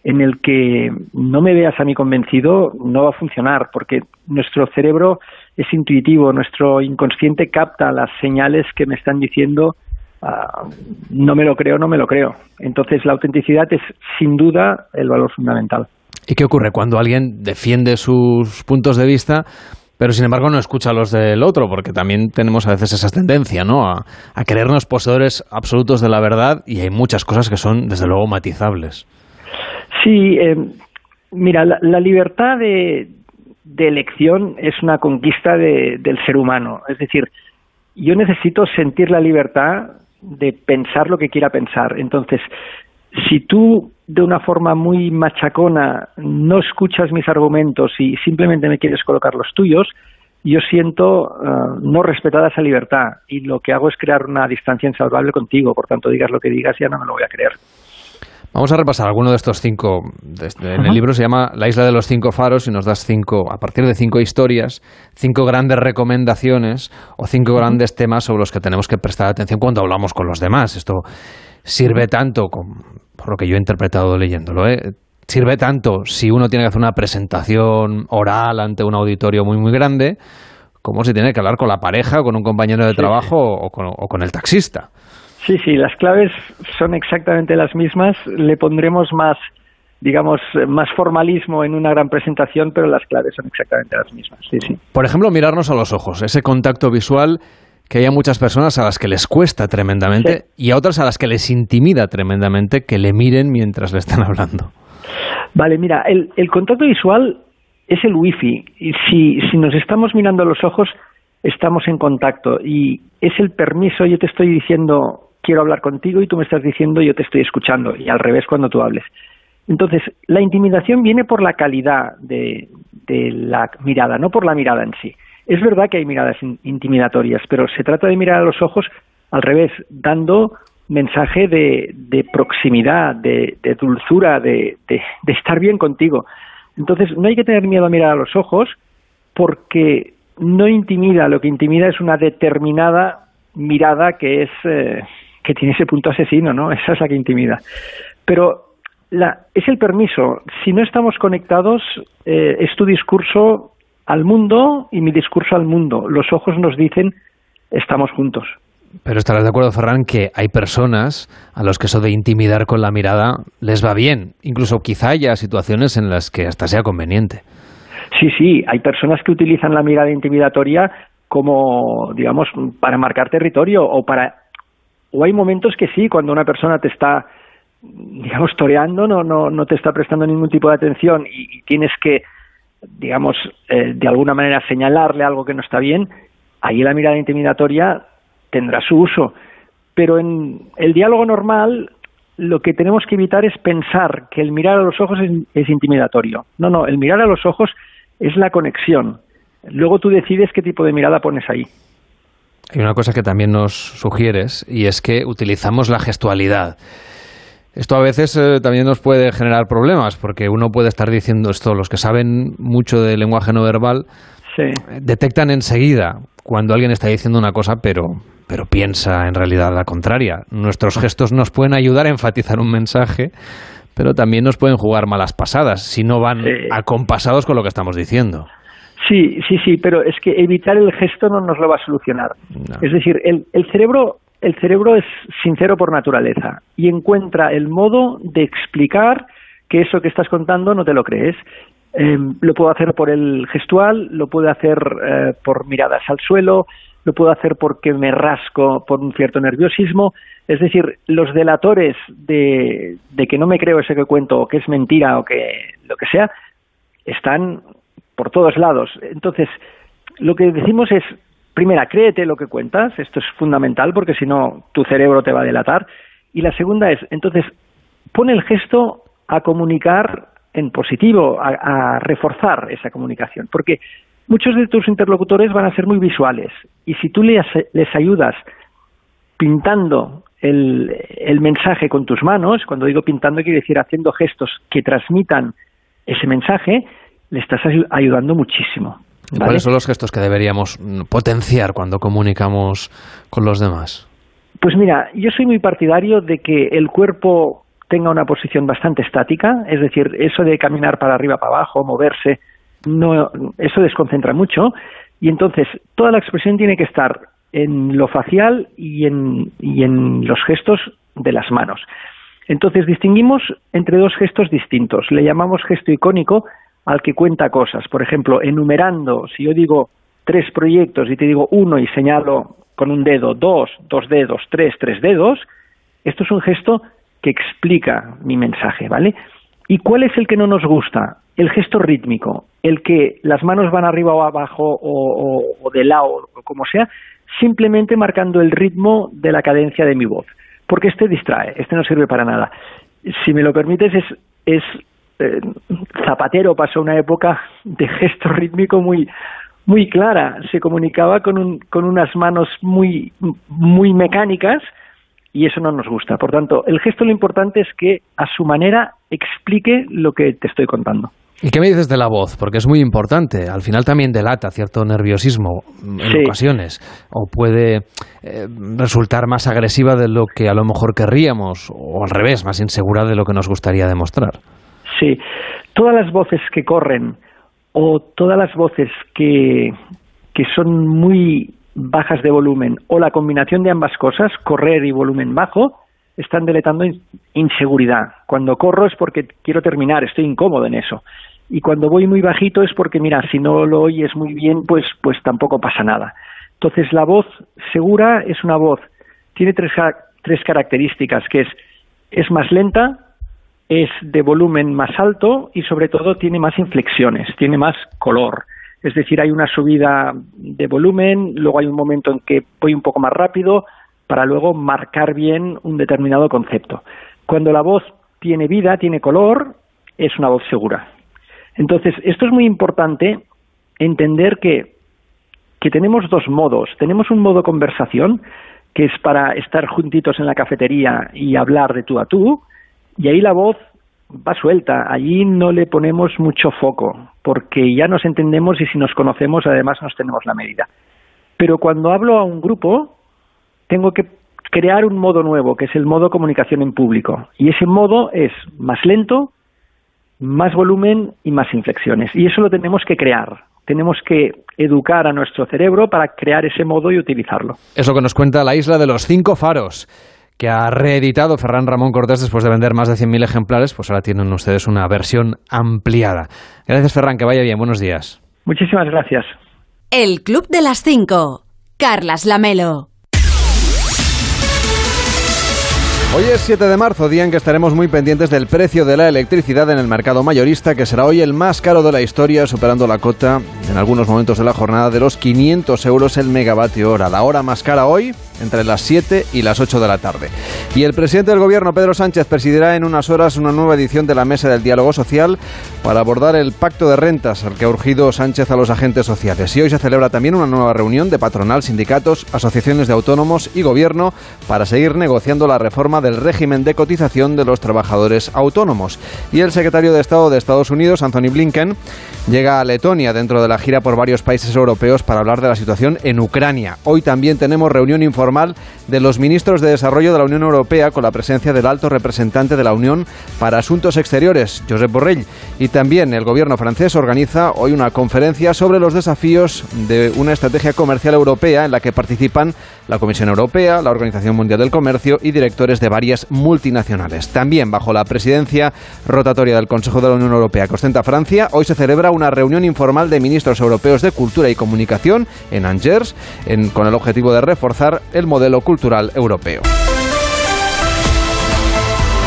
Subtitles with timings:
[0.05, 4.66] en el que no me veas a mí convencido no va a funcionar, porque nuestro
[4.74, 5.20] cerebro
[5.57, 9.76] es intuitivo, nuestro inconsciente capta las señales que me están diciendo
[10.22, 10.64] ah,
[11.11, 12.30] no me lo creo, no me lo creo.
[12.59, 13.80] Entonces, la autenticidad es
[14.18, 15.86] sin duda el valor fundamental.
[16.26, 19.44] ¿Y qué ocurre cuando alguien defiende sus puntos de vista,
[19.98, 21.68] pero sin embargo no escucha los del otro?
[21.68, 23.88] Porque también tenemos a veces esa tendencia, ¿no?
[23.88, 28.07] A, a creernos poseedores absolutos de la verdad y hay muchas cosas que son, desde
[28.07, 29.07] luego, matizables.
[30.03, 30.57] Sí, eh,
[31.32, 33.09] mira, la, libertad de,
[33.64, 36.80] de elección es una conquista de- del ser humano.
[36.88, 37.24] Es decir,
[37.94, 39.90] yo necesito sentir la libertad
[40.20, 41.98] de pensar lo que quiera pensar.
[41.98, 42.40] Entonces,
[43.28, 49.03] si tú de una forma muy machacona no escuchas mis argumentos y simplemente me quieres
[49.05, 49.88] colocar los tuyos,
[50.44, 54.88] yo siento eh, no respetada esa libertad y lo que hago es crear una distancia
[54.88, 55.74] insalvable contigo.
[55.74, 57.53] Por tanto, digas lo que digas, ya no me lo voy a creer.
[58.55, 60.03] Vamos a repasar alguno de estos cinco.
[60.42, 63.05] este- en el libro se llama La isla de los cinco faros y nos das
[63.07, 64.82] cinco, a partir de cinco historias,
[65.14, 69.80] cinco grandes recomendaciones o cinco grandes temas sobre los que tenemos que prestar atención cuando
[69.80, 70.76] hablamos con los demás.
[70.76, 71.00] Esto
[71.64, 72.48] sirve tanto,
[73.16, 74.92] por lo que yo he interpretado leyéndolo, ¿eh?
[75.26, 79.72] sirve tanto si uno tiene que hacer una presentación oral ante un auditorio muy, muy
[79.72, 80.18] grande,
[80.82, 83.70] como si tiene que hablar con la pareja, o con un compañero de trabajo o
[83.70, 84.90] con- o con el taxista.
[85.45, 86.30] Sí, sí, las claves
[86.78, 88.16] son exactamente las mismas.
[88.26, 89.36] Le pondremos más,
[90.01, 94.40] digamos, más formalismo en una gran presentación, pero las claves son exactamente las mismas.
[94.49, 94.76] Sí, sí.
[94.93, 97.38] Por ejemplo, mirarnos a los ojos, ese contacto visual
[97.88, 101.05] que hay a muchas personas a las que les cuesta tremendamente y a otras a
[101.05, 104.70] las que les intimida tremendamente que le miren mientras le están hablando.
[105.55, 107.38] Vale, mira, el, el contacto visual
[107.88, 108.64] es el wifi.
[108.78, 110.88] Y si, si nos estamos mirando a los ojos,
[111.43, 112.59] estamos en contacto.
[112.64, 116.62] Y es el permiso, yo te estoy diciendo, quiero hablar contigo, y tú me estás
[116.62, 117.95] diciendo, yo te estoy escuchando.
[117.97, 119.05] Y al revés cuando tú hables.
[119.68, 122.68] Entonces, la intimidación viene por la calidad de,
[123.07, 125.14] de la mirada, no por la mirada en sí.
[125.47, 128.86] Es verdad que hay miradas in- intimidatorias, pero se trata de mirar a los ojos
[129.30, 130.53] al revés, dando
[130.88, 134.76] mensaje de, de proximidad, de, dulzura, de
[135.26, 136.26] estar bien contigo.
[136.76, 138.68] Entonces, no hay que tener miedo a mirar a los ojos
[139.34, 145.03] porque no intimida, lo que intimida es una determinada mirada que es eh,
[145.43, 146.72] que tiene ese punto asesino, ¿no?
[146.72, 147.59] Esa es la que intimida.
[148.24, 148.72] Pero
[149.11, 150.43] la, es el permiso.
[150.64, 151.82] Si no estamos conectados,
[152.24, 153.72] eh, es tu discurso
[154.07, 156.09] al mundo y mi discurso al mundo.
[156.09, 157.12] Los ojos nos dicen
[157.70, 158.45] estamos juntos.
[159.05, 162.82] Pero estarás de acuerdo, Ferran, que hay personas a los que eso de intimidar con
[162.82, 164.34] la mirada les va bien.
[164.43, 167.40] Incluso quizá haya situaciones en las que hasta sea conveniente.
[168.20, 170.90] Sí, sí, hay personas que utilizan la mirada intimidatoria
[171.28, 174.34] como, digamos, para marcar territorio o para...
[175.12, 177.26] O hay momentos que sí, cuando una persona te está,
[177.82, 182.22] digamos, toreando, no, no, no te está prestando ningún tipo de atención y, tienes que,
[182.80, 183.36] digamos,
[183.68, 186.08] eh, de alguna manera señalarle algo que no está bien,
[186.60, 188.02] ahí la mirada intimidatoria
[188.50, 189.34] tendrá su uso.
[189.94, 191.90] Pero en el diálogo normal
[192.38, 195.68] lo que tenemos que evitar es pensar que el mirar a los ojos es, es
[195.68, 196.46] intimidatorio.
[196.58, 197.70] No, no, el mirar a los ojos
[198.18, 199.20] es la conexión.
[199.68, 201.66] Luego tú decides qué tipo de mirada pones ahí.
[202.74, 206.76] Hay una cosa que también nos sugieres y es que utilizamos la gestualidad.
[207.74, 211.74] Esto a veces eh, también nos puede generar problemas porque uno puede estar diciendo esto,
[211.74, 214.04] los que saben mucho de lenguaje no verbal
[214.56, 214.64] Sí.
[215.00, 218.02] detectan enseguida cuando alguien está diciendo una cosa pero,
[218.46, 220.42] pero piensa en realidad la contraria.
[220.50, 223.30] Nuestros gestos nos pueden ayudar a enfatizar un mensaje,
[223.94, 227.96] pero también nos pueden jugar malas pasadas si no van acompasados con lo que estamos
[227.96, 228.46] diciendo.
[229.09, 232.32] Sí, sí, sí, pero es que evitar el gesto no nos lo va a solucionar.
[232.80, 235.05] Es decir, el, el cerebro el cerebro es
[235.42, 239.26] sincero por naturaleza y encuentra el modo de explicar
[239.68, 241.36] que eso que estás contando no te lo crees.
[241.94, 246.66] Eh, lo puedo hacer por el gestual, lo puedo hacer eh, por miradas al suelo,
[247.05, 250.12] lo puedo hacer porque me rasco por un cierto nerviosismo.
[250.48, 254.57] Es decir, los delatores de, de que no me creo ese que cuento o que
[254.57, 256.30] es mentira o que lo que sea,
[257.05, 257.62] están
[258.22, 258.88] por todos lados.
[259.02, 259.48] Entonces,
[260.18, 261.02] lo que decimos es,
[261.54, 265.40] primera, créete lo que cuentas, esto es fundamental porque si no tu cerebro te va
[265.40, 265.88] a delatar.
[266.32, 267.44] Y la segunda es, entonces,
[268.12, 273.80] pon el gesto a comunicar en positivo, a, a reforzar esa comunicación, porque
[274.28, 276.52] muchos de tus interlocutores van a ser muy visuales
[276.86, 278.36] y si tú les, les ayudas
[279.36, 284.80] pintando el, el mensaje con tus manos, cuando digo pintando quiere decir haciendo gestos que
[284.82, 285.54] transmitan
[286.06, 286.86] ese mensaje,
[287.33, 288.99] le estás ayu- ayudando muchísimo.
[289.33, 289.45] ¿vale?
[289.47, 290.78] ¿Cuáles son los gestos que deberíamos
[291.11, 292.91] potenciar cuando comunicamos
[293.30, 294.07] con los demás?
[294.61, 299.64] Pues mira, yo soy muy partidario de que el cuerpo tenga una posición bastante estática,
[299.68, 302.39] es decir, eso de caminar para arriba, para abajo, moverse,
[302.87, 304.72] no, eso desconcentra mucho
[305.20, 307.18] y entonces toda la expresión tiene que estar
[307.53, 310.80] en lo facial y en, y en los gestos
[311.16, 311.80] de las manos.
[312.49, 315.07] Entonces distinguimos entre dos gestos distintos.
[315.11, 316.45] Le llamamos gesto icónico
[316.85, 317.87] al que cuenta cosas.
[317.89, 319.91] Por ejemplo, enumerando, si yo digo
[320.24, 324.74] tres proyectos y te digo uno y señalo con un dedo, dos, dos dedos, tres,
[324.78, 325.39] tres dedos,
[326.05, 326.83] esto es un gesto
[327.22, 329.14] que explica mi mensaje, ¿vale?
[329.68, 331.18] ¿Y cuál es el que no nos gusta?
[331.37, 336.43] El gesto rítmico, el que las manos van arriba o abajo o, de lado o
[336.43, 336.89] como sea,
[337.41, 340.26] simplemente marcando el ritmo de la cadencia de mi voz,
[340.66, 342.51] porque este distrae, este no sirve para nada.
[343.24, 344.05] Si me lo permites, es,
[344.45, 344.62] es
[345.22, 345.40] eh,
[346.06, 349.08] Zapatero pasó una época de gesto rítmico muy
[349.64, 353.12] muy clara, se comunicaba con, un, con unas manos muy,
[353.48, 354.60] muy mecánicas
[355.32, 356.16] y eso no nos gusta.
[356.16, 360.48] Por tanto, el gesto lo importante es que a su manera explique lo que te
[360.48, 361.10] estoy contando.
[361.44, 362.36] ¿Y qué me dices de la voz?
[362.36, 363.48] Porque es muy importante.
[363.48, 366.18] Al final también delata cierto nerviosismo en Sí.
[366.24, 367.06] ocasiones.
[367.10, 367.78] O puede
[368.22, 368.46] eh,
[368.78, 371.68] resultar más agresiva de lo que a lo mejor querríamos.
[371.74, 374.38] O al revés, más insegura de lo que nos gustaría demostrar.
[375.74, 377.16] Todas las voces que corren
[377.72, 379.72] o todas las voces que,
[380.34, 385.34] que son muy bajas de volumen o la combinación de ambas cosas, correr y volumen
[385.34, 385.80] bajo,
[386.16, 387.00] están deletando in-
[387.34, 388.12] inseguridad.
[388.26, 391.03] Cuando corro es porque quiero terminar, estoy incómodo en eso.
[391.48, 394.84] Y cuando voy muy bajito es porque, mira, si no lo oyes muy bien, pues,
[395.03, 396.14] pues tampoco pasa nada.
[396.55, 397.26] Entonces, la voz
[397.72, 398.80] segura es una voz,
[399.34, 399.72] tiene tres,
[400.22, 401.48] tres características, que es,
[402.11, 402.98] es más lenta,
[403.72, 408.44] es de volumen más alto y sobre todo tiene más inflexiones, tiene más color.
[408.82, 412.82] Es decir, hay una subida de volumen, luego hay un momento en que voy un
[412.82, 413.64] poco más rápido
[414.06, 416.82] para luego marcar bien un determinado concepto.
[417.24, 417.82] Cuando la voz
[418.18, 419.54] tiene vida, tiene color,
[419.96, 420.88] es una voz segura.
[421.54, 423.20] Entonces, esto es muy importante
[423.78, 424.74] entender que,
[425.60, 426.68] que tenemos dos modos.
[426.78, 428.20] Tenemos un modo conversación,
[428.74, 432.42] que es para estar juntitos en la cafetería y hablar de tú a tú,
[432.97, 433.57] y ahí la voz
[434.11, 438.93] va suelta, allí no le ponemos mucho foco, porque ya nos entendemos y si nos
[438.95, 440.68] conocemos además nos tenemos la medida.
[441.36, 442.97] Pero cuando hablo a un grupo,
[443.68, 444.05] tengo que
[444.51, 447.28] crear un modo nuevo, que es el modo comunicación en público.
[447.38, 449.32] Y ese modo es más lento,
[450.20, 452.14] más volumen y más inflexiones.
[452.14, 453.45] Y eso lo tenemos que crear.
[453.64, 457.55] Tenemos que educar a nuestro cerebro para crear ese modo y utilizarlo.
[457.74, 459.88] Es lo que nos cuenta la isla de los cinco faros,
[460.43, 463.74] que ha reeditado Ferran Ramón Cortés después de vender más de 100.000 ejemplares.
[463.74, 466.26] Pues ahora tienen ustedes una versión ampliada.
[466.66, 467.59] Gracias, Ferran, que vaya bien.
[467.59, 468.20] Buenos días.
[468.45, 469.24] Muchísimas gracias.
[469.93, 471.45] El Club de las Cinco.
[471.78, 472.88] Carlas Lamelo.
[476.14, 479.09] Hoy es 7 de marzo, día en que estaremos muy pendientes del precio de la
[479.09, 482.86] electricidad en el mercado mayorista, que será hoy el más caro de la historia, superando
[482.86, 483.40] la cota
[483.70, 487.09] en algunos momentos de la jornada de los 500 euros el megavatio hora.
[487.09, 488.12] La hora más cara hoy,
[488.43, 490.28] entre las 7 y las 8 de la tarde.
[490.74, 494.14] Y el presidente del gobierno, Pedro Sánchez, presidirá en unas horas una nueva edición de
[494.14, 495.38] la Mesa del Diálogo Social
[495.82, 499.57] para abordar el pacto de rentas al que ha urgido Sánchez a los agentes sociales.
[499.57, 503.62] Y hoy se celebra también una nueva reunión de patronal, sindicatos, asociaciones de autónomos y
[503.62, 504.12] gobierno
[504.49, 508.99] para seguir negociando la reforma del régimen de cotización de los trabajadores autónomos.
[509.32, 511.76] Y el secretario de Estado de Estados Unidos, Anthony Blinken,
[512.28, 515.57] llega a Letonia dentro de la gira por varios países europeos para hablar de la
[515.57, 516.78] situación en Ucrania.
[516.84, 518.03] Hoy también tenemos reunión
[518.89, 522.57] de los ministros de Desarrollo de la Unión Europea con la presencia del alto representante
[522.57, 523.07] de la Unión
[523.39, 525.26] para Asuntos Exteriores, Josep Borrell.
[525.59, 530.72] Y también el gobierno francés organiza hoy una conferencia sobre los desafíos de una estrategia
[530.72, 532.55] comercial europea en la que participan
[532.89, 537.28] la Comisión Europea, la Organización Mundial del Comercio y directores de varias multinacionales.
[537.28, 538.72] También bajo la presidencia
[539.07, 542.64] rotatoria del Consejo de la Unión Europea que ostenta Francia, hoy se celebra una reunión
[542.64, 546.14] informal de ministros europeos de Cultura y Comunicación en Angers
[546.72, 549.62] con el objetivo de reforzar el modelo cultural europeo.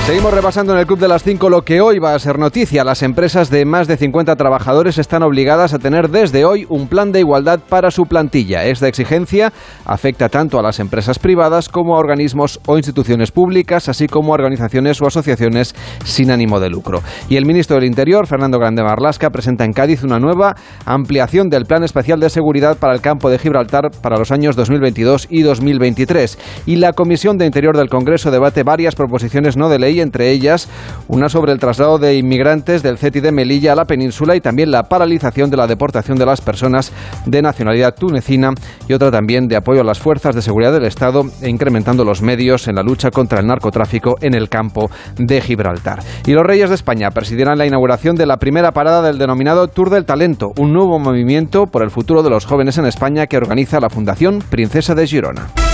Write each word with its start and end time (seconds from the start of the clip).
Seguimos 0.06 0.36
repasando 0.36 0.74
en 0.74 0.78
el 0.78 0.86
Club 0.86 1.00
de 1.00 1.08
las 1.08 1.24
5 1.24 1.50
lo 1.50 1.64
que 1.64 1.82
hoy 1.82 1.98
va 1.98 2.14
a 2.14 2.20
ser 2.20 2.38
noticia. 2.38 2.84
Las 2.84 3.02
empresas 3.02 3.50
de 3.50 3.66
más 3.66 3.88
de 3.88 3.98
50 3.98 4.36
trabajadores 4.36 5.00
están 5.00 5.24
obligadas 5.24 5.74
a 5.74 5.80
tener 5.80 6.12
desde 6.12 6.46
hoy 6.46 6.68
un 6.70 6.88
plan 6.88 7.12
de 7.12 7.22
igualdad 7.22 7.60
para 7.68 7.90
su 7.90 8.06
plantilla. 8.06 8.66
Esta 8.66 8.88
exigencia 8.88 9.52
afecta 9.84 10.30
tanto 10.30 10.60
a 10.60 10.62
las 10.62 10.80
empresas 10.80 11.18
privadas 11.18 11.70
como 11.70 11.96
a 11.96 11.98
organismos 11.98 12.60
o 12.68 12.78
instituciones 12.78 13.32
públicas, 13.32 13.90
así 13.90 14.06
como 14.06 14.32
a 14.32 14.36
organizaciones 14.36 15.02
o 15.02 15.08
asociaciones 15.08 15.74
sin 16.04 16.30
ánimo 16.30 16.60
de 16.60 16.70
lucro. 16.70 17.02
Y 17.28 17.38
el 17.38 17.48
ministro 17.48 17.78
del 17.78 17.86
Interior, 17.86 18.28
Fernando 18.28 18.60
Grande 18.60 18.84
Marlasca, 18.84 19.32
presenta 19.32 19.66
en 19.66 19.74
Cádiz 19.74 20.04
una 20.04 20.20
nueva 20.20 20.56
ampliación 20.86 21.50
del 21.50 21.66
Plan 21.66 21.84
Especial 21.84 22.20
de 22.20 22.30
Seguridad 22.30 22.78
para 22.78 22.94
el 22.94 23.02
campo 23.02 23.32
de 23.32 23.40
Gibraltar 23.40 23.90
para 24.04 24.20
los 24.20 24.32
años 24.32 24.56
2022 24.56 25.26
y 25.32 25.42
2023. 25.42 26.38
Y 26.68 26.76
la 26.76 26.94
Comisión 26.94 27.40
de 27.40 27.48
Interior 27.48 27.76
del 27.76 27.90
Congreso 27.90 28.30
debate 28.30 28.62
varias 28.62 28.94
proposiciones 28.94 29.58
no 29.58 29.68
de 29.68 29.80
ley 29.80 29.95
entre 30.02 30.32
ellas 30.32 30.70
una 31.08 31.30
sobre 31.30 31.52
el 31.52 31.60
traslado 31.60 31.98
de 31.98 32.16
inmigrantes 32.16 32.84
del 32.84 32.98
CETI 32.98 33.20
de 33.20 33.32
Melilla 33.32 33.74
a 33.74 33.76
la 33.76 33.86
península 33.86 34.36
y 34.36 34.42
también 34.42 34.72
la 34.72 34.84
paralización 34.84 35.50
de 35.50 35.58
la 35.58 35.68
deportación 35.68 36.18
de 36.18 36.26
las 36.26 36.42
personas 36.42 36.92
de 37.26 37.42
nacionalidad 37.42 37.96
tunecina 37.96 38.52
y 38.88 38.94
otra 38.94 39.12
también 39.12 39.48
de 39.48 39.56
apoyo 39.56 39.82
a 39.82 39.86
las 39.86 40.00
fuerzas 40.00 40.36
de 40.36 40.42
seguridad 40.42 40.74
del 40.74 40.86
Estado 40.86 41.24
e 41.42 41.50
incrementando 41.50 42.04
los 42.04 42.22
medios 42.22 42.68
en 42.68 42.76
la 42.76 42.84
lucha 42.84 43.12
contra 43.12 43.40
el 43.40 43.48
narcotráfico 43.48 44.16
en 44.22 44.34
el 44.34 44.50
campo 44.50 44.90
de 45.18 45.42
Gibraltar. 45.42 46.00
Y 46.26 46.34
los 46.34 46.46
Reyes 46.46 46.70
de 46.70 46.76
España 46.76 47.12
presidirán 47.12 47.58
la 47.58 47.66
inauguración 47.66 48.16
de 48.16 48.26
la 48.26 48.38
primera 48.38 48.72
parada 48.72 49.02
del 49.02 49.18
denominado 49.18 49.68
Tour 49.68 49.90
del 49.90 50.06
Talento, 50.06 50.52
un 50.58 50.74
nuevo 50.74 51.00
movimiento 51.00 51.66
por 51.66 51.84
el 51.84 51.92
futuro 51.92 52.24
de 52.24 52.30
los 52.30 52.46
jóvenes 52.46 52.78
en 52.78 52.86
España 52.86 53.28
que 53.28 53.38
organiza 53.38 53.80
la 53.80 53.90
Fundación 53.90 54.40
Princesa 54.50 54.96
de 54.96 55.08
Girona. 55.08 55.65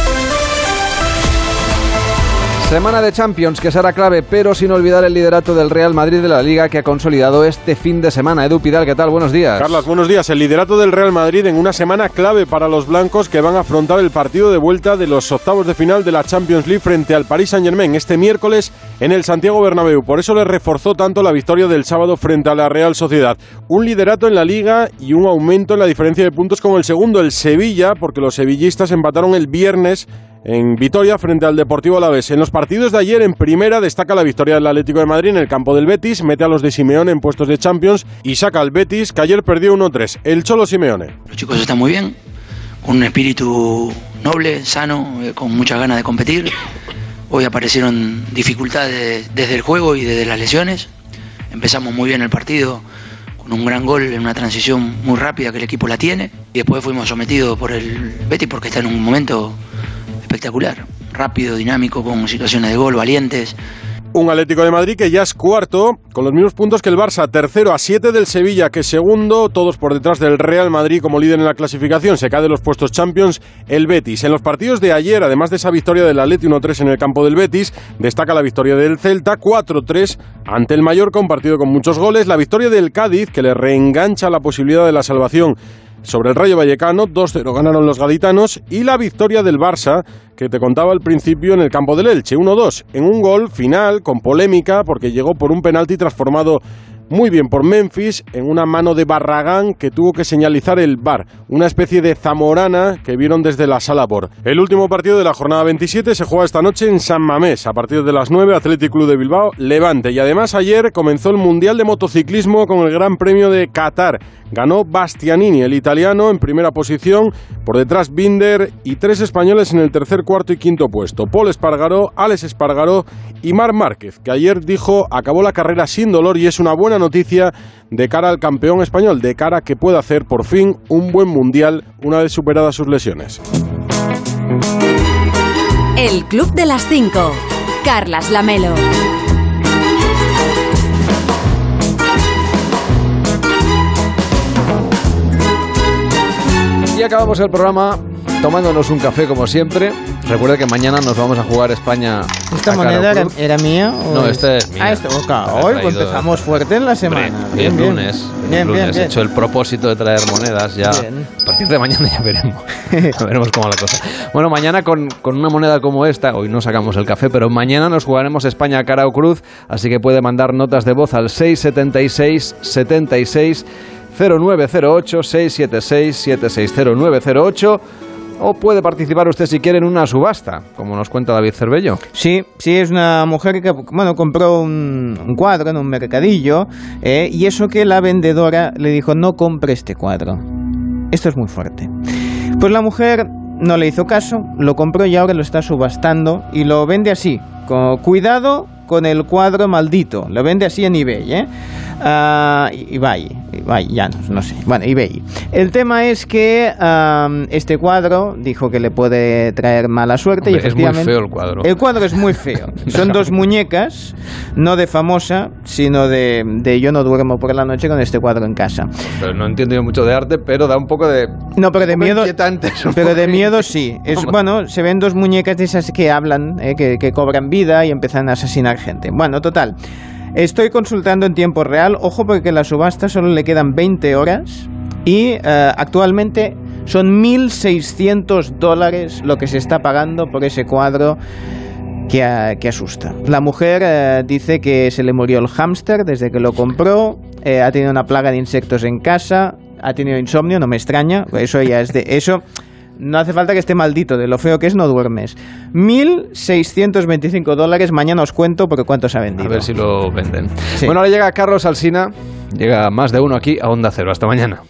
Semana 2.72 3.02
de 3.02 3.12
Champions 3.12 3.60
que 3.60 3.70
será 3.70 3.92
clave, 3.92 4.24
pero 4.24 4.56
sin 4.56 4.72
olvidar 4.72 5.04
el 5.04 5.14
liderato 5.14 5.54
del 5.54 5.70
Real 5.70 5.94
Madrid 5.94 6.22
de 6.22 6.30
la 6.30 6.42
Liga 6.42 6.70
que 6.70 6.78
ha 6.78 6.84
consolidado 6.84 7.44
este 7.44 7.76
fin 7.76 8.00
de 8.00 8.12
semana. 8.12 8.46
Edu 8.46 8.62
Pidal, 8.62 8.86
¿qué 8.86 8.96
tal? 8.96 9.10
Buenos 9.10 9.34
días. 9.34 9.60
Carlos, 9.60 9.86
buenos 9.86 10.08
días. 10.08 10.30
El 10.30 10.40
liderato 10.40 10.78
del 10.78 10.94
Real 10.94 11.12
Madrid 11.12 11.46
en 11.48 11.58
una 11.58 11.74
semana 11.74 12.08
clave 12.08 12.46
para 12.46 12.70
los 12.70 12.88
blancos 12.88 13.28
que 13.28 13.42
van 13.42 13.58
a 13.58 13.60
afrontar 13.60 14.00
el 14.00 14.10
partido 14.10 14.54
de 14.54 14.58
vuelta 14.58 14.96
de 14.96 15.06
los 15.06 15.30
octavos 15.34 15.68
de 15.68 15.74
final 15.74 16.06
de 16.06 16.14
la 16.14 16.24
Champions 16.24 16.66
League 16.66 16.80
frente 16.80 17.14
al 17.14 17.26
Paris 17.26 17.50
Saint-Germain 17.50 17.94
este 17.94 18.16
miércoles 18.16 18.72
en 19.02 19.12
el 19.12 19.26
Santiago 19.26 19.62
Bernabéu. 19.62 20.04
Por 20.04 20.22
eso 20.22 20.34
le 20.34 20.46
reforzó 20.46 20.94
tanto 20.94 21.24
la 21.24 21.34
victoria 21.34 21.68
del 21.68 21.84
sábado 21.84 22.16
frente 22.16 22.52
a 22.52 22.56
la 22.56 22.70
Real 22.70 22.96
Sociedad. 22.96 23.38
Un 23.68 23.84
liderato 23.84 24.30
en 24.30 24.36
la 24.36 24.46
Liga 24.46 24.88
y 24.98 25.12
un 25.12 25.26
aumento 25.26 25.74
en 25.74 25.82
la 25.82 25.88
diferencia 25.88 26.24
de 26.24 26.32
puntos 26.32 26.62
como 26.62 26.78
el 26.78 26.86
segundo, 26.86 27.20
el 27.20 27.34
Sevilla, 27.34 27.96
porque 28.00 28.22
los 28.22 28.36
sevillistas 28.36 28.92
empataron 28.92 29.36
el 29.36 29.48
viernes 29.48 30.08
en 30.44 30.76
Vitoria 30.76 31.18
frente 31.18 31.46
al 31.46 31.56
Deportivo 31.56 31.98
Alavés. 31.98 32.32
En 32.32 32.40
los 32.40 32.52
partidos 32.52 32.92
de 32.92 32.98
ayer 32.98 33.22
en 33.22 33.34
primera 33.34 33.80
destaca 33.80 34.16
la 34.16 34.24
victoria 34.24 34.56
del 34.56 34.68
Atlético 34.68 35.00
de 35.00 35.06
Madrid 35.06 35.30
en 35.30 35.38
el 35.38 35.48
campo 35.48 35.76
del 35.76 35.86
Betis, 35.86 36.24
mete 36.24 36.44
a 36.44 36.48
los 36.48 36.62
de 36.62 36.72
Simeone 36.72 37.12
en 37.12 37.20
puestos 37.20 37.48
de 37.48 37.58
Champions 37.58 38.06
y 38.24 38.36
saca 38.36 38.60
al 38.60 38.72
Betis 38.72 39.14
que 39.14 39.22
ayer 39.22 39.44
perdió 39.44 39.76
1-3. 39.76 40.20
El 40.24 40.44
Cholo 40.44 40.66
Simeone. 40.66 41.16
Los 41.28 41.38
chicos 41.38 41.60
están 41.60 41.78
muy 41.78 41.92
bien, 41.92 42.16
con 42.86 42.98
un 42.98 43.04
espíritu 43.04 43.94
noble, 44.24 44.66
sano, 44.66 45.20
eh, 45.24 45.34
con 45.34 45.56
muchas 45.56 45.80
ganas 45.80 45.98
de 45.98 46.04
competir. 46.04 46.52
Hoy 47.30 47.46
aparecieron 47.46 48.26
dificultades 48.34 49.34
desde 49.34 49.56
el 49.56 49.62
juego 49.62 49.96
y 49.96 50.04
desde 50.04 50.26
las 50.26 50.40
lesiones. 50.40 50.90
Empezamos 51.54 51.94
muy 51.94 52.10
bien 52.10 52.22
el 52.22 52.30
partido 52.30 52.82
con 53.38 53.54
un 53.54 53.66
gran 53.66 53.86
gol 53.86 54.04
en 54.04 54.20
una 54.20 54.34
transición 54.34 55.04
muy 55.04 55.18
rápida 55.18 55.52
que 55.52 55.58
el 55.58 55.64
equipo 55.64 55.88
la 55.88 55.98
tiene. 55.98 56.32
Y 56.54 56.60
después 56.60 56.84
fuimos 56.84 57.08
sometidos 57.08 57.58
por 57.58 57.72
el 57.72 58.14
Betis 58.30 58.48
porque 58.50 58.68
está 58.68 58.80
en 58.80 58.88
un 58.88 59.02
momento 59.02 59.54
espectacular, 60.32 60.86
rápido, 61.12 61.58
dinámico, 61.58 62.04
con 62.04 62.26
situaciones 62.26 62.72
de 62.72 62.78
gol, 62.78 62.96
valientes. 62.96 63.54
Un 64.14 64.30
Atlético 64.30 64.64
de 64.64 64.72
Madrid 64.72 64.96
que 64.98 65.10
ya 65.10 65.24
es 65.24 65.34
cuarto, 65.34 66.00
con 66.14 66.24
los 66.24 66.34
mismos 66.34 66.54
puntos 66.54 66.82
que 66.82 66.90
el 66.90 66.98
Barça, 66.98 67.30
tercero 67.30 67.74
a 67.74 67.78
siete 67.78 68.12
del 68.14 68.26
Sevilla, 68.26 68.70
que 68.70 68.84
segundo, 68.84 69.50
todos 69.50 69.78
por 69.78 69.94
detrás 69.94 70.20
del 70.20 70.38
Real 70.38 70.70
Madrid 70.70 71.02
como 71.02 71.20
líder 71.20 71.40
en 71.40 71.46
la 71.46 71.54
clasificación. 71.54 72.18
Se 72.18 72.30
cae 72.30 72.42
de 72.42 72.50
los 72.50 72.62
puestos 72.62 72.92
Champions 72.92 73.42
el 73.68 73.88
Betis. 73.88 74.24
En 74.24 74.32
los 74.32 74.42
partidos 74.42 74.82
de 74.82 74.94
ayer, 74.94 75.24
además 75.24 75.50
de 75.50 75.58
esa 75.58 75.72
victoria 75.72 76.04
del 76.04 76.20
Atleti 76.20 76.48
1-3 76.48 76.82
en 76.82 76.88
el 76.90 76.98
campo 76.98 77.24
del 77.24 77.36
Betis, 77.36 77.74
destaca 78.00 78.34
la 78.34 78.42
victoria 78.42 78.76
del 78.76 79.00
Celta 79.00 79.38
4-3 79.38 80.18
ante 80.46 80.74
el 80.74 80.82
Mallorca, 80.82 81.20
un 81.20 81.30
partido 81.30 81.58
con 81.58 81.70
muchos 81.70 81.98
goles. 81.98 82.28
La 82.28 82.38
victoria 82.38 82.70
del 82.70 82.92
Cádiz, 82.92 83.30
que 83.32 83.42
le 83.42 83.54
reengancha 83.54 84.30
la 84.30 84.40
posibilidad 84.40 84.86
de 84.86 84.92
la 84.92 85.04
salvación 85.04 85.56
sobre 86.04 86.30
el 86.30 86.36
Rayo 86.36 86.58
Vallecano, 86.58 87.06
2-0 87.06 87.54
ganaron 87.54 87.86
los 87.86 88.00
gaditanos 88.00 88.62
y 88.70 88.84
la 88.84 88.98
victoria 88.98 89.44
del 89.44 89.58
Barça, 89.58 90.04
que 90.36 90.50
te 90.50 90.60
contaba 90.60 90.92
al 90.92 91.00
principio 91.00 91.54
en 91.54 91.62
el 91.62 91.70
campo 91.70 91.96
del 91.96 92.08
Elche, 92.08 92.36
1-2, 92.36 92.86
en 92.94 93.04
un 93.04 93.22
gol 93.22 93.50
final 93.50 94.02
con 94.02 94.20
polémica 94.20 94.84
porque 94.84 95.12
llegó 95.12 95.36
por 95.36 95.52
un 95.52 95.62
penalti 95.62 95.98
transformado 95.98 96.60
muy 97.12 97.30
bien 97.30 97.50
por 97.50 97.66
Memphis 97.66 98.24
en 98.32 98.50
una 98.50 98.66
mano 98.66 98.96
de 98.96 99.04
Barragán 99.04 99.74
que 99.74 99.92
tuvo 99.92 100.14
que 100.14 100.24
señalizar 100.24 100.80
el 100.80 100.96
VAR, 100.96 101.28
una 101.50 101.66
especie 101.66 102.02
de 102.02 102.16
zamorana 102.16 103.02
que 103.04 103.18
vieron 103.18 103.42
desde 103.42 103.68
la 103.68 103.82
sala 103.82 104.08
por. 104.08 104.30
El 104.46 104.62
último 104.62 104.88
partido 104.88 105.18
de 105.18 105.26
la 105.26 105.34
jornada 105.34 105.64
27 105.64 106.16
se 106.16 106.24
juega 106.24 106.46
esta 106.46 106.62
noche 106.62 106.88
en 106.88 107.02
San 107.02 107.22
Mamés, 107.22 107.68
a 107.68 107.74
partir 107.74 108.04
de 108.04 108.14
las 108.14 108.32
9, 108.32 108.56
Athletic 108.56 108.92
Club 108.92 109.10
de 109.10 109.18
Bilbao, 109.18 109.52
Levante. 109.58 110.12
Y 110.12 110.20
además 110.20 110.56
ayer 110.56 110.94
comenzó 110.94 111.32
el 111.32 111.38
Mundial 111.38 111.78
de 111.78 111.84
Motociclismo 111.84 112.66
con 112.66 112.80
el 112.80 112.94
Gran 112.94 113.18
Premio 113.18 113.50
de 113.50 113.68
Qatar. 113.68 114.20
Ganó 114.54 114.84
Bastianini, 114.84 115.62
el 115.62 115.74
italiano, 115.74 116.30
en 116.30 116.38
primera 116.38 116.72
posición, 116.72 117.32
por 117.66 117.78
detrás 117.78 118.14
Binder 118.14 118.72
y 118.84 118.96
tres 118.98 119.22
españoles 119.22 119.74
en 119.74 119.80
el 119.80 119.92
tercer, 119.92 120.24
cuarto 120.26 120.52
y 120.54 120.58
quinto 120.58 120.88
puesto. 120.88 121.26
Paul 121.26 121.50
Espargaró, 121.50 122.12
Alex 122.16 122.44
Espargaró 122.44 123.06
y 123.42 123.54
Mar 123.54 123.74
Márquez, 123.74 124.20
que 124.20 124.32
ayer 124.32 124.64
dijo 124.64 125.08
acabó 125.10 125.42
la 125.42 125.54
carrera 125.54 125.88
sin 125.88 126.12
dolor 126.12 126.38
y 126.38 126.48
es 126.48 126.60
una 126.60 126.74
buena 126.74 127.00
noticia 127.02 127.54
de 127.90 128.08
cara 128.08 128.30
al 128.30 128.40
campeón 128.40 128.82
español, 128.82 129.20
de 129.20 129.36
cara 129.36 129.58
a 129.58 129.62
que 129.62 129.76
pueda 129.76 130.00
hacer 130.00 130.24
por 130.24 130.46
fin 130.46 130.78
un 130.88 131.12
buen 131.12 131.28
mundial 131.28 131.84
una 132.02 132.20
vez 132.20 132.32
superadas 132.32 132.76
sus 132.76 132.88
lesiones. 132.88 133.42
El 135.98 136.24
Club 136.26 136.54
de 136.54 136.66
las 136.66 136.88
5. 136.88 137.32
Carlas 137.84 138.32
Lamelo. 138.32 138.74
Y 146.98 147.04
acabamos 147.04 147.40
el 147.40 147.50
programa 147.50 147.98
tomándonos 148.42 148.90
un 148.90 149.00
café 149.00 149.26
como 149.28 149.48
siempre. 149.48 149.92
Recuerda 150.32 150.58
que 150.58 150.66
mañana 150.66 151.00
nos 151.02 151.18
vamos 151.18 151.38
a 151.38 151.44
jugar 151.44 151.72
España. 151.72 152.22
¿Esta 152.56 152.72
a 152.72 152.76
moneda 152.76 153.12
era, 153.12 153.26
era 153.38 153.58
mía? 153.58 153.94
o 153.94 154.14
No, 154.14 154.26
es- 154.26 154.32
esta 154.38 154.56
es 154.58 154.72
mía. 154.72 154.84
Ah, 154.86 154.92
esta, 154.94 155.10
ok, 155.10 155.28
La 155.28 155.60
he 155.60 155.64
hoy 155.66 155.74
pues 155.82 155.96
empezamos 155.96 156.40
fuerte 156.40 156.76
en 156.78 156.86
la 156.86 156.96
semana. 156.96 157.28
Hombre, 157.28 157.62
Bien, 157.62 157.76
bien. 157.76 157.90
lunes. 157.90 158.26
Bien, 158.50 158.68
lunes 158.68 158.92
bien, 158.92 159.04
he 159.04 159.06
hecho 159.08 159.22
el 159.22 159.30
propósito 159.30 159.90
de 159.90 159.96
traer 159.98 160.22
monedas 160.32 160.76
ya. 160.76 160.92
Bien. 161.02 161.28
A 161.42 161.46
partir 161.46 161.68
de 161.68 161.78
mañana 161.78 162.10
ya 162.10 162.22
veremos. 162.22 162.56
Ya 162.92 163.26
veremos 163.26 163.50
cómo 163.52 163.66
va 163.66 163.72
la 163.72 163.78
cosa. 163.82 163.98
Bueno, 164.34 164.50
mañana 164.50 164.84
con, 164.84 165.10
con 165.22 165.38
una 165.38 165.50
moneda 165.50 165.80
como 165.82 166.06
esta, 166.06 166.34
hoy 166.34 166.48
no 166.50 166.62
sacamos 166.62 166.96
el 166.96 167.06
café, 167.06 167.30
pero 167.30 167.50
mañana 167.50 167.90
nos 167.90 168.06
jugaremos 168.06 168.46
España 168.46 168.84
cara 168.86 169.06
o 169.08 169.12
cruz, 169.12 169.44
así 169.68 169.90
que 169.90 170.00
puede 170.00 170.22
mandar 170.22 170.54
notas 170.54 170.86
de 170.86 170.94
voz 170.94 171.14
al 171.14 171.30
676 171.30 172.56
76 172.62 173.66
0908 174.18 175.24
676 175.24 176.16
760908 176.16 177.82
o 178.42 178.54
puede 178.54 178.82
participar 178.82 179.28
usted 179.28 179.46
si 179.46 179.60
quiere 179.60 179.78
en 179.78 179.84
una 179.84 180.06
subasta, 180.06 180.62
como 180.76 180.96
nos 180.96 181.10
cuenta 181.10 181.34
David 181.34 181.54
Cervello. 181.54 181.98
Sí, 182.12 182.44
sí, 182.58 182.76
es 182.76 182.90
una 182.90 183.26
mujer 183.26 183.62
que 183.62 183.72
bueno, 183.92 184.16
compró 184.16 184.62
un, 184.62 185.18
un 185.26 185.36
cuadro 185.36 185.70
en 185.70 185.78
un 185.78 185.88
mercadillo 185.88 186.66
eh, 187.02 187.30
y 187.32 187.46
eso 187.46 187.68
que 187.68 187.86
la 187.86 188.02
vendedora 188.02 188.72
le 188.76 188.90
dijo 188.90 189.14
no 189.16 189.34
compre 189.34 189.74
este 189.74 189.96
cuadro. 189.96 190.38
Esto 191.12 191.30
es 191.30 191.38
muy 191.38 191.48
fuerte. 191.48 191.88
Pues 192.60 192.72
la 192.72 192.82
mujer 192.82 193.28
no 193.60 193.78
le 193.78 193.88
hizo 193.88 194.06
caso, 194.06 194.38
lo 194.58 194.76
compró 194.76 195.06
y 195.06 195.16
ahora 195.16 195.34
lo 195.34 195.42
está 195.42 195.62
subastando 195.62 196.44
y 196.52 196.64
lo 196.64 196.86
vende 196.88 197.12
así. 197.12 197.40
Con, 197.68 197.98
cuidado 197.98 198.68
con 198.88 199.06
el 199.06 199.26
cuadro 199.26 199.68
maldito. 199.68 200.28
Lo 200.30 200.44
vende 200.44 200.66
así 200.66 200.84
en 200.84 200.96
eBay, 200.96 201.32
¿eh? 201.32 201.48
Ah, 202.04 202.70
eBay, 202.74 203.30
eBay, 203.54 203.88
ya 203.88 204.10
no, 204.10 204.18
no 204.30 204.42
sé. 204.42 204.56
Bueno, 204.66 204.86
eBay. 204.86 205.22
El 205.52 205.72
tema 205.72 206.06
es 206.06 206.26
que 206.26 206.74
am, 206.80 207.48
este 207.52 207.78
cuadro 207.78 208.36
dijo 208.38 208.72
que 208.72 208.80
le 208.80 208.90
puede 208.92 209.52
traer 209.54 209.88
mala 209.88 210.18
suerte 210.18 210.50
y 210.50 210.56
Hombre, 210.56 210.68
es 210.68 210.74
muy 210.76 210.84
efectivamente... 210.84 211.12
feo 211.12 211.26
el 211.26 211.30
cuadro. 211.30 211.64
El 211.64 211.78
cuadro 211.78 212.06
es 212.06 212.14
muy 212.14 212.34
feo. 212.34 212.74
Son 212.88 213.10
dos 213.10 213.30
muñecas, 213.32 214.16
no 214.56 214.76
de 214.76 214.88
famosa, 214.88 215.52
sino 215.64 216.08
de, 216.08 216.44
de 216.46 216.80
yo 216.80 216.92
no 216.92 217.04
duermo 217.04 217.38
por 217.38 217.54
la 217.54 217.66
noche 217.66 217.88
con 217.88 218.00
este 218.00 218.20
cuadro 218.20 218.46
en 218.46 218.54
casa. 218.54 218.88
Pero 219.20 219.34
no 219.34 219.46
entiendo 219.46 219.76
yo 219.76 219.84
mucho 219.84 220.04
de 220.04 220.14
arte, 220.14 220.38
pero 220.38 220.68
da 220.68 220.78
un 220.78 220.88
poco 220.88 221.08
de... 221.08 221.28
No, 221.56 221.72
pero 221.72 221.86
de 221.86 221.98
miedo. 221.98 222.24
Pero 222.96 223.16
de 223.16 223.28
miedo 223.28 223.62
sí. 223.64 223.98
Es, 224.06 224.24
bueno, 224.26 224.68
se 224.68 224.82
ven 224.82 225.00
dos 225.00 225.14
muñecas 225.14 225.58
de 225.58 225.66
esas 225.66 225.92
que 225.92 226.10
hablan, 226.12 226.58
eh, 226.60 226.76
que, 226.76 226.98
que 226.98 227.12
cobran 227.12 227.50
vida 227.50 227.86
y 227.86 227.92
empiezan 227.92 228.30
a 228.30 228.34
asesinar 228.34 228.78
gente. 228.78 229.12
Bueno, 229.12 229.42
total. 229.42 229.76
Estoy 230.36 230.70
consultando 230.70 231.26
en 231.26 231.34
tiempo 231.34 231.66
real. 231.66 231.98
Ojo, 232.00 232.26
porque 232.26 232.54
la 232.54 232.64
subasta 232.64 233.10
solo 233.10 233.28
le 233.30 233.44
quedan 233.44 233.74
20 233.76 234.16
horas. 234.16 234.70
Y 235.04 235.32
eh, 235.34 235.40
actualmente 235.44 236.56
son 236.86 237.22
1.600 237.22 238.58
dólares 238.58 239.22
lo 239.26 239.36
que 239.38 239.48
se 239.48 239.58
está 239.58 239.80
pagando 239.80 240.28
por 240.28 240.44
ese 240.46 240.64
cuadro 240.64 241.18
que, 242.08 242.58
que 242.60 242.68
asusta. 242.70 243.14
La 243.28 243.42
mujer 243.42 243.82
eh, 243.84 244.24
dice 244.26 244.60
que 244.60 244.90
se 244.92 245.04
le 245.04 245.12
murió 245.12 245.40
el 245.40 245.48
hámster 245.48 246.06
desde 246.06 246.32
que 246.32 246.40
lo 246.40 246.54
compró, 246.54 247.20
eh, 247.44 247.62
ha 247.62 247.72
tenido 247.72 247.92
una 247.92 248.04
plaga 248.04 248.32
de 248.32 248.38
insectos 248.38 248.84
en 248.84 249.00
casa, 249.00 249.56
ha 249.82 249.94
tenido 249.94 250.18
insomnio, 250.18 250.60
no 250.60 250.68
me 250.68 250.76
extraña, 250.76 251.26
eso 251.34 251.62
ya 251.62 251.82
es 251.82 251.92
de 251.92 252.04
eso. 252.08 252.42
No 253.02 253.18
hace 253.18 253.34
falta 253.34 253.54
que 253.54 253.60
esté 253.60 253.74
maldito, 253.74 254.16
de 254.16 254.28
lo 254.28 254.38
feo 254.38 254.60
que 254.60 254.68
es 254.68 254.76
no 254.76 254.88
duermes. 254.88 255.36
1.625 255.74 257.56
dólares, 257.56 257.92
mañana 257.92 258.22
os 258.22 258.32
cuento 258.32 258.70
por 258.70 258.86
cuánto 258.86 259.10
se 259.10 259.18
ha 259.18 259.22
vendido. 259.22 259.50
A 259.50 259.54
ver 259.54 259.64
si 259.64 259.74
lo 259.74 260.12
venden. 260.12 260.48
Bueno, 260.86 261.00
ahora 261.00 261.10
llega 261.10 261.32
Carlos 261.32 261.66
Alsina, 261.66 262.12
llega 262.56 262.92
más 262.92 263.12
de 263.12 263.20
uno 263.20 263.36
aquí 263.36 263.58
a 263.60 263.70
Onda 263.70 263.90
Cero. 263.90 264.12
Hasta 264.12 264.28
mañana. 264.28 264.62